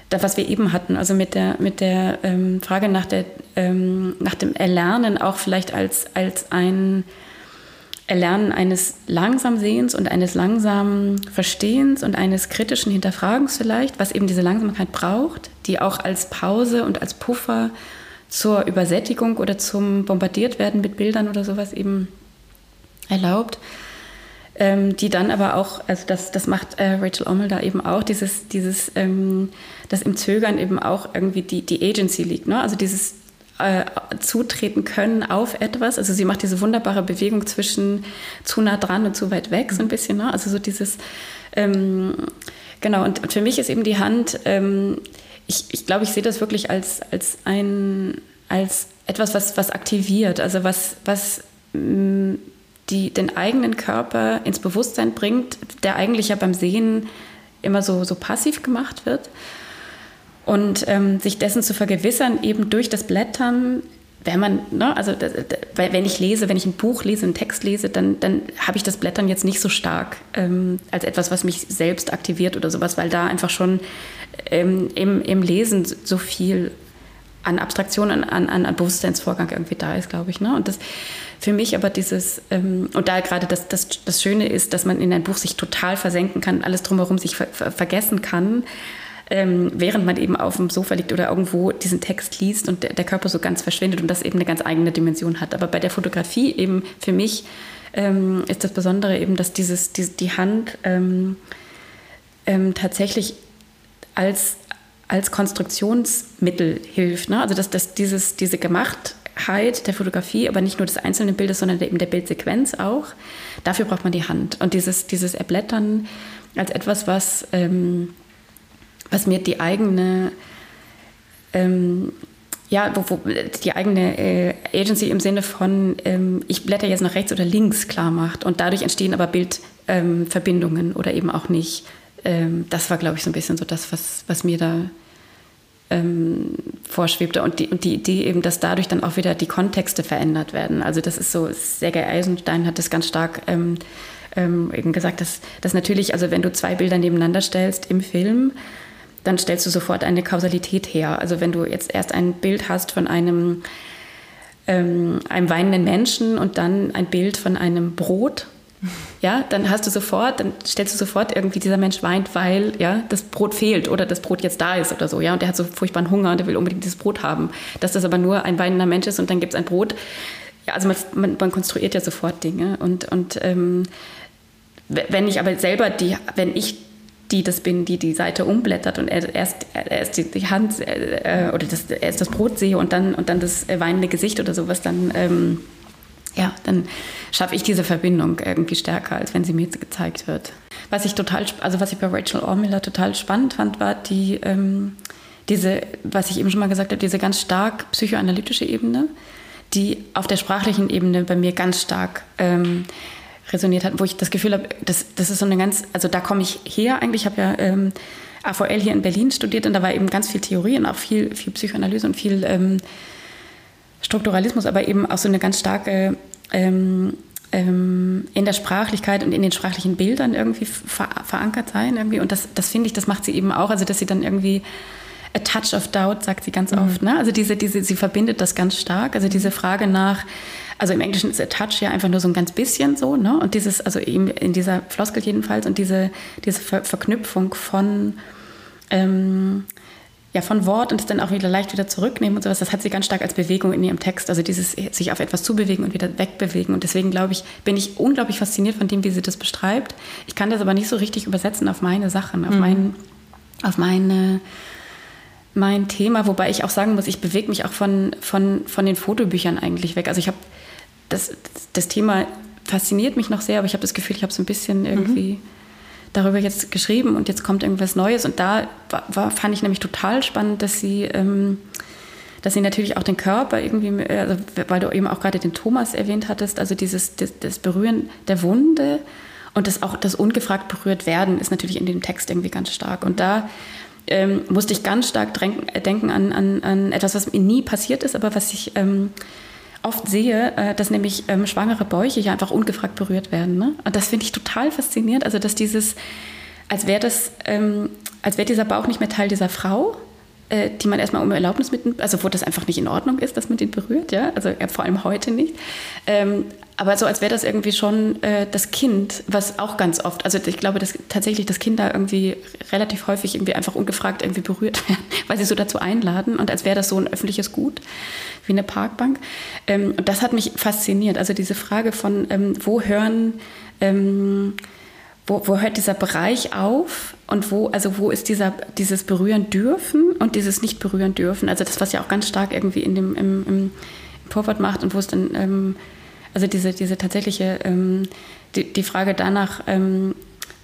[0.09, 3.25] was wir eben hatten, also mit der, mit der ähm, Frage nach, der,
[3.55, 7.05] ähm, nach dem Erlernen auch vielleicht als, als ein
[8.12, 14.28] Erlernen eines langsamen Sehens und eines langsamen Verstehens und eines kritischen Hinterfragens vielleicht, was eben
[14.28, 17.70] diese Langsamkeit braucht, die auch als Pause und als Puffer
[18.28, 22.09] zur Übersättigung oder zum Bombardiertwerden mit Bildern oder sowas eben
[23.09, 23.57] erlaubt
[24.55, 28.03] ähm, die dann aber auch, also das, das macht äh, Rachel Ommel da eben auch,
[28.03, 29.49] dieses, dieses ähm,
[29.89, 32.62] dass im Zögern eben auch irgendwie die, die Agency liegt, ne?
[32.62, 33.16] also dieses
[33.64, 33.86] äh,
[34.20, 35.97] zutreten können auf etwas.
[35.97, 38.05] Also sie macht diese wunderbare Bewegung zwischen
[38.43, 40.18] zu nah dran und zu weit weg, so ein bisschen.
[40.18, 40.32] Ne?
[40.32, 40.97] Also so dieses,
[41.55, 42.16] ähm,
[42.80, 45.01] genau, und, und, für mich ist eben die Hand, ähm,
[45.47, 50.39] ich, ich glaube, ich sehe das wirklich als, als ein, als etwas, was, was aktiviert,
[50.39, 51.43] also was, was
[51.74, 52.38] mh,
[52.89, 57.07] die den eigenen Körper ins Bewusstsein bringt, der eigentlich ja beim Sehen
[57.62, 59.30] immer so, so passiv gemacht wird.
[60.45, 63.83] Und ähm, sich dessen zu vergewissern, eben durch das Blättern,
[64.23, 65.13] wenn man, ne, also
[65.75, 68.83] wenn ich lese, wenn ich ein Buch lese, einen Text lese, dann, dann habe ich
[68.83, 72.97] das Blättern jetzt nicht so stark ähm, als etwas, was mich selbst aktiviert oder sowas,
[72.97, 73.79] weil da einfach schon
[74.49, 76.71] ähm, im, im Lesen so viel
[77.43, 80.41] an Abstraktion, an, an, an Bewusstseinsvorgang irgendwie da ist, glaube ich.
[80.41, 80.55] Ne?
[80.55, 80.77] Und das
[81.39, 85.01] für mich aber dieses, ähm, und da gerade das, das, das Schöne ist, dass man
[85.01, 88.63] in ein Buch sich total versenken kann, alles drumherum sich ver ver vergessen kann,
[89.32, 92.93] ähm, während man eben auf dem Sofa liegt oder irgendwo diesen Text liest und der,
[92.93, 95.55] der, Körper so ganz verschwindet und das eben eine ganz eigene Dimension hat.
[95.55, 97.45] Aber bei der Fotografie eben für mich
[97.93, 101.38] ähm, ist das Besondere eben, dass dieses, die, die Hand ähm,
[102.45, 103.36] ähm, tatsächlich
[104.15, 104.57] als
[105.07, 107.29] als Konstruktionsmittel hilft.
[107.29, 107.41] Ne?
[107.41, 111.82] Also dass, dass dieses, diese Gemachtheit der Fotografie, aber nicht nur des einzelnen Bildes, sondern
[111.82, 113.07] eben der Bildsequenz auch,
[113.65, 114.61] dafür braucht man die Hand.
[114.61, 116.07] Und dieses, dieses Erblättern
[116.55, 118.13] als etwas, was, ähm,
[119.12, 120.32] was mir die eigene
[121.53, 122.14] ähm,
[122.72, 123.20] ja, wo, wo,
[123.64, 127.89] die eigene äh, Agency im Sinne von, ähm, ich blätter jetzt nach rechts oder links
[127.89, 128.45] klar macht.
[128.45, 131.86] Und dadurch entstehen aber Bildverbindungen ähm, oder eben auch nicht.
[132.24, 134.86] Ähm, das war, glaube ich, so ein bisschen so das, was, was mir da
[135.89, 136.55] ähm,
[136.89, 140.53] vorschwebte und die, und die Idee eben, dass dadurch dann auch wieder die Kontexte verändert
[140.53, 140.82] werden.
[140.82, 143.80] Also das ist so, Sergei Eisenstein hat das ganz stark ähm,
[144.38, 148.53] ähm, eben gesagt, dass, dass natürlich, also wenn du zwei Bilder nebeneinander stellst im Film,
[149.24, 151.19] dann stellst du sofort eine Kausalität her.
[151.19, 153.63] Also wenn du jetzt erst ein Bild hast von einem,
[154.67, 158.47] ähm, einem weinenden Menschen und dann ein Bild von einem Brot,
[159.22, 163.03] ja, dann hast du sofort, dann stellst du sofort irgendwie, dieser Mensch weint, weil ja,
[163.09, 165.55] das Brot fehlt oder das Brot jetzt da ist oder so, ja, und der hat
[165.55, 167.51] so furchtbaren Hunger und der will unbedingt dieses Brot haben.
[167.80, 169.93] Dass das aber nur ein weinender Mensch ist und dann gibt es ein Brot.
[170.65, 173.84] Ja, also man, man, man, konstruiert ja sofort Dinge und, und ähm,
[174.88, 176.78] wenn ich aber selber die, wenn ich
[177.32, 181.89] die das bin, die die Seite umblättert und erst, erst die, Hand äh, oder das,
[181.89, 185.59] erst das Brot sehe und dann, und dann das weinende Gesicht oder sowas, dann ähm,
[186.36, 186.86] ja, dann
[187.32, 190.53] schaffe ich diese Verbindung irgendwie stärker, als wenn sie mir gezeigt wird.
[190.89, 194.95] was ich total, also was ich bei Rachel Ormiller total spannend fand, war die, ähm,
[195.49, 199.07] diese, was ich eben schon mal gesagt habe, diese ganz stark psychoanalytische Ebene,
[199.73, 202.86] die auf der sprachlichen Ebene bei mir ganz stark ähm,
[203.51, 206.19] resoniert hat, wo ich das Gefühl habe, das, das ist so eine ganz, also da
[206.19, 207.91] komme ich her eigentlich, ich habe ja ähm,
[208.43, 211.35] AVL hier in Berlin studiert und da war eben ganz viel Theorie und auch viel,
[211.35, 212.77] viel Psychoanalyse und viel ähm,
[214.01, 216.17] Strukturalismus, aber eben auch so eine ganz starke
[216.51, 217.17] ähm,
[217.51, 222.31] ähm, in der Sprachlichkeit und in den sprachlichen Bildern irgendwie ver verankert sein irgendwie und
[222.31, 224.63] das, das finde ich, das macht sie eben auch, also dass sie dann irgendwie
[225.33, 226.79] a touch of doubt, sagt sie ganz mhm.
[226.79, 227.01] oft.
[227.01, 227.17] Ne?
[227.17, 229.15] Also diese, diese, sie verbindet das ganz stark.
[229.15, 230.25] Also diese Frage nach,
[230.82, 233.39] also im Englischen ist a touch ja einfach nur so ein ganz bisschen so, ne?
[233.39, 236.09] Und dieses, also eben in dieser Floskel jedenfalls und diese,
[236.43, 238.15] diese Ver Verknüpfung von
[238.89, 239.65] ähm,
[240.34, 242.82] ja, von Wort und es dann auch wieder leicht wieder zurücknehmen und sowas, das hat
[242.82, 244.29] sie ganz stark als Bewegung in ihrem Text.
[244.32, 246.73] Also dieses sich auf etwas zubewegen und wieder wegbewegen.
[246.73, 249.93] Und deswegen glaube ich, bin ich unglaublich fasziniert von dem, wie sie das beschreibt.
[250.25, 252.59] Ich kann das aber nicht so richtig übersetzen auf meine Sachen, auf, mhm.
[252.59, 252.95] mein,
[253.61, 254.39] auf meine,
[255.53, 258.95] mein Thema, wobei ich auch sagen muss, ich bewege mich auch von, von, von den
[258.95, 260.07] Fotobüchern eigentlich weg.
[260.07, 260.38] Also ich habe
[261.12, 261.32] das,
[261.74, 262.26] das Thema
[262.64, 265.34] fasziniert mich noch sehr, aber ich habe das Gefühl, ich habe so ein bisschen irgendwie.
[265.34, 265.41] Mhm
[266.14, 268.26] darüber jetzt geschrieben und jetzt kommt irgendwas Neues.
[268.26, 268.68] Und da
[269.07, 271.57] war, fand ich nämlich total spannend, dass sie, ähm,
[272.41, 274.36] dass sie natürlich auch den Körper irgendwie, also,
[274.68, 278.41] weil du eben auch gerade den Thomas erwähnt hattest, also dieses das, das Berühren der
[278.41, 278.99] Wunde
[279.53, 283.05] und das auch das ungefragt berührt werden ist natürlich in dem Text irgendwie ganz stark.
[283.05, 283.49] Und da
[284.07, 285.34] ähm, musste ich ganz stark
[285.84, 289.12] denken an, an, an etwas, was mir nie passiert ist, aber was ich ähm,
[289.84, 293.57] oft sehe, äh, dass nämlich ähm, schwangere Bäuche ja einfach ungefragt berührt werden.
[293.57, 293.73] Ne?
[293.84, 295.25] Und das finde ich total faszinierend.
[295.25, 295.95] Also, dass dieses,
[296.69, 297.89] als wäre das, ähm,
[298.21, 299.97] als wäre dieser Bauch nicht mehr Teil dieser Frau,
[300.49, 303.38] äh, die man erstmal um Erlaubnis mit, also wo das einfach nicht in Ordnung ist,
[303.38, 305.55] dass man den berührt, ja, also ja, vor allem heute nicht.
[306.05, 306.45] Ähm,
[306.78, 310.39] aber so als wäre das irgendwie schon äh, das Kind, was auch ganz oft, also
[310.43, 312.38] ich glaube, dass tatsächlich das Kinder irgendwie
[312.72, 316.65] relativ häufig irgendwie einfach ungefragt irgendwie berührt werden, weil sie so dazu einladen und als
[316.65, 317.82] wäre das so ein öffentliches Gut
[318.45, 319.19] wie eine Parkbank.
[319.67, 321.17] Ähm, und das hat mich fasziniert.
[321.17, 323.34] Also diese Frage von, ähm, wo hören,
[323.80, 324.53] ähm,
[325.28, 330.13] wo, wo hört dieser Bereich auf und wo, also wo ist dieser, dieses Berühren dürfen
[330.19, 331.47] und dieses nicht berühren dürfen.
[331.47, 333.72] Also das, was ja auch ganz stark irgendwie in dem, im, im
[334.30, 335.76] Vorwort macht und wo es dann, ähm,
[336.34, 338.03] also diese, diese tatsächliche, ähm,
[338.55, 340.15] die, die Frage danach, ähm,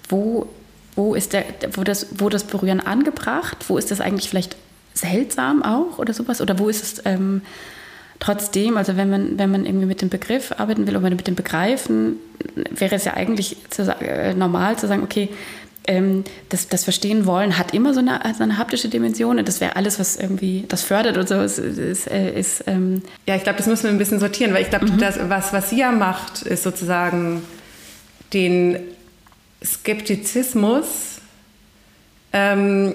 [0.08, 0.48] wo,
[0.94, 4.56] wo ist der, wo das, wo das Berühren angebracht, wo ist das eigentlich vielleicht
[4.94, 6.40] seltsam auch oder sowas?
[6.40, 7.42] Oder wo ist es ähm,
[8.18, 11.34] trotzdem, also wenn man, wenn man irgendwie mit dem Begriff arbeiten will oder mit dem
[11.34, 12.16] Begreifen,
[12.70, 15.28] wäre es ja eigentlich zu, äh, normal zu sagen, okay,
[15.88, 19.60] ähm, das, das Verstehen wollen hat immer so eine, so eine haptische Dimension und das
[19.60, 21.40] wäre alles, was irgendwie das fördert und so.
[21.40, 24.62] Ist, ist, äh, ist ähm ja, ich glaube, das müssen wir ein bisschen sortieren, weil
[24.62, 25.00] ich glaube, mhm.
[25.28, 27.42] was, was sie ja macht, ist sozusagen
[28.32, 28.78] den
[29.64, 30.86] Skeptizismus
[32.32, 32.94] ähm,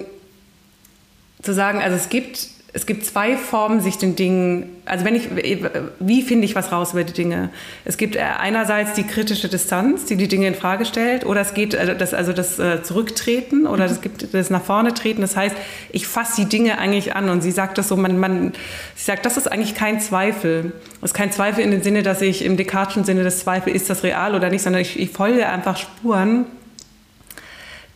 [1.42, 5.28] zu sagen, also es gibt, es gibt zwei Formen, sich den Dingen, also wenn ich,
[6.00, 7.50] wie finde ich was raus über die Dinge?
[7.84, 11.76] Es gibt einerseits die kritische Distanz, die die Dinge in Frage stellt, oder es geht
[11.76, 15.20] also das, also das äh, Zurücktreten oder es gibt das nach vorne treten.
[15.20, 15.54] Das heißt,
[15.92, 18.52] ich fasse die Dinge eigentlich an und sie sagt das so, man, man,
[18.96, 20.72] sie sagt, das ist eigentlich kein Zweifel.
[21.00, 23.88] Das ist kein Zweifel in dem Sinne, dass ich im Descartes'schen Sinne des Zweifels, ist
[23.88, 26.46] das real oder nicht, sondern ich, ich folge einfach Spuren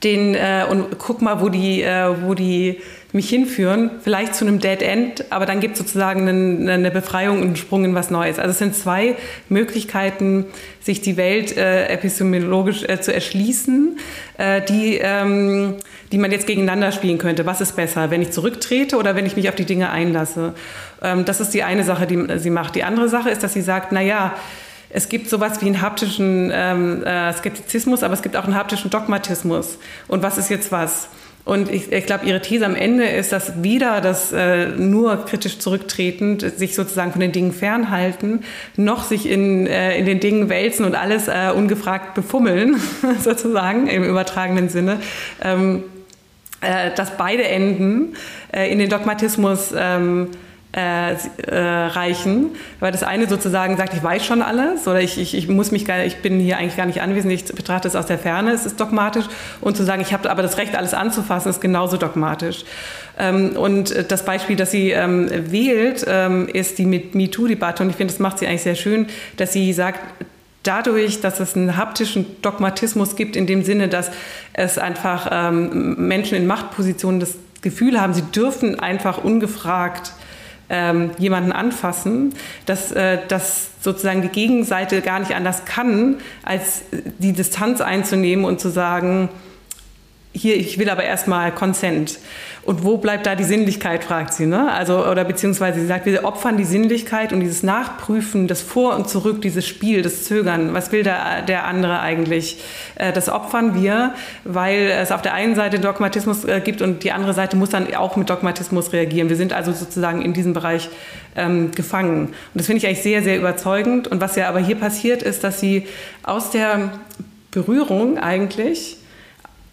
[0.05, 2.81] den äh, und guck mal, wo die, äh, wo die
[3.13, 7.39] mich hinführen, vielleicht zu einem Dead End, aber dann gibt es sozusagen eine, eine, Befreiung
[7.39, 8.39] und einen Sprung in was Neues.
[8.39, 9.17] Also es sind zwei
[9.49, 10.45] Möglichkeiten,
[10.81, 13.99] sich die Welt äh, epistemologisch äh, zu erschließen,
[14.37, 15.77] äh, die, ähm,
[16.13, 17.47] die man jetzt gegeneinander spielen könnte.
[17.47, 20.53] Was ist besser, wenn ich zurücktrete oder wenn ich mich auf die Dinge einlasse?
[21.03, 22.75] Ähm, das ist die eine Sache, die sie macht.
[22.75, 24.35] Die andere Sache ist, dass sie sagt, na ja,
[24.91, 28.91] es gibt sowas wie einen haptischen ähm, äh, Skeptizismus, aber es gibt auch einen haptischen
[28.91, 29.79] Dogmatismus.
[30.09, 31.09] Und was ist jetzt was?
[31.49, 35.59] Und ich, ich glaube, ihre These am Ende ist, dass weder das äh, nur kritisch
[35.59, 38.45] zurücktretend sich sozusagen von den Dingen fernhalten,
[38.77, 42.77] noch sich in, äh, in den Dingen wälzen und alles äh, ungefragt befummeln,
[43.21, 45.01] sozusagen im übertragenen Sinne.
[45.43, 45.85] Ähm,
[46.61, 48.15] äh, dass beide Enden
[48.53, 50.29] äh, in den Dogmatismus ähm,
[50.77, 51.17] äh, äh,
[51.57, 55.71] reichen, weil das eine sozusagen sagt, ich weiß schon alles oder ich, ich, ich muss
[55.71, 58.53] mich gar, ich bin hier eigentlich gar nicht anwesend, ich betrachte es aus der Ferne,
[58.53, 59.25] es ist dogmatisch
[59.63, 62.65] und zu sagen, ich habe aber das Recht, alles anzufassen, ist genauso dogmatisch.
[63.19, 68.13] Ähm, und das Beispiel, das sie ähm, wählt, ähm, ist die MeToo-Debatte und ich finde,
[68.13, 69.07] das macht sie eigentlich sehr schön,
[69.39, 70.01] dass sie sagt,
[70.65, 74.11] dadurch, dass es einen haptischen Dogmatismus gibt, in dem Sinne, dass
[74.53, 80.13] es einfach ähm, Menschen in Machtpositionen das Gefühl haben, sie dürfen einfach ungefragt
[80.71, 82.35] ähm, jemanden anfassen,
[82.67, 88.61] dass, äh, dass sozusagen die Gegenseite gar nicht anders kann, als die Distanz einzunehmen und
[88.61, 89.29] zu sagen,
[90.33, 92.19] hier, ich will aber erstmal Consent.
[92.69, 94.45] Und wo bleibt da die Sinnlichkeit, fragt sie.
[94.45, 94.71] Ne?
[94.71, 99.09] Also, oder beziehungsweise sie sagt, wir opfern die Sinnlichkeit und dieses Nachprüfen, das Vor und
[99.09, 100.75] Zurück, dieses Spiel, das Zögern.
[100.75, 102.61] Was will der, der andere eigentlich?
[102.97, 104.13] Äh, das opfern wir,
[104.45, 107.93] weil es auf der einen Seite Dogmatismus äh, gibt und die andere Seite muss dann
[107.95, 109.31] auch mit Dogmatismus reagieren.
[109.31, 110.91] Wir sind also sozusagen in diesem Bereich
[111.37, 112.27] ähm, gefangen.
[112.27, 114.09] Und das finde ich eigentlich sehr, sehr überzeugend.
[114.09, 115.87] Und was ja aber hier passiert, ist, dass sie
[116.23, 116.91] aus der
[117.51, 118.98] Berührung eigentlich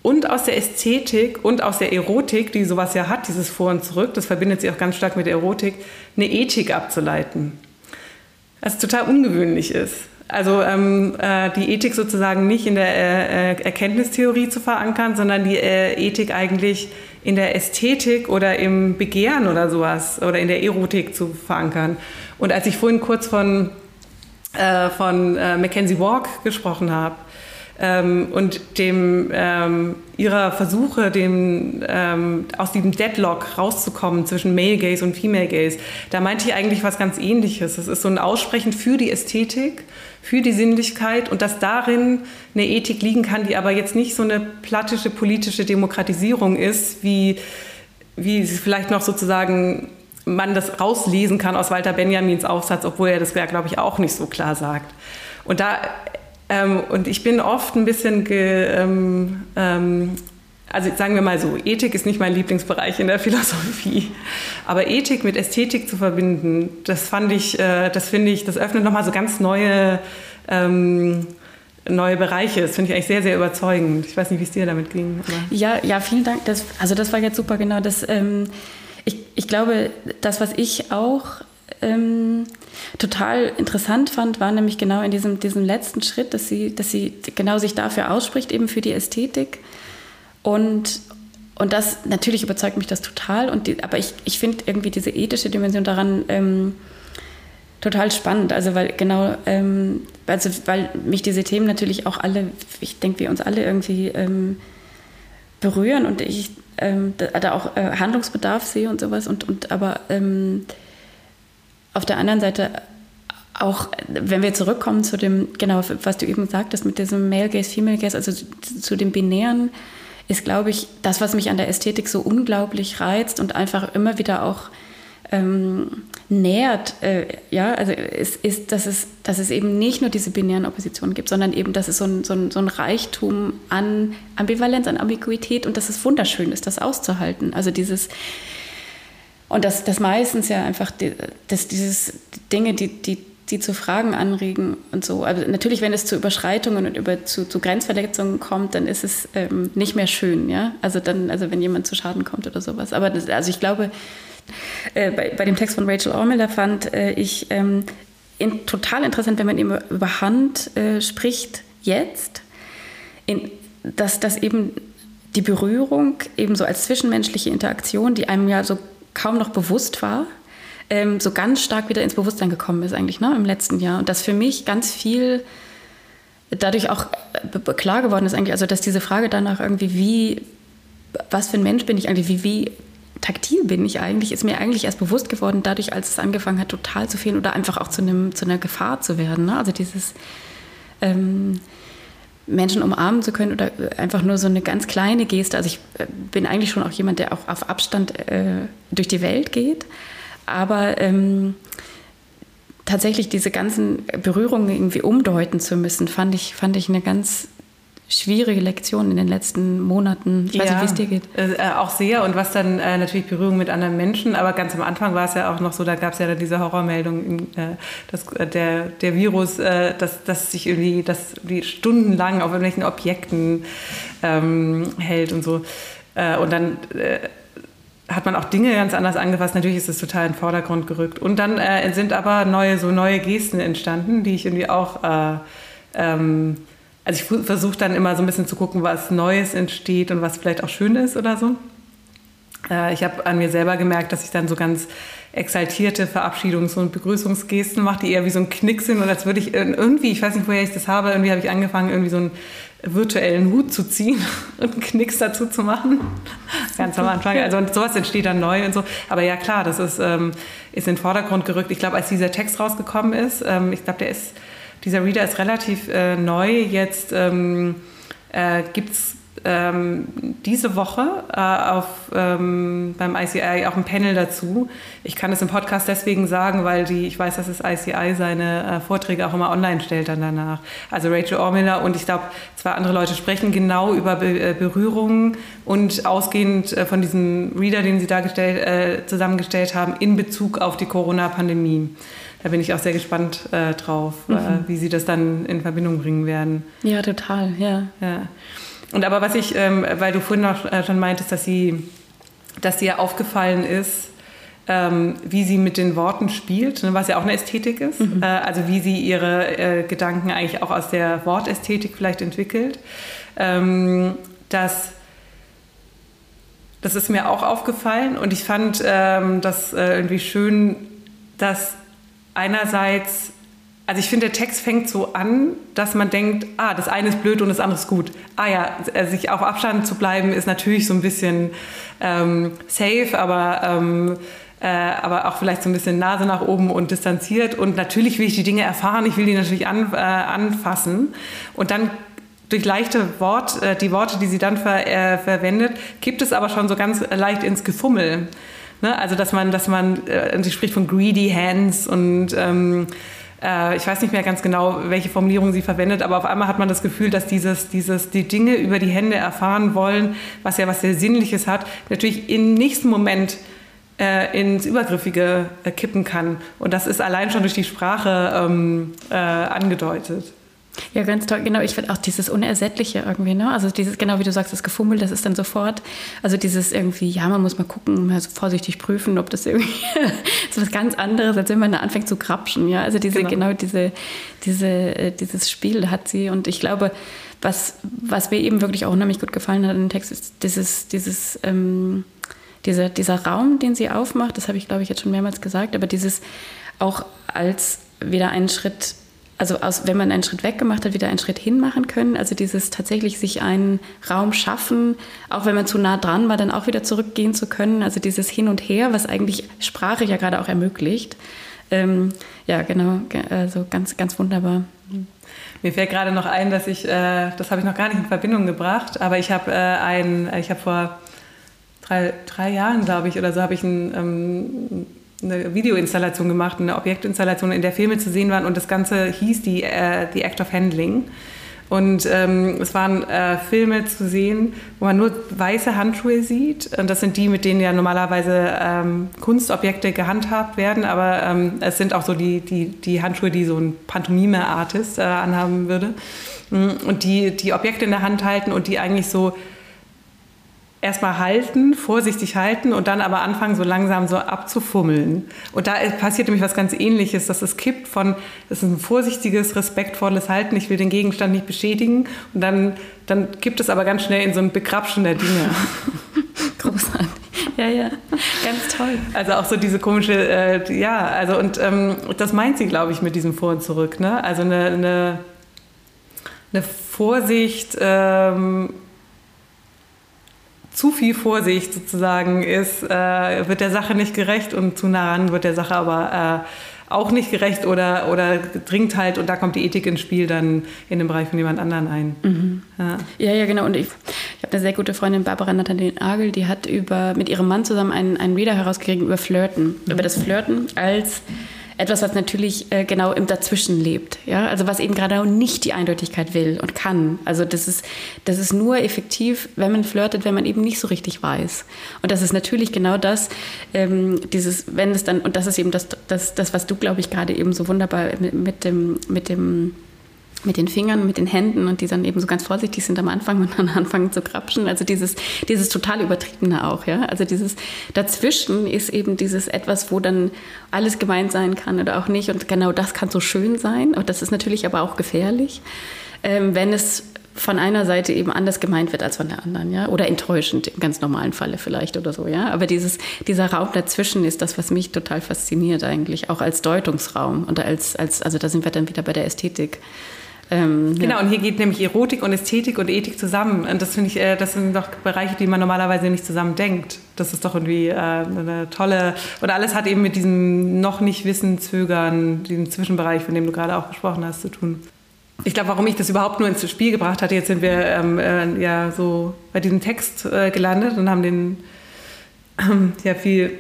[0.06, 3.84] und aus der Ästhetik und aus der Erotik, die sowas ja hat, dieses Vor und
[3.84, 5.74] Zurück, das verbindet sich auch ganz stark mit der Erotik,
[6.16, 7.54] eine Ethik abzuleiten.
[8.62, 9.96] Was total ungewöhnlich ist.
[10.28, 15.44] Also ähm, äh, die Ethik sozusagen nicht in der äh, äh, Erkenntnistheorie zu verankern, sondern
[15.44, 16.90] die äh, Ethik eigentlich
[17.24, 21.98] in der Ästhetik oder im Begehren oder sowas oder in der Erotik zu verankern.
[22.38, 23.72] Und als ich vorhin kurz von,
[24.54, 27.16] äh, von äh, Mackenzie Walk gesprochen habe,
[27.80, 35.04] ähm, und dem ähm, ihrer Versuche, dem, ähm, aus diesem Deadlock rauszukommen zwischen Male Gaze
[35.04, 35.78] und Female Gaze,
[36.10, 37.78] da meinte ich eigentlich was ganz Ähnliches.
[37.78, 39.84] Es ist so ein Aussprechen für die Ästhetik,
[40.22, 42.20] für die Sinnlichkeit und dass darin
[42.54, 47.38] eine Ethik liegen kann, die aber jetzt nicht so eine plattische politische Demokratisierung ist, wie,
[48.16, 49.90] wie sie vielleicht noch sozusagen
[50.28, 54.00] man das rauslesen kann aus Walter Benjamins Aufsatz, obwohl er das ja, glaube ich, auch
[54.00, 54.92] nicht so klar sagt.
[55.44, 55.78] Und da
[56.50, 60.12] ähm, und ich bin oft ein bisschen, ge, ähm, ähm,
[60.72, 64.12] also sagen wir mal so, Ethik ist nicht mein Lieblingsbereich in der Philosophie,
[64.66, 68.84] aber Ethik mit Ästhetik zu verbinden, das fand ich, äh, das finde ich, das öffnet
[68.84, 70.00] nochmal so ganz neue,
[70.48, 71.28] ähm,
[71.88, 72.62] neue Bereiche.
[72.62, 74.06] Das finde ich eigentlich sehr, sehr überzeugend.
[74.06, 75.22] Ich weiß nicht, wie es dir damit ging.
[75.50, 76.46] Ja, ja, vielen Dank.
[76.46, 77.80] Das, also das war jetzt super, genau.
[77.80, 78.46] Das, ähm,
[79.06, 79.92] ich, ich glaube,
[80.22, 81.42] das, was ich auch
[81.82, 82.46] ähm,
[82.98, 87.14] total interessant fand, war nämlich genau in diesem, diesem letzten Schritt, dass sie, dass sie
[87.36, 89.60] genau sich dafür ausspricht, eben für die Ästhetik.
[90.44, 91.02] Und,
[91.56, 93.50] und das, natürlich überzeugt mich das total.
[93.50, 96.76] Und die, aber ich, ich finde irgendwie diese ethische Dimension daran ähm,
[97.82, 98.54] total spannend.
[98.54, 102.50] Also weil genau, ähm, also weil mich diese Themen natürlich auch alle,
[102.82, 104.58] ich denke, wir uns alle irgendwie ähm,
[105.62, 109.28] berühren und ich ähm, da, auch äh, Handlungsbedarf sehe und sowas.
[109.28, 110.66] Und, und aber ähm,
[111.96, 112.72] auf der anderen Seite
[113.58, 117.70] auch, wenn wir zurückkommen zu dem, genau, was du eben sagtest, mit diesem Male Gaze,
[117.70, 118.32] Female Gaze, also
[118.82, 119.70] zu dem Binären,
[120.28, 124.18] ist, glaube ich, das, was mich an der Ästhetik so unglaublich reizt und einfach immer
[124.18, 124.70] wieder auch
[125.32, 130.32] ähm, nährt, äh, ja, also ist, ist, dass, es, dass es eben nicht nur diese
[130.32, 134.16] binären Oppositionen gibt, sondern eben, dass es so ein, so ein, so ein Reichtum an
[134.36, 137.54] Ambivalenz, an Ambiguität und dass es wunderschön ist, das auszuhalten.
[137.54, 138.10] Also dieses,
[139.48, 141.14] und das, das meistens ja einfach, die,
[141.48, 142.14] das, dieses
[142.52, 143.18] Dinge, die, die,
[143.50, 145.24] die zu Fragen anregen und so.
[145.24, 149.30] Also natürlich, wenn es zu Überschreitungen und über, zu, zu Grenzverletzungen kommt, dann ist es
[149.36, 150.72] ähm, nicht mehr schön, ja.
[150.82, 152.92] Also dann, also wenn jemand zu Schaden kommt oder sowas.
[152.92, 153.92] Aber das, also ich glaube,
[154.96, 157.84] äh, bei, bei dem Text von Rachel Ormiller fand äh, ich ähm,
[158.38, 162.42] in, total interessant, wenn man eben über Hand äh, spricht, jetzt,
[163.26, 163.52] in,
[163.84, 164.72] dass, dass eben
[165.36, 168.78] die Berührung eben so als zwischenmenschliche Interaktion, die einem ja so
[169.16, 170.28] kaum noch bewusst war,
[170.92, 173.98] ähm, so ganz stark wieder ins Bewusstsein gekommen ist eigentlich ne, im letzten Jahr.
[173.98, 175.44] Und das für mich ganz viel
[176.52, 180.42] dadurch auch äh, klar geworden ist eigentlich, also dass diese Frage danach irgendwie, wie,
[181.32, 182.72] was für ein Mensch bin ich eigentlich, wie, wie
[183.22, 186.70] taktil bin ich eigentlich, ist mir eigentlich erst bewusst geworden, dadurch, als es angefangen hat,
[186.70, 189.46] total zu fehlen oder einfach auch zu, einem, zu einer Gefahr zu werden.
[189.46, 189.58] Ne?
[189.58, 190.14] Also dieses
[191.02, 191.60] ähm,
[192.48, 195.58] Menschen umarmen zu können oder einfach nur so eine ganz kleine Geste.
[195.58, 199.22] Also ich äh, bin eigentlich schon auch jemand, der auch auf Abstand äh, durch die
[199.22, 199.86] Welt geht,
[200.46, 201.56] aber ähm,
[202.86, 207.48] tatsächlich diese ganzen Berührungen irgendwie umdeuten zu müssen, fand ich, fand ich eine ganz
[208.08, 210.50] schwierige Lektion in den letzten Monaten.
[210.52, 211.24] Ich weiß ja, nicht, wie es dir geht.
[211.36, 214.82] Äh, auch sehr und was dann äh, natürlich Berührung mit anderen Menschen, aber ganz am
[214.82, 217.76] Anfang war es ja auch noch so, da gab es ja dann diese Horrormeldung, äh,
[218.12, 222.84] dass äh, der, der Virus, äh, dass, dass sich irgendwie, dass die stundenlang auf irgendwelchen
[222.84, 223.66] Objekten
[224.22, 225.66] ähm, hält und so.
[226.14, 226.78] Äh, und dann
[228.08, 229.56] hat man auch Dinge ganz anders angefasst.
[229.56, 231.18] Natürlich ist es total in den Vordergrund gerückt.
[231.18, 231.60] Und dann
[231.94, 235.00] sind aber neue, so neue Gesten entstanden, die ich irgendwie auch
[235.96, 236.58] ähm,
[237.06, 240.38] also ich versuche dann immer so ein bisschen zu gucken, was Neues entsteht und was
[240.38, 241.56] vielleicht auch schön ist oder so.
[242.70, 244.88] Äh, ich habe an mir selber gemerkt, dass ich dann so ganz
[245.32, 249.40] exaltierte Verabschiedungs- und Begrüßungsgesten mache, die eher wie so ein Knick sind und als würde
[249.40, 252.18] ich irgendwie, ich weiß nicht, woher ich das habe, irgendwie habe ich angefangen, irgendwie so
[252.18, 252.32] einen
[252.82, 254.20] virtuellen Hut zu ziehen
[254.58, 256.00] und einen Knicks dazu zu machen.
[256.78, 257.38] ganz am Anfang.
[257.38, 258.84] Also und sowas entsteht dann neu und so.
[259.10, 260.32] Aber ja klar, das ist, ähm,
[260.72, 261.72] ist in den Vordergrund gerückt.
[261.72, 264.34] Ich glaube, als dieser Text rausgekommen ist, ähm, ich glaube, der ist,
[264.86, 266.50] dieser Reader ist relativ äh, neu.
[266.50, 267.76] Jetzt ähm,
[268.32, 270.08] äh, gibt es ähm,
[270.46, 274.70] diese Woche äh, auf, ähm, beim ICI auch ein Panel dazu.
[275.04, 278.78] Ich kann es im Podcast deswegen sagen, weil die, ich weiß, dass das ICI seine
[278.78, 280.60] äh, Vorträge auch immer online stellt dann danach.
[280.90, 282.24] Also Rachel Ormiller und ich glaube
[282.56, 287.84] zwei andere Leute sprechen genau über Be äh, Berührungen und ausgehend äh, von diesem Reader,
[287.84, 291.90] den sie da gestellt, äh, zusammengestellt haben, in Bezug auf die Corona-Pandemie.
[292.46, 294.66] Da bin ich auch sehr gespannt äh, drauf, mhm.
[294.68, 296.64] wie sie das dann in Verbindung bringen werden.
[296.84, 297.88] Ja, total, ja.
[298.02, 298.28] ja.
[298.92, 301.90] Und aber was ich, ähm, weil du vorhin noch äh, schon meintest, dass sie,
[302.62, 304.10] dass dir aufgefallen ist,
[304.68, 308.00] ähm, wie sie mit den Worten spielt, ne, was ja auch eine Ästhetik ist.
[308.00, 308.22] Mhm.
[308.22, 312.78] Äh, also wie sie ihre äh, Gedanken eigentlich auch aus der Wortästhetik vielleicht entwickelt.
[313.38, 314.20] Ähm,
[314.50, 314.90] das,
[316.82, 320.76] das ist mir auch aufgefallen und ich fand ähm, das äh, irgendwie schön,
[321.40, 321.74] dass
[322.36, 323.32] einerseits
[323.88, 327.22] also ich finde, der Text fängt so an, dass man denkt, ah, das eine ist
[327.22, 328.12] blöd und das andere ist gut.
[328.36, 331.52] Ah ja, äh, sich auf Abstand zu bleiben ist natürlich so ein bisschen
[332.02, 334.18] ähm, safe, aber, ähm,
[334.60, 337.56] äh, aber auch vielleicht so ein bisschen Nase nach oben und distanziert.
[337.56, 341.14] Und natürlich will ich die Dinge erfahren, ich will die natürlich an, äh, anfassen.
[341.54, 341.92] Und dann
[342.50, 346.50] durch leichte Wort, äh, die Worte, die sie dann ver, äh, verwendet, gibt es aber
[346.50, 348.30] schon so ganz leicht ins Gefummel.
[348.82, 348.98] Ne?
[348.98, 352.88] Also dass man, dass man, äh, sie spricht von greedy hands und ähm,
[353.42, 356.60] äh, ich weiß nicht mehr ganz genau, welche Formulierung sie verwendet, aber auf einmal hat
[356.60, 360.68] man das Gefühl, dass dieses, dieses, die Dinge über die Hände erfahren wollen, was ja
[360.68, 363.38] was sehr Sinnliches hat, natürlich im nächsten Moment
[364.00, 366.38] äh, ins Übergriffige äh, kippen kann.
[366.60, 370.34] Und das ist allein schon durch die Sprache ähm, äh, angedeutet.
[370.94, 371.42] Ja, ganz toll.
[371.44, 373.52] Genau, ich finde auch dieses Unersättliche irgendwie, ne?
[373.52, 375.82] Also dieses, genau wie du sagst, das Gefummel, das ist dann sofort,
[376.22, 379.70] also dieses irgendwie, ja, man muss mal gucken, mal so vorsichtig prüfen, ob das irgendwie
[380.52, 382.82] so was ganz anderes, als wenn man da anfängt zu krapschen, ja.
[382.82, 383.92] Also diese, genau, genau diese,
[384.44, 386.92] diese, äh, dieses Spiel hat sie und ich glaube,
[387.42, 390.88] was, was mir eben wirklich auch unheimlich gut gefallen hat in dem Text, ist dieses,
[390.88, 392.04] dieses, ähm,
[392.66, 395.76] dieser, dieser Raum, den sie aufmacht, das habe ich, glaube ich, jetzt schon mehrmals gesagt,
[395.76, 396.22] aber dieses
[396.80, 398.96] auch als wieder einen Schritt
[399.38, 402.16] also aus, wenn man einen Schritt weg gemacht hat, wieder einen Schritt hin machen können.
[402.16, 403.80] Also dieses tatsächlich sich einen
[404.10, 404.96] Raum schaffen,
[405.30, 407.84] auch wenn man zu nah dran war, dann auch wieder zurückgehen zu können.
[407.84, 411.18] Also dieses Hin und Her, was eigentlich Sprache ja gerade auch ermöglicht.
[411.70, 412.14] Ähm,
[412.48, 414.64] ja, genau, also ganz, ganz wunderbar.
[415.62, 418.06] Mir fällt gerade noch ein, dass ich, äh, das habe ich noch gar nicht in
[418.06, 421.00] Verbindung gebracht, aber ich habe äh, ein, ich habe vor
[421.82, 424.86] drei, drei Jahren, glaube ich, oder so, habe ich ein ähm,
[425.26, 429.42] eine Videoinstallation gemacht, eine Objektinstallation, in der Filme zu sehen waren und das Ganze hieß
[429.42, 431.06] die, äh, The Act of Handling.
[431.68, 436.78] Und ähm, es waren äh, Filme zu sehen, wo man nur weiße Handschuhe sieht.
[436.78, 440.84] Und das sind die, mit denen ja normalerweise ähm, Kunstobjekte gehandhabt werden.
[440.86, 445.02] Aber ähm, es sind auch so die, die, die Handschuhe, die so ein Pantomime-Artist äh,
[445.02, 445.96] anhaben würde.
[446.52, 449.36] Und die, die Objekte in der Hand halten und die eigentlich so
[450.86, 455.26] erstmal halten, vorsichtig halten und dann aber anfangen, so langsam so abzufummeln.
[455.52, 458.16] Und da passiert nämlich was ganz Ähnliches, dass es kippt von,
[458.52, 462.06] es ist ein vorsichtiges, respektvolles Halten, ich will den Gegenstand nicht beschädigen
[462.36, 462.74] und dann,
[463.08, 465.50] dann kippt es aber ganz schnell in so ein Begrapschen der Dinge.
[466.60, 467.08] Großartig.
[467.58, 467.90] Ja, ja,
[468.44, 469.00] ganz toll.
[469.14, 473.02] Also auch so diese komische, äh, ja, also und ähm, das meint sie, glaube ich,
[473.02, 474.00] mit diesem Vor und Zurück.
[474.00, 474.24] Ne?
[474.24, 475.20] Also eine, eine,
[476.54, 478.70] eine Vorsicht, ähm,
[480.76, 485.32] zu viel Vorsicht sozusagen ist, äh, wird der Sache nicht gerecht und zu nah ran
[485.32, 489.56] wird der Sache aber äh, auch nicht gerecht oder, oder dringt halt und da kommt
[489.56, 492.16] die Ethik ins Spiel dann in den Bereich von jemand anderen ein.
[492.22, 492.64] Mhm.
[492.78, 492.98] Ja.
[493.18, 493.34] ja.
[493.34, 493.66] ja, genau.
[493.66, 497.30] Und ich, ich habe eine sehr gute Freundin, Barbara Nathalie Agel, die hat über, mit
[497.30, 499.92] ihrem Mann zusammen einen, einen Reader herausgegeben über Flirten, mhm.
[499.92, 501.22] über das Flirten als
[501.78, 504.18] etwas, was natürlich äh, genau im Dazwischen lebt.
[504.26, 504.48] Ja?
[504.48, 507.20] Also was eben gerade nicht die Eindeutigkeit will und kann.
[507.26, 507.86] Also das ist,
[508.24, 511.66] das ist nur effektiv, wenn man flirtet, wenn man eben nicht so richtig weiß.
[512.02, 513.30] Und das ist natürlich genau das,
[513.74, 517.02] ähm, dieses, wenn es dann, und das ist eben das, das, das was du, glaube
[517.02, 519.76] ich, gerade eben so wunderbar mit, mit dem, mit dem
[520.46, 523.08] mit den Fingern, mit den Händen und die dann eben so ganz vorsichtig sind am
[523.08, 524.68] Anfang und dann anfangen zu krapschen.
[524.68, 525.16] Also dieses,
[525.48, 527.04] dieses total Übertriebene auch, ja.
[527.04, 527.56] Also dieses
[527.94, 530.32] Dazwischen ist eben dieses etwas, wo dann
[530.72, 532.30] alles gemeint sein kann oder auch nicht.
[532.30, 533.94] Und genau das kann so schön sein.
[533.94, 535.62] Und das ist natürlich aber auch gefährlich,
[536.24, 537.04] ähm, wenn es
[537.36, 540.80] von einer Seite eben anders gemeint wird als von der anderen, ja, oder enttäuschend im
[540.80, 542.50] ganz normalen Falle vielleicht oder so, ja.
[542.50, 542.98] Aber dieses,
[543.28, 547.96] dieser Raum dazwischen ist das, was mich total fasziniert eigentlich, auch als Deutungsraum und als,
[547.98, 549.80] als, also da sind wir dann wieder bei der Ästhetik.
[550.52, 551.22] Ähm, genau, ja.
[551.22, 553.66] und hier geht nämlich Erotik und Ästhetik und Ethik zusammen.
[553.66, 557.00] Und das finde ich, äh, das sind doch Bereiche, die man normalerweise nicht zusammen denkt.
[557.16, 559.16] Das ist doch irgendwie äh, eine tolle.
[559.42, 563.52] Und alles hat eben mit diesem noch nicht Wissen, Zögern, diesem Zwischenbereich, von dem du
[563.52, 564.82] gerade auch gesprochen hast, zu tun.
[565.44, 568.20] Ich glaube, warum ich das überhaupt nur ins Spiel gebracht hatte, jetzt sind wir ähm,
[568.20, 571.58] äh, ja so bei diesem Text äh, gelandet und haben den
[572.60, 573.52] ähm, ja viel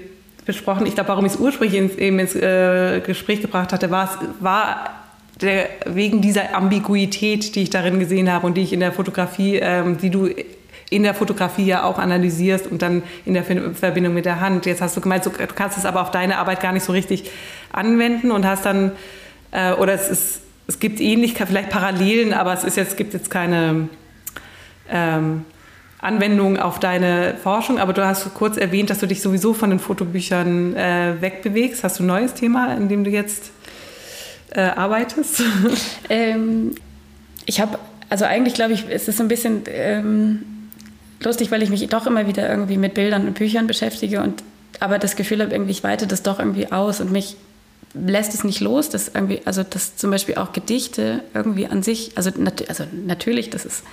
[0.46, 0.86] besprochen.
[0.86, 4.10] Ich glaube, warum ich es ursprünglich ins, eben ins äh, Gespräch gebracht hatte, war,
[4.40, 5.05] war
[5.42, 9.58] der, wegen dieser Ambiguität, die ich darin gesehen habe und die ich in der Fotografie,
[9.58, 10.30] ähm, die du
[10.90, 14.66] in der Fotografie ja auch analysierst und dann in der Verbindung mit der Hand.
[14.66, 17.32] Jetzt hast du gemeint, du kannst es aber auf deine Arbeit gar nicht so richtig
[17.72, 18.92] anwenden und hast dann,
[19.52, 23.32] äh, oder es, ist, es gibt ähnlich, vielleicht Parallelen, aber es ist jetzt, gibt jetzt
[23.32, 23.90] keine
[24.90, 25.46] ähm,
[26.00, 27.80] Anwendung auf deine Forschung.
[27.80, 31.84] Aber du hast kurz erwähnt, dass du dich sowieso von den Fotobüchern äh, wegbewegst.
[31.84, 33.52] Hast du ein neues Thema, in dem du jetzt
[34.56, 35.44] äh, arbeitest?
[36.10, 36.76] Ähm,
[37.48, 37.80] ich habe,
[38.10, 40.46] also eigentlich glaube ich, es ist so ein bisschen ähm,
[41.24, 44.44] lustig, weil ich mich doch immer wieder irgendwie mit Bildern und Büchern beschäftige und
[44.80, 47.38] aber das Gefühl habe, irgendwie, ich weite das doch irgendwie aus und mich
[47.94, 52.12] lässt es nicht los, dass irgendwie, also dass zum Beispiel auch Gedichte irgendwie an sich,
[52.16, 53.84] also, nat also natürlich, das ist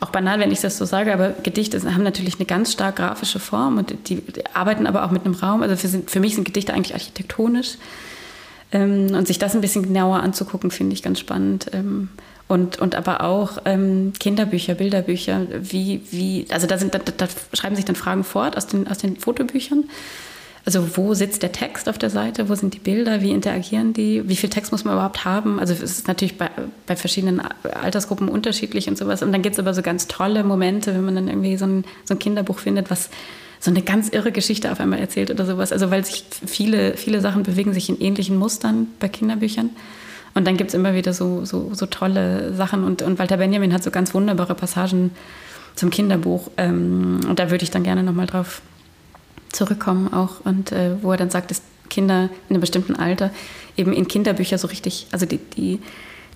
[0.00, 3.38] auch banal, wenn ich das so sage, aber Gedichte haben natürlich eine ganz stark grafische
[3.38, 5.62] Form und die, die arbeiten aber auch mit einem Raum.
[5.62, 7.76] Also für, für mich sind Gedichte eigentlich architektonisch.
[8.72, 11.66] Ähm, und sich das ein bisschen genauer anzugucken, finde ich ganz spannend.
[11.72, 12.08] Ähm,
[12.48, 17.74] und, und aber auch ähm, Kinderbücher, Bilderbücher, wie, wie, also da, sind, da, da schreiben
[17.74, 19.84] sich dann Fragen fort aus den, aus den Fotobüchern.
[20.64, 24.28] Also wo sitzt der Text auf der Seite, wo sind die Bilder, wie interagieren die,
[24.28, 25.60] wie viel Text muss man überhaupt haben?
[25.60, 26.50] Also es ist natürlich bei,
[26.86, 29.22] bei verschiedenen Altersgruppen unterschiedlich und sowas.
[29.22, 31.84] Und dann gibt es aber so ganz tolle Momente, wenn man dann irgendwie so ein,
[32.04, 33.10] so ein Kinderbuch findet, was
[33.60, 35.72] so eine ganz irre Geschichte auf einmal erzählt oder sowas.
[35.72, 39.70] Also weil sich viele, viele Sachen bewegen sich in ähnlichen Mustern bei Kinderbüchern.
[40.34, 42.84] Und dann gibt es immer wieder so, so, so tolle Sachen.
[42.84, 45.12] Und, und Walter Benjamin hat so ganz wunderbare Passagen
[45.74, 46.50] zum Kinderbuch.
[46.58, 48.60] Ähm, und da würde ich dann gerne nochmal drauf
[49.50, 50.40] zurückkommen auch.
[50.44, 53.30] Und äh, wo er dann sagt, dass Kinder in einem bestimmten Alter
[53.76, 55.80] eben in Kinderbücher so richtig, also die, die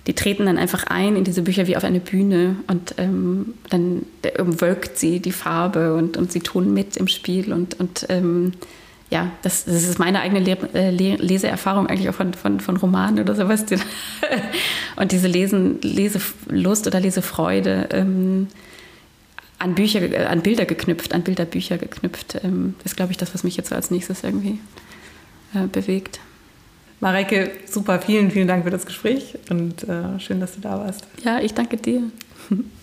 [0.07, 4.05] die treten dann einfach ein in diese Bücher wie auf eine Bühne und ähm, dann
[4.39, 8.53] umwölkt sie die Farbe und, und sie tun mit im Spiel und, und ähm,
[9.11, 13.19] ja, das, das, ist meine eigene Le äh, Leseerfahrung eigentlich auch von, von, von Romanen
[13.19, 13.65] oder sowas.
[14.95, 18.47] und diese Lesen, Leselust oder Lesefreude ähm,
[19.59, 23.43] an Bücher, äh, an Bilder geknüpft, an Bilderbücher geknüpft, ähm, ist, glaube ich, das, was
[23.43, 24.59] mich jetzt als nächstes irgendwie
[25.53, 26.21] äh, bewegt.
[27.01, 31.07] Mareike, super, vielen, vielen Dank für das Gespräch und äh, schön, dass du da warst.
[31.23, 32.03] Ja, ich danke dir.